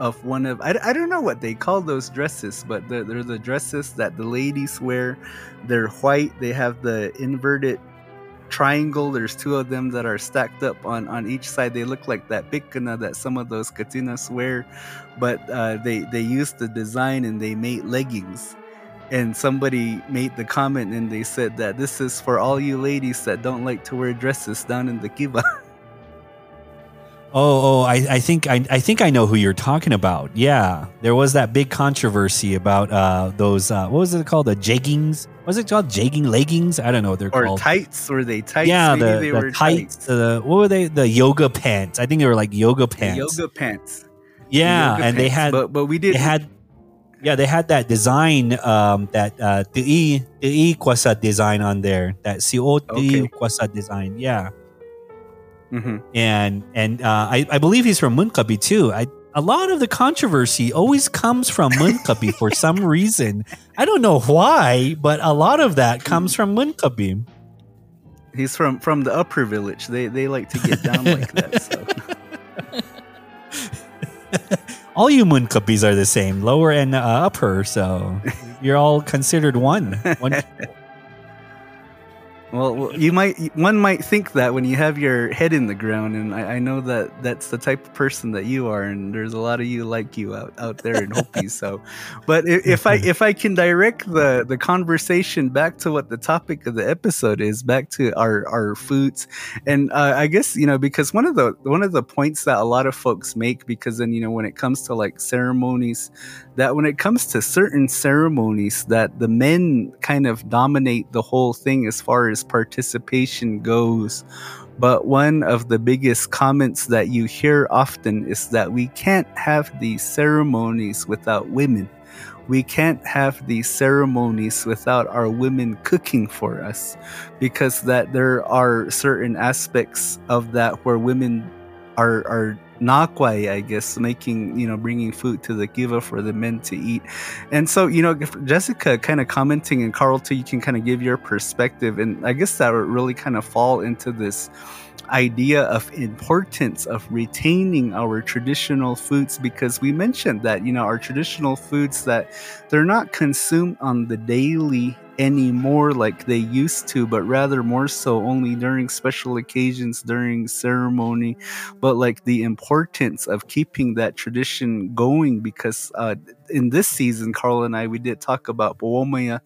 of 0.00 0.24
one 0.24 0.46
of 0.46 0.60
I, 0.60 0.78
I 0.82 0.92
don't 0.92 1.08
know 1.08 1.20
what 1.20 1.40
they 1.40 1.54
call 1.54 1.80
those 1.80 2.08
dresses, 2.10 2.64
but 2.66 2.88
they're, 2.88 3.04
they're 3.04 3.22
the 3.22 3.38
dresses 3.38 3.92
that 3.94 4.16
the 4.16 4.24
ladies 4.24 4.80
wear. 4.80 5.18
They're 5.64 5.88
white. 5.88 6.38
They 6.40 6.52
have 6.52 6.82
the 6.82 7.12
inverted 7.20 7.80
triangle. 8.48 9.10
There's 9.10 9.34
two 9.34 9.56
of 9.56 9.68
them 9.68 9.90
that 9.90 10.06
are 10.06 10.18
stacked 10.18 10.62
up 10.62 10.84
on, 10.84 11.08
on 11.08 11.28
each 11.28 11.48
side. 11.48 11.74
They 11.74 11.84
look 11.84 12.06
like 12.08 12.28
that 12.28 12.50
pikana 12.50 12.98
that 13.00 13.16
some 13.16 13.36
of 13.36 13.48
those 13.48 13.70
katsinas 13.70 14.30
wear, 14.30 14.66
but 15.18 15.48
uh, 15.50 15.78
they 15.78 16.00
they 16.00 16.20
used 16.20 16.58
the 16.58 16.68
design 16.68 17.24
and 17.24 17.40
they 17.40 17.54
made 17.54 17.84
leggings 17.84 18.56
and 19.10 19.36
somebody 19.36 20.00
made 20.08 20.34
the 20.36 20.44
comment 20.44 20.92
and 20.92 21.10
they 21.10 21.22
said 21.22 21.56
that 21.56 21.76
this 21.76 22.00
is 22.00 22.20
for 22.20 22.38
all 22.38 22.58
you 22.58 22.80
ladies 22.80 23.24
that 23.24 23.42
don't 23.42 23.64
like 23.64 23.84
to 23.84 23.96
wear 23.96 24.12
dresses 24.12 24.64
down 24.64 24.88
in 24.88 25.00
the 25.00 25.08
kiva. 25.08 25.42
Oh, 27.36 27.80
oh, 27.80 27.82
I, 27.82 27.94
I 28.08 28.20
think 28.20 28.46
I, 28.46 28.64
I 28.70 28.78
think 28.78 29.02
I 29.02 29.10
know 29.10 29.26
who 29.26 29.34
you're 29.34 29.52
talking 29.52 29.92
about. 29.92 30.30
Yeah, 30.36 30.86
there 31.02 31.16
was 31.16 31.32
that 31.32 31.52
big 31.52 31.68
controversy 31.68 32.54
about 32.54 32.92
uh, 32.92 33.32
those. 33.36 33.72
Uh, 33.72 33.88
what 33.88 33.98
was 33.98 34.14
it 34.14 34.24
called? 34.24 34.46
The 34.46 34.54
jeggings? 34.54 35.26
Was 35.44 35.58
it 35.58 35.68
called 35.68 35.88
jegging 35.88 36.26
leggings? 36.28 36.78
I 36.78 36.92
don't 36.92 37.02
know 37.02 37.10
what 37.10 37.18
they're 37.18 37.34
or 37.34 37.44
called. 37.44 37.58
Or 37.58 37.62
tights? 37.62 38.08
Were 38.08 38.22
they 38.22 38.40
tights? 38.40 38.68
Yeah, 38.68 38.94
the, 38.94 39.18
the 39.18 39.50
tights. 39.50 39.58
tights. 39.58 40.06
The, 40.06 40.42
what 40.44 40.58
were 40.58 40.68
they? 40.68 40.86
The 40.86 41.08
yoga 41.08 41.50
pants. 41.50 41.98
I 41.98 42.06
think 42.06 42.20
they 42.20 42.26
were 42.26 42.36
like 42.36 42.52
yoga 42.52 42.86
pants. 42.86 43.34
The 43.34 43.42
yoga 43.42 43.52
pants. 43.52 44.04
Yeah, 44.48 44.92
yoga 44.92 45.04
and 45.04 45.16
pants. 45.16 45.18
they 45.18 45.28
had. 45.28 45.50
But 45.50 45.72
but 45.72 45.86
we 45.86 45.98
did. 45.98 46.14
They 46.14 46.18
had 46.20 46.48
yeah, 47.20 47.34
they 47.34 47.46
had 47.46 47.68
that 47.68 47.88
design, 47.88 48.60
um, 48.60 49.08
that 49.10 49.40
uh, 49.40 49.64
Tui 49.64 50.22
Kwasa 50.40 51.18
design 51.18 51.62
on 51.62 51.80
there. 51.80 52.14
That 52.22 52.46
CO 52.48 52.78
Tui 52.78 53.28
Kwasa 53.28 53.72
design. 53.72 54.18
Yeah. 54.18 54.50
Mm-hmm. 55.74 55.96
And 56.14 56.62
and 56.74 57.02
uh, 57.02 57.28
I, 57.30 57.46
I 57.50 57.58
believe 57.58 57.84
he's 57.84 57.98
from 57.98 58.16
Moenkopi 58.16 58.60
too. 58.60 58.92
I 58.92 59.06
a 59.34 59.40
lot 59.40 59.72
of 59.72 59.80
the 59.80 59.88
controversy 59.88 60.72
always 60.72 61.08
comes 61.08 61.50
from 61.50 61.72
Moenkopi 61.82 62.32
for 62.34 62.52
some 62.52 62.76
reason. 62.76 63.44
I 63.76 63.84
don't 63.84 64.00
know 64.00 64.20
why, 64.20 64.94
but 65.00 65.18
a 65.20 65.32
lot 65.32 65.58
of 65.58 65.74
that 65.76 66.04
comes 66.04 66.32
from 66.34 66.54
Moenkopi. 66.54 67.26
He's 68.36 68.56
from 68.56 68.78
from 68.78 69.02
the 69.02 69.12
upper 69.12 69.44
village. 69.44 69.88
They 69.88 70.06
they 70.06 70.28
like 70.28 70.48
to 70.50 70.58
get 70.60 70.82
down 70.82 71.04
like 71.04 71.32
that. 71.32 71.62
So. 71.62 71.84
all 74.96 75.10
you 75.10 75.24
moonkuppies 75.24 75.82
are 75.82 75.94
the 75.94 76.06
same, 76.06 76.42
lower 76.42 76.70
and 76.70 76.94
uh, 76.94 76.98
upper. 76.98 77.64
So 77.64 78.20
you're 78.62 78.76
all 78.76 79.02
considered 79.02 79.56
one. 79.56 79.94
one 80.20 80.42
well, 82.54 82.96
you 82.96 83.12
might 83.12 83.36
one 83.56 83.76
might 83.76 84.04
think 84.04 84.32
that 84.32 84.54
when 84.54 84.64
you 84.64 84.76
have 84.76 84.96
your 84.96 85.32
head 85.32 85.52
in 85.52 85.66
the 85.66 85.74
ground, 85.74 86.14
and 86.14 86.32
I, 86.32 86.54
I, 86.54 86.58
know 86.60 86.80
that 86.82 87.20
that's 87.20 87.48
the 87.48 87.58
type 87.58 87.84
of 87.84 87.94
person 87.94 88.30
that 88.32 88.44
you 88.44 88.68
are, 88.68 88.84
and 88.84 89.12
there's 89.12 89.32
a 89.32 89.40
lot 89.40 89.60
of 89.60 89.66
you 89.66 89.84
like 89.84 90.16
you 90.16 90.36
out, 90.36 90.54
out 90.58 90.78
there 90.78 91.02
in 91.02 91.10
Hopi. 91.10 91.48
so, 91.48 91.82
but 92.26 92.46
if, 92.46 92.86
I 92.86 92.94
if 92.94 93.22
I 93.22 93.32
can 93.32 93.54
direct 93.54 94.06
the 94.06 94.44
the 94.46 94.56
conversation 94.56 95.48
back 95.48 95.78
to 95.78 95.90
what 95.90 96.10
the 96.10 96.16
topic 96.16 96.64
of 96.68 96.76
the 96.76 96.88
episode 96.88 97.40
is, 97.40 97.64
back 97.64 97.90
to 97.90 98.12
our 98.16 98.46
our 98.48 98.76
foods, 98.76 99.26
and 99.66 99.90
uh, 99.90 100.14
I 100.16 100.28
guess 100.28 100.54
you 100.54 100.66
know 100.66 100.78
because 100.78 101.12
one 101.12 101.26
of 101.26 101.34
the 101.34 101.56
one 101.64 101.82
of 101.82 101.90
the 101.90 102.04
points 102.04 102.44
that 102.44 102.58
a 102.58 102.64
lot 102.64 102.86
of 102.86 102.94
folks 102.94 103.34
make, 103.34 103.66
because 103.66 103.98
then 103.98 104.12
you 104.12 104.20
know 104.20 104.30
when 104.30 104.44
it 104.44 104.54
comes 104.54 104.82
to 104.82 104.94
like 104.94 105.18
ceremonies, 105.18 106.12
that 106.54 106.76
when 106.76 106.86
it 106.86 106.98
comes 106.98 107.26
to 107.26 107.42
certain 107.42 107.88
ceremonies, 107.88 108.84
that 108.84 109.18
the 109.18 109.28
men 109.28 109.92
kind 110.02 110.28
of 110.28 110.48
dominate 110.48 111.10
the 111.10 111.22
whole 111.22 111.52
thing 111.52 111.88
as 111.88 112.00
far 112.00 112.28
as 112.28 112.43
participation 112.48 113.60
goes. 113.60 114.24
But 114.78 115.06
one 115.06 115.42
of 115.42 115.68
the 115.68 115.78
biggest 115.78 116.30
comments 116.30 116.86
that 116.86 117.08
you 117.08 117.26
hear 117.26 117.66
often 117.70 118.26
is 118.26 118.48
that 118.48 118.72
we 118.72 118.88
can't 118.88 119.28
have 119.38 119.78
these 119.80 120.02
ceremonies 120.02 121.06
without 121.06 121.48
women. 121.50 121.88
We 122.48 122.62
can't 122.62 123.04
have 123.06 123.46
these 123.46 123.70
ceremonies 123.70 124.66
without 124.66 125.06
our 125.08 125.28
women 125.28 125.76
cooking 125.84 126.26
for 126.28 126.62
us 126.62 126.96
because 127.38 127.82
that 127.82 128.12
there 128.12 128.44
are 128.44 128.90
certain 128.90 129.36
aspects 129.36 130.18
of 130.28 130.52
that 130.52 130.84
where 130.84 130.98
women 130.98 131.50
are 131.96 132.26
are 132.26 132.58
nakwai, 132.80 133.50
I 133.50 133.60
guess, 133.60 133.98
making, 133.98 134.58
you 134.58 134.66
know, 134.66 134.76
bringing 134.76 135.12
food 135.12 135.42
to 135.44 135.54
the 135.54 135.66
kiva 135.66 136.00
for 136.00 136.22
the 136.22 136.32
men 136.32 136.60
to 136.60 136.76
eat. 136.76 137.02
And 137.50 137.68
so, 137.68 137.86
you 137.86 138.02
know, 138.02 138.14
Jessica 138.14 138.98
kind 138.98 139.20
of 139.20 139.28
commenting 139.28 139.82
and 139.82 139.92
Carl 139.92 140.18
too, 140.18 140.34
you 140.34 140.44
can 140.44 140.60
kind 140.60 140.76
of 140.76 140.84
give 140.84 141.02
your 141.02 141.16
perspective. 141.16 141.98
And 141.98 142.26
I 142.26 142.32
guess 142.32 142.58
that 142.58 142.72
would 142.72 142.86
really 142.86 143.14
kind 143.14 143.36
of 143.36 143.44
fall 143.44 143.80
into 143.80 144.12
this 144.12 144.50
idea 145.10 145.64
of 145.64 145.92
importance 145.92 146.86
of 146.86 147.06
retaining 147.10 147.92
our 147.94 148.22
traditional 148.22 148.96
foods 148.96 149.38
because 149.38 149.80
we 149.80 149.92
mentioned 149.92 150.42
that 150.42 150.64
you 150.64 150.72
know 150.72 150.82
our 150.82 150.98
traditional 150.98 151.56
foods 151.56 152.04
that 152.04 152.30
they're 152.70 152.84
not 152.84 153.12
consumed 153.12 153.76
on 153.80 154.06
the 154.06 154.16
daily 154.16 154.96
anymore 155.18 155.92
like 155.92 156.26
they 156.26 156.36
used 156.36 156.88
to, 156.88 157.06
but 157.06 157.22
rather 157.22 157.62
more 157.62 157.88
so 157.88 158.18
only 158.24 158.54
during 158.54 158.88
special 158.88 159.36
occasions, 159.36 160.02
during 160.02 160.48
ceremony. 160.48 161.36
But 161.80 161.96
like 161.96 162.24
the 162.24 162.42
importance 162.42 163.26
of 163.26 163.48
keeping 163.48 163.94
that 163.94 164.16
tradition 164.16 164.94
going 164.94 165.40
because 165.40 165.92
uh, 165.94 166.16
in 166.50 166.70
this 166.70 166.88
season, 166.88 167.32
Carl 167.32 167.64
and 167.64 167.76
I, 167.76 167.86
we 167.86 167.98
did 167.98 168.20
talk 168.20 168.48
about 168.48 168.78
Powamuya. 168.78 169.40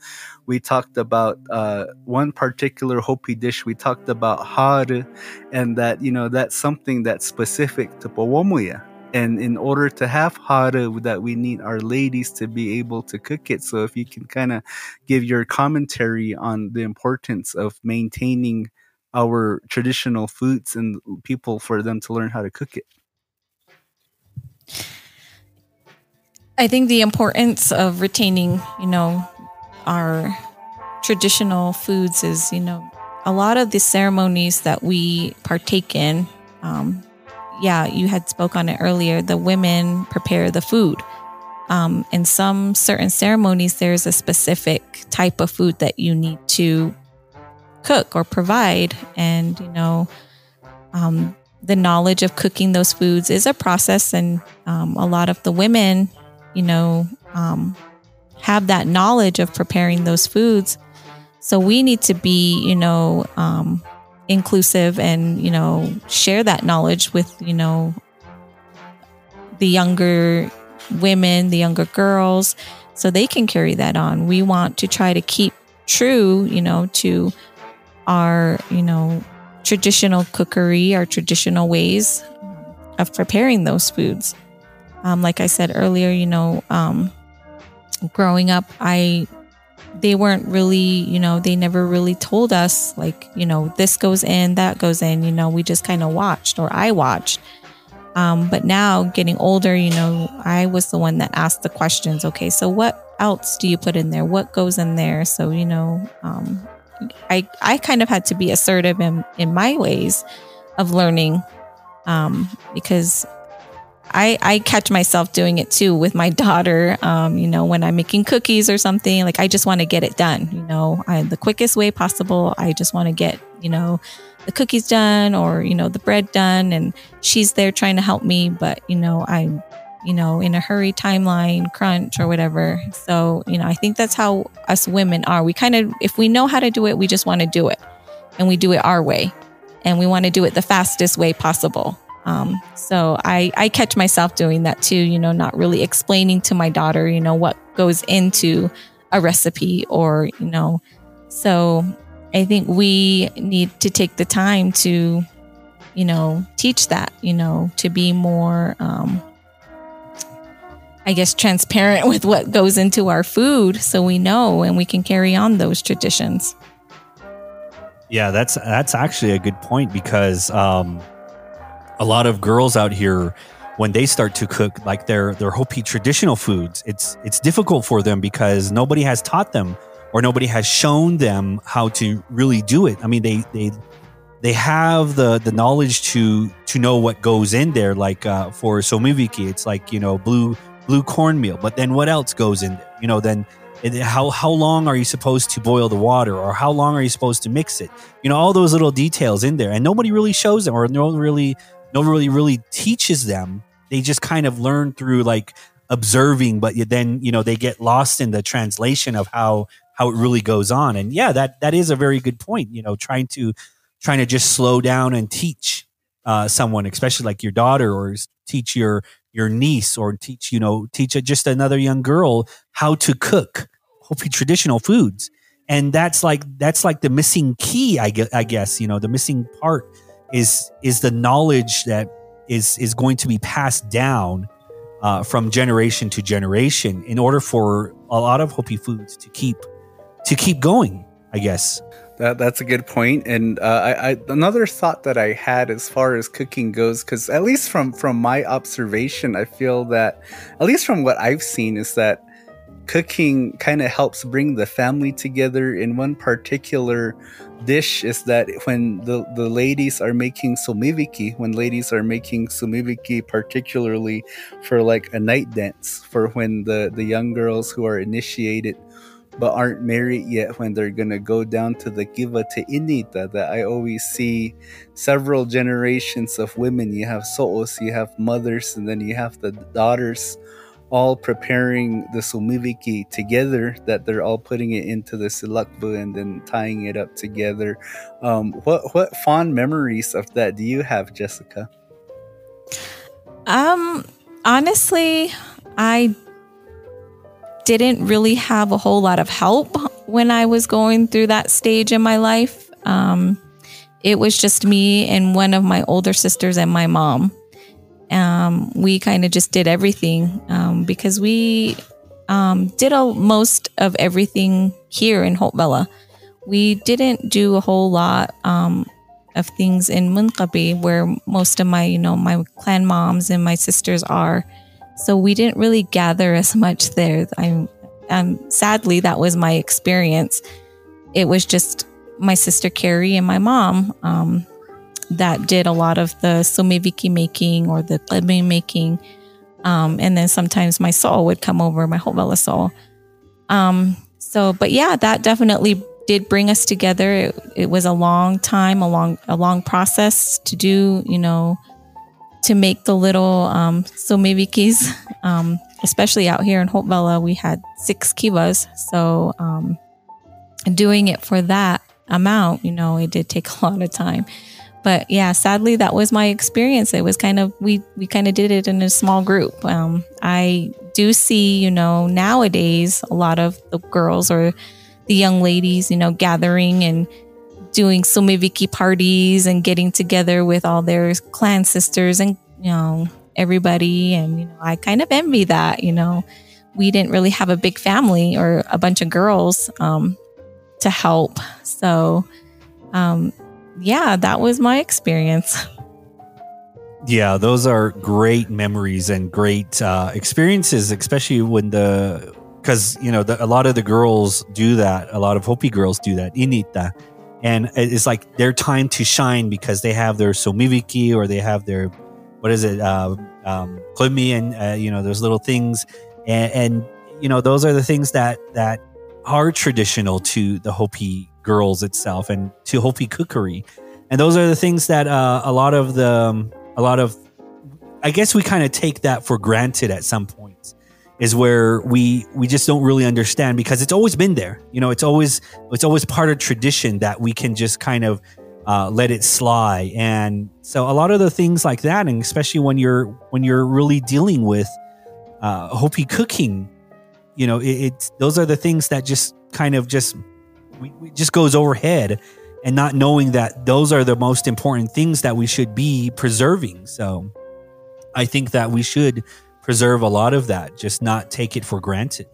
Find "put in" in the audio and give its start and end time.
103.79-104.11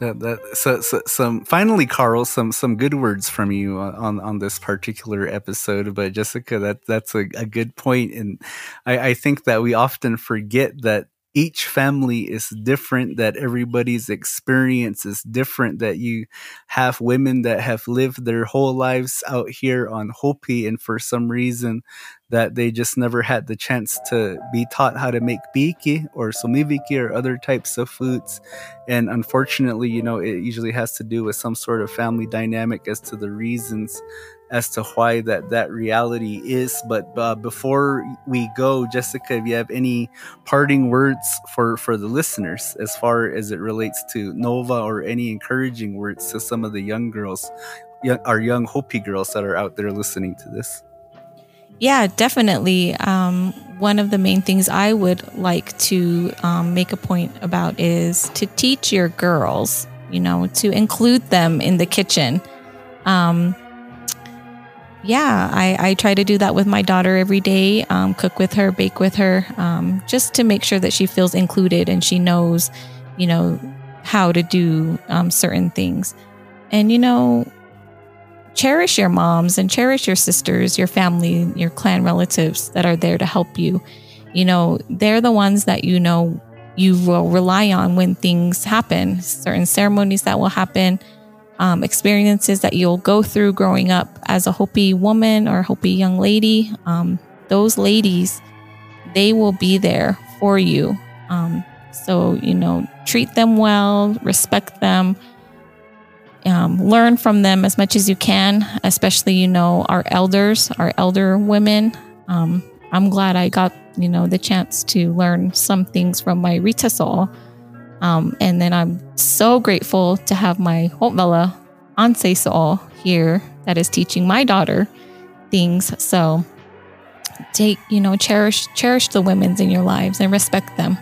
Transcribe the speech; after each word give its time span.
That, 0.00 0.20
that 0.20 0.38
so, 0.54 0.80
so 0.80 1.02
some 1.06 1.44
finally 1.44 1.84
Carl 1.84 2.24
some 2.24 2.52
some 2.52 2.76
good 2.76 2.94
words 2.94 3.28
from 3.28 3.50
you 3.50 3.80
on 3.80 4.20
on 4.20 4.38
this 4.38 4.56
particular 4.56 5.26
episode 5.26 5.92
but 5.92 6.12
Jessica 6.12 6.60
that 6.60 6.86
that's 6.86 7.16
a, 7.16 7.26
a 7.34 7.44
good 7.44 7.74
point 7.74 8.14
and 8.14 8.40
I, 8.86 9.08
I 9.08 9.14
think 9.14 9.42
that 9.42 9.60
we 9.60 9.74
often 9.74 10.16
forget 10.16 10.82
that 10.82 11.08
each 11.38 11.66
family 11.66 12.22
is 12.22 12.48
different, 12.64 13.16
that 13.16 13.36
everybody's 13.36 14.08
experience 14.08 15.06
is 15.06 15.22
different, 15.22 15.78
that 15.78 15.96
you 15.96 16.26
have 16.66 17.00
women 17.00 17.42
that 17.42 17.60
have 17.60 17.86
lived 17.86 18.24
their 18.24 18.44
whole 18.44 18.74
lives 18.74 19.22
out 19.28 19.48
here 19.48 19.86
on 19.88 20.10
Hopi, 20.12 20.66
and 20.66 20.80
for 20.80 20.98
some 20.98 21.30
reason 21.30 21.82
that 22.30 22.56
they 22.56 22.72
just 22.72 22.98
never 22.98 23.22
had 23.22 23.46
the 23.46 23.54
chance 23.54 24.00
to 24.10 24.36
be 24.52 24.66
taught 24.72 24.96
how 24.96 25.12
to 25.12 25.20
make 25.20 25.38
biki 25.54 26.06
or 26.12 26.30
sumiviki 26.30 26.98
or 26.98 27.14
other 27.14 27.38
types 27.38 27.78
of 27.78 27.88
foods. 27.88 28.40
And 28.88 29.08
unfortunately, 29.08 29.88
you 29.88 30.02
know, 30.02 30.18
it 30.18 30.42
usually 30.42 30.72
has 30.72 30.92
to 30.94 31.04
do 31.04 31.22
with 31.22 31.36
some 31.36 31.54
sort 31.54 31.82
of 31.82 31.90
family 31.90 32.26
dynamic 32.26 32.88
as 32.88 32.98
to 33.02 33.16
the 33.16 33.30
reasons 33.30 34.02
as 34.50 34.68
to 34.70 34.82
why 34.82 35.20
that 35.22 35.50
that 35.50 35.70
reality 35.70 36.40
is. 36.44 36.82
But 36.88 37.08
uh, 37.16 37.34
before 37.34 38.04
we 38.26 38.48
go, 38.56 38.86
Jessica, 38.86 39.34
if 39.34 39.46
you 39.46 39.54
have 39.54 39.70
any 39.70 40.10
parting 40.44 40.90
words 40.90 41.26
for 41.54 41.76
for 41.76 41.96
the 41.96 42.06
listeners 42.06 42.76
as 42.80 42.96
far 42.96 43.30
as 43.30 43.50
it 43.50 43.60
relates 43.60 44.02
to 44.12 44.32
Nova, 44.34 44.80
or 44.80 45.02
any 45.02 45.30
encouraging 45.30 45.94
words 45.94 46.32
to 46.32 46.40
some 46.40 46.64
of 46.64 46.72
the 46.72 46.80
young 46.80 47.10
girls, 47.10 47.50
young, 48.02 48.18
our 48.24 48.40
young 48.40 48.64
Hopi 48.64 49.00
girls 49.00 49.32
that 49.32 49.44
are 49.44 49.56
out 49.56 49.76
there 49.76 49.92
listening 49.92 50.34
to 50.36 50.48
this. 50.48 50.82
Yeah, 51.80 52.08
definitely. 52.08 52.94
Um, 52.96 53.52
one 53.78 54.00
of 54.00 54.10
the 54.10 54.18
main 54.18 54.42
things 54.42 54.68
I 54.68 54.92
would 54.92 55.36
like 55.38 55.76
to 55.78 56.32
um, 56.42 56.74
make 56.74 56.92
a 56.92 56.96
point 56.96 57.30
about 57.40 57.78
is 57.78 58.28
to 58.30 58.46
teach 58.46 58.92
your 58.92 59.10
girls, 59.10 59.86
you 60.10 60.18
know, 60.18 60.48
to 60.54 60.70
include 60.72 61.22
them 61.30 61.60
in 61.60 61.76
the 61.76 61.86
kitchen. 61.86 62.40
Um, 63.04 63.54
yeah, 65.02 65.50
I, 65.52 65.90
I, 65.90 65.94
try 65.94 66.14
to 66.14 66.24
do 66.24 66.38
that 66.38 66.54
with 66.54 66.66
my 66.66 66.82
daughter 66.82 67.16
every 67.16 67.40
day, 67.40 67.84
um, 67.84 68.14
cook 68.14 68.38
with 68.38 68.52
her, 68.54 68.72
bake 68.72 68.98
with 68.98 69.14
her, 69.14 69.46
um, 69.56 70.02
just 70.08 70.34
to 70.34 70.44
make 70.44 70.64
sure 70.64 70.80
that 70.80 70.92
she 70.92 71.06
feels 71.06 71.34
included 71.34 71.88
and 71.88 72.02
she 72.02 72.18
knows, 72.18 72.70
you 73.16 73.26
know, 73.26 73.60
how 74.02 74.32
to 74.32 74.42
do 74.42 74.98
um, 75.08 75.30
certain 75.30 75.70
things. 75.70 76.14
And, 76.72 76.90
you 76.90 76.98
know, 76.98 77.50
cherish 78.54 78.98
your 78.98 79.08
moms 79.08 79.56
and 79.56 79.70
cherish 79.70 80.06
your 80.06 80.16
sisters, 80.16 80.76
your 80.76 80.88
family, 80.88 81.50
your 81.54 81.70
clan 81.70 82.02
relatives 82.02 82.70
that 82.70 82.84
are 82.84 82.96
there 82.96 83.18
to 83.18 83.24
help 83.24 83.56
you. 83.56 83.80
You 84.34 84.44
know, 84.44 84.78
they're 84.90 85.20
the 85.20 85.32
ones 85.32 85.64
that 85.66 85.84
you 85.84 86.00
know 86.00 86.40
you 86.76 86.98
will 87.06 87.28
rely 87.28 87.70
on 87.70 87.94
when 87.94 88.16
things 88.16 88.64
happen, 88.64 89.20
certain 89.20 89.66
ceremonies 89.66 90.22
that 90.22 90.38
will 90.40 90.48
happen, 90.48 90.98
um, 91.58 91.82
experiences 91.82 92.60
that 92.60 92.74
you'll 92.74 92.98
go 92.98 93.22
through 93.22 93.52
growing 93.52 93.90
up 93.90 94.18
as 94.26 94.46
a 94.46 94.52
Hopi 94.52 94.94
woman 94.94 95.48
or 95.48 95.62
Hopi 95.62 95.90
young 95.90 96.18
lady. 96.18 96.72
Um, 96.86 97.18
those 97.48 97.78
ladies, 97.78 98.40
they 99.14 99.32
will 99.32 99.52
be 99.52 99.78
there 99.78 100.18
for 100.38 100.58
you. 100.58 100.96
Um, 101.30 101.64
so, 101.92 102.34
you 102.34 102.54
know, 102.54 102.86
treat 103.06 103.34
them 103.34 103.56
well, 103.56 104.14
respect 104.22 104.80
them 104.80 105.16
um, 106.46 106.82
learn 106.82 107.16
from 107.16 107.42
them 107.42 107.64
as 107.64 107.78
much 107.78 107.96
as 107.96 108.08
you 108.08 108.16
can, 108.16 108.66
especially, 108.84 109.34
you 109.34 109.48
know, 109.48 109.84
our 109.88 110.02
elders, 110.06 110.70
our 110.78 110.92
elder 110.96 111.36
women. 111.36 111.92
Um, 112.28 112.62
I'm 112.92 113.10
glad 113.10 113.36
I 113.36 113.48
got, 113.48 113.72
you 113.96 114.08
know, 114.08 114.26
the 114.26 114.38
chance 114.38 114.84
to 114.84 115.12
learn 115.12 115.52
some 115.52 115.84
things 115.84 116.20
from 116.20 116.38
my 116.38 116.56
Rita 116.56 116.90
Sol. 116.90 117.28
Um, 118.00 118.36
and 118.40 118.60
then 118.60 118.72
I'm 118.72 119.00
so 119.16 119.60
grateful 119.60 120.16
to 120.18 120.34
have 120.34 120.58
my 120.58 120.90
Hotvela 120.94 121.54
Anse 121.96 122.38
Sol 122.38 122.76
here 123.02 123.42
that 123.64 123.76
is 123.76 123.88
teaching 123.88 124.26
my 124.26 124.44
daughter 124.44 124.88
things. 125.50 126.00
So 126.02 126.44
take, 127.52 127.78
you 127.90 128.00
know, 128.00 128.16
cherish, 128.16 128.66
cherish 128.74 129.08
the 129.08 129.22
women's 129.22 129.60
in 129.60 129.70
your 129.70 129.82
lives 129.82 130.20
and 130.20 130.32
respect 130.32 130.76
them. 130.76 130.96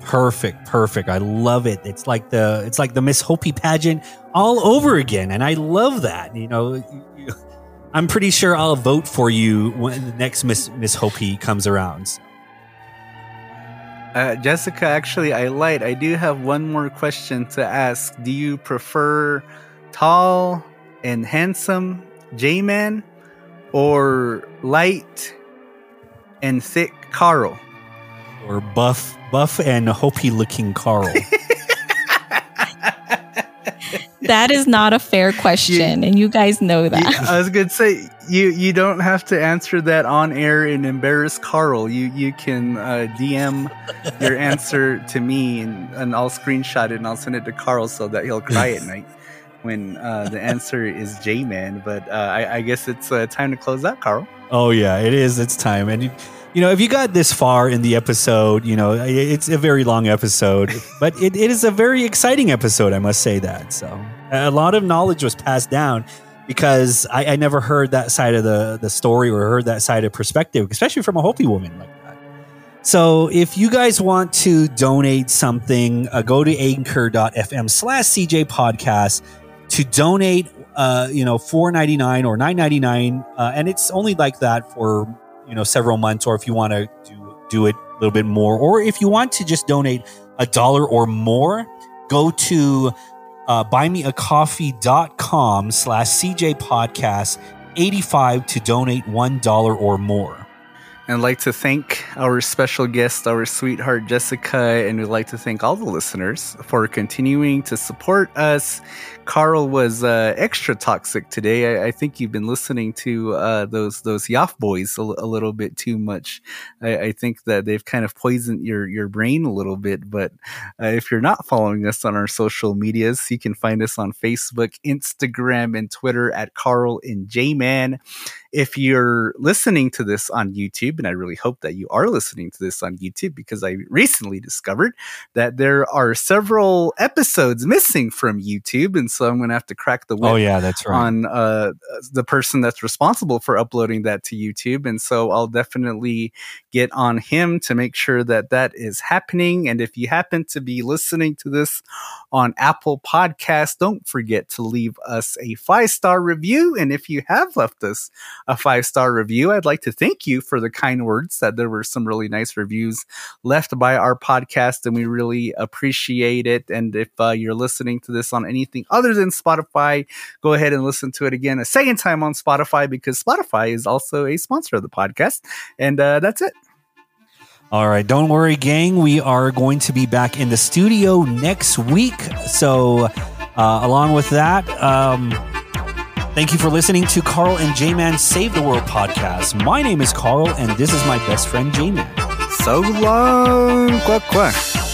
Perfect, 0.00 0.66
perfect. 0.66 1.08
I 1.08 1.18
love 1.18 1.66
it. 1.66 1.80
It's 1.84 2.06
like 2.06 2.30
the 2.30 2.62
it's 2.64 2.78
like 2.78 2.94
the 2.94 3.02
Miss 3.02 3.20
Hopi 3.20 3.52
pageant 3.52 4.02
all 4.32 4.58
over 4.60 4.96
again, 4.96 5.30
and 5.30 5.44
I 5.44 5.52
love 5.52 6.00
that. 6.00 6.34
You 6.34 6.48
know, 6.48 6.82
I'm 7.92 8.06
pretty 8.06 8.30
sure 8.30 8.56
I'll 8.56 8.74
vote 8.74 9.06
for 9.06 9.28
you 9.28 9.72
when 9.72 10.06
the 10.06 10.16
next 10.16 10.44
Miss 10.44 10.70
Miss 10.70 10.94
Hopi 10.94 11.36
comes 11.36 11.66
around. 11.66 12.18
Uh, 14.14 14.36
Jessica, 14.36 14.86
actually, 14.86 15.32
I 15.32 15.48
lied. 15.48 15.82
I 15.82 15.94
do 15.94 16.14
have 16.14 16.40
one 16.40 16.72
more 16.72 16.90
question 16.90 17.46
to 17.50 17.64
ask. 17.64 18.14
Do 18.22 18.30
you 18.30 18.56
prefer 18.56 19.42
tall 19.92 20.64
and 21.04 21.26
handsome 21.26 22.02
J 22.36 22.62
Man 22.62 23.04
or 23.72 24.48
light 24.62 25.34
and 26.42 26.62
thick 26.64 26.92
Carl? 27.12 27.58
Or 28.46 28.60
buff 28.60 29.16
buff 29.30 29.60
and 29.60 29.88
Hopi 29.88 30.30
looking 30.30 30.72
Carl? 30.72 31.12
that 34.28 34.50
is 34.50 34.66
not 34.66 34.92
a 34.92 34.98
fair 34.98 35.32
question, 35.32 36.02
you, 36.02 36.08
and 36.08 36.18
you 36.18 36.28
guys 36.28 36.62
know 36.62 36.88
that. 36.88 37.00
You, 37.00 37.28
I 37.28 37.38
was 37.38 37.50
gonna 37.50 37.68
say 37.68 38.08
you 38.28 38.50
you 38.50 38.72
don't 38.72 39.00
have 39.00 39.24
to 39.26 39.42
answer 39.42 39.80
that 39.82 40.06
on 40.06 40.32
air 40.32 40.64
and 40.64 40.86
embarrass 40.86 41.38
Carl. 41.38 41.88
You 41.88 42.12
you 42.14 42.32
can 42.32 42.76
uh, 42.76 43.08
DM 43.18 43.70
your 44.20 44.36
answer 44.36 45.00
to 45.08 45.20
me, 45.20 45.60
and, 45.60 45.92
and 45.94 46.14
I'll 46.14 46.30
screenshot 46.30 46.86
it 46.86 46.92
and 46.92 47.06
I'll 47.06 47.16
send 47.16 47.36
it 47.36 47.44
to 47.46 47.52
Carl 47.52 47.88
so 47.88 48.08
that 48.08 48.24
he'll 48.24 48.40
cry 48.40 48.72
at 48.72 48.84
night 48.84 49.06
when 49.62 49.96
uh, 49.96 50.28
the 50.28 50.40
answer 50.40 50.86
is 50.86 51.18
J 51.18 51.44
Man. 51.44 51.82
But 51.84 52.08
uh, 52.08 52.14
I, 52.14 52.56
I, 52.56 52.60
guess 52.62 52.88
it's 52.88 53.10
uh, 53.10 53.26
time 53.26 53.50
to 53.50 53.56
close 53.56 53.84
out, 53.84 54.00
Carl. 54.00 54.28
Oh 54.50 54.70
yeah, 54.70 54.98
it 54.98 55.14
is. 55.14 55.38
It's 55.38 55.56
time, 55.56 55.88
and. 55.88 56.04
You, 56.04 56.10
you 56.54 56.62
know, 56.62 56.70
if 56.70 56.80
you 56.80 56.88
got 56.88 57.12
this 57.12 57.30
far 57.30 57.68
in 57.68 57.82
the 57.82 57.94
episode, 57.94 58.64
you 58.64 58.74
know, 58.74 58.92
it's 58.92 59.50
a 59.50 59.58
very 59.58 59.84
long 59.84 60.08
episode, 60.08 60.72
but 60.98 61.14
it, 61.22 61.36
it 61.36 61.50
is 61.50 61.62
a 61.62 61.70
very 61.70 62.04
exciting 62.04 62.50
episode. 62.50 62.94
I 62.94 62.98
must 62.98 63.20
say 63.20 63.38
that. 63.38 63.72
So 63.72 64.00
a 64.30 64.50
lot 64.50 64.74
of 64.74 64.84
knowledge 64.84 65.24
was 65.24 65.34
passed 65.34 65.70
down 65.70 66.04
because 66.46 67.06
I, 67.10 67.26
I 67.26 67.36
never 67.36 67.60
heard 67.60 67.90
that 67.90 68.10
side 68.10 68.34
of 68.34 68.44
the, 68.44 68.78
the 68.80 68.90
story 68.90 69.30
or 69.30 69.40
heard 69.40 69.66
that 69.66 69.82
side 69.82 70.04
of 70.04 70.12
perspective, 70.12 70.68
especially 70.70 71.02
from 71.02 71.16
a 71.16 71.22
Hopi 71.22 71.46
woman 71.46 71.78
like 71.78 72.02
that. 72.02 72.16
So 72.82 73.28
if 73.30 73.58
you 73.58 73.70
guys 73.70 74.00
want 74.00 74.32
to 74.34 74.68
donate 74.68 75.30
something, 75.30 76.08
uh, 76.08 76.22
go 76.22 76.42
to 76.42 76.56
anchor.fm 76.56 77.68
slash 77.68 78.04
CJ 78.04 78.46
podcast 78.46 79.22
to 79.70 79.84
donate, 79.84 80.46
uh, 80.74 81.08
you 81.10 81.24
know, 81.24 81.36
four 81.36 81.70
ninety 81.70 81.96
nine 81.96 82.24
or 82.24 82.36
nine 82.36 82.56
ninety 82.56 82.80
nine, 82.80 83.24
uh, 83.36 83.52
and 83.54 83.68
it's 83.68 83.90
only 83.90 84.14
like 84.14 84.38
that 84.38 84.72
for 84.72 85.06
you 85.46 85.54
know 85.54 85.64
several 85.64 85.96
months 85.96 86.26
or 86.26 86.34
if 86.34 86.46
you 86.46 86.54
want 86.54 86.72
to 86.72 86.88
do 87.04 87.36
do 87.50 87.66
it 87.66 87.74
a 87.74 87.94
little 87.94 88.10
bit 88.10 88.26
more 88.26 88.58
or 88.58 88.80
if 88.80 89.00
you 89.00 89.08
want 89.08 89.32
to 89.32 89.44
just 89.44 89.66
donate 89.66 90.02
a 90.38 90.46
dollar 90.46 90.86
or 90.86 91.06
more 91.06 91.66
go 92.08 92.30
to 92.30 92.92
uh, 93.48 93.64
buymeacoffee.com 93.64 95.70
slash 95.70 96.06
cj 96.06 96.58
podcast 96.58 97.38
85 97.76 98.46
to 98.46 98.60
donate 98.60 99.06
one 99.08 99.38
dollar 99.40 99.74
or 99.74 99.98
more 99.98 100.46
and 101.08 101.22
like 101.22 101.38
to 101.40 101.52
thank 101.54 102.04
our 102.16 102.42
special 102.42 102.86
guest, 102.86 103.26
our 103.26 103.46
sweetheart 103.46 104.04
Jessica, 104.04 104.86
and 104.86 104.98
we'd 104.98 105.06
like 105.06 105.26
to 105.28 105.38
thank 105.38 105.64
all 105.64 105.74
the 105.74 105.86
listeners 105.86 106.54
for 106.62 106.86
continuing 106.86 107.62
to 107.62 107.78
support 107.78 108.30
us. 108.36 108.82
Carl 109.28 109.68
was 109.68 110.02
uh, 110.02 110.32
extra 110.38 110.74
toxic 110.74 111.28
today. 111.28 111.76
I, 111.76 111.88
I, 111.88 111.90
think 111.90 112.18
you've 112.18 112.32
been 112.32 112.46
listening 112.46 112.94
to 112.94 113.34
uh, 113.34 113.66
those 113.66 114.00
those 114.00 114.26
Yaf 114.26 114.56
boys 114.58 114.96
a, 114.96 115.02
a, 115.02 115.26
little 115.26 115.52
bit 115.52 115.76
too 115.76 115.98
much. 115.98 116.40
I, 116.80 116.98
I, 116.98 117.12
think 117.12 117.44
that 117.44 117.66
they've 117.66 117.84
kind 117.84 118.06
of 118.06 118.14
poisoned 118.14 118.64
your 118.64 118.88
your 118.88 119.06
brain 119.06 119.44
a 119.44 119.52
little 119.52 119.76
bit. 119.76 120.10
But 120.10 120.32
uh, 120.82 120.86
if 120.86 121.10
you're 121.10 121.20
not 121.20 121.44
following 121.44 121.86
us 121.86 122.06
on 122.06 122.16
our 122.16 122.26
social 122.26 122.74
medias, 122.74 123.30
you 123.30 123.38
can 123.38 123.52
find 123.52 123.82
us 123.82 123.98
on 123.98 124.14
Facebook, 124.14 124.76
Instagram, 124.82 125.78
and 125.78 125.90
Twitter 125.90 126.32
at 126.32 126.54
Carl 126.54 126.98
and 127.04 127.28
J 127.28 127.52
Man. 127.52 127.98
If 128.52 128.78
you're 128.78 129.34
listening 129.36 129.90
to 129.92 130.04
this 130.04 130.30
on 130.30 130.54
YouTube, 130.54 130.98
and 130.98 131.06
I 131.06 131.10
really 131.10 131.34
hope 131.34 131.60
that 131.60 131.74
you 131.74 131.86
are 131.90 132.08
listening 132.08 132.50
to 132.52 132.58
this 132.58 132.82
on 132.82 132.96
YouTube 132.96 133.34
because 133.34 133.62
I 133.62 133.76
recently 133.88 134.40
discovered 134.40 134.94
that 135.34 135.58
there 135.58 135.88
are 135.90 136.14
several 136.14 136.94
episodes 136.98 137.66
missing 137.66 138.10
from 138.10 138.40
YouTube, 138.40 138.98
and 138.98 139.10
so 139.10 139.28
I'm 139.28 139.38
going 139.38 139.50
to 139.50 139.54
have 139.54 139.66
to 139.66 139.74
crack 139.74 140.06
the 140.06 140.16
whip. 140.16 140.32
Oh 140.32 140.36
yeah, 140.36 140.60
that's 140.60 140.86
right. 140.86 140.96
On 140.96 141.26
uh, 141.26 141.72
the 142.12 142.24
person 142.24 142.60
that's 142.60 142.82
responsible 142.82 143.38
for 143.40 143.58
uploading 143.58 144.02
that 144.02 144.24
to 144.24 144.36
YouTube, 144.36 144.86
and 144.86 145.00
so 145.00 145.30
I'll 145.30 145.46
definitely 145.46 146.32
get 146.72 146.90
on 146.92 147.18
him 147.18 147.60
to 147.60 147.74
make 147.74 147.94
sure 147.94 148.24
that 148.24 148.50
that 148.50 148.72
is 148.74 149.00
happening. 149.00 149.68
And 149.68 149.80
if 149.80 149.96
you 149.96 150.08
happen 150.08 150.44
to 150.46 150.60
be 150.60 150.82
listening 150.82 151.36
to 151.36 151.50
this 151.50 151.82
on 152.32 152.54
Apple 152.56 153.00
Podcasts, 153.00 153.76
don't 153.76 154.06
forget 154.06 154.48
to 154.50 154.62
leave 154.62 154.98
us 155.06 155.36
a 155.42 155.54
five 155.54 155.90
star 155.90 156.20
review. 156.20 156.76
And 156.78 156.92
if 156.92 157.08
you 157.08 157.22
have 157.26 157.56
left 157.56 157.82
us 157.84 158.10
a 158.48 158.56
five 158.56 158.86
star 158.86 159.12
review, 159.12 159.52
I'd 159.52 159.66
like 159.66 159.82
to 159.82 159.92
thank 159.92 160.26
you 160.26 160.40
for 160.40 160.58
the 160.58 160.70
kind 160.70 161.04
words. 161.04 161.38
That 161.38 161.56
there 161.56 161.68
were 161.68 161.84
some 161.84 162.08
really 162.08 162.28
nice 162.28 162.56
reviews 162.56 163.04
left 163.44 163.78
by 163.78 163.96
our 163.96 164.18
podcast, 164.18 164.86
and 164.86 164.96
we 164.96 165.04
really 165.04 165.52
appreciate 165.52 166.46
it. 166.46 166.68
And 166.70 166.96
if 166.96 167.10
uh, 167.20 167.30
you're 167.30 167.54
listening 167.54 168.00
to 168.00 168.12
this 168.12 168.32
on 168.32 168.46
anything 168.46 168.86
other 168.90 169.14
than 169.14 169.30
Spotify, 169.30 170.06
go 170.42 170.54
ahead 170.54 170.72
and 170.72 170.82
listen 170.82 171.12
to 171.12 171.26
it 171.26 171.34
again 171.34 171.58
a 171.58 171.64
second 171.64 171.98
time 171.98 172.22
on 172.22 172.32
Spotify 172.32 172.88
because 172.88 173.22
Spotify 173.22 173.72
is 173.72 173.86
also 173.86 174.24
a 174.24 174.36
sponsor 174.38 174.76
of 174.76 174.82
the 174.82 174.88
podcast. 174.88 175.42
And 175.78 176.00
uh, 176.00 176.20
that's 176.20 176.42
it. 176.42 176.54
All 177.70 177.86
right, 177.86 178.06
don't 178.06 178.30
worry, 178.30 178.56
gang. 178.56 178.96
We 178.96 179.20
are 179.20 179.50
going 179.50 179.78
to 179.80 179.92
be 179.92 180.06
back 180.06 180.40
in 180.40 180.48
the 180.48 180.56
studio 180.56 181.24
next 181.24 181.76
week. 181.76 182.18
So, 182.46 183.08
uh, 183.56 183.80
along 183.82 184.14
with 184.14 184.30
that, 184.30 184.66
um, 184.82 185.32
thank 186.38 186.52
you 186.52 186.58
for 186.58 186.70
listening 186.70 187.04
to 187.04 187.20
Carl 187.20 187.58
and 187.58 187.74
J 187.74 187.94
Man 187.94 188.16
Save 188.16 188.54
the 188.54 188.62
World 188.62 188.84
podcast. 188.84 189.60
My 189.64 189.82
name 189.82 190.00
is 190.00 190.12
Carl, 190.12 190.48
and 190.50 190.70
this 190.78 190.94
is 190.94 191.04
my 191.04 191.18
best 191.26 191.48
friend, 191.48 191.74
J 191.74 191.90
Man. 191.90 192.08
So 192.60 192.78
long. 192.78 193.98
Quack, 194.02 194.22
quack. 194.28 194.87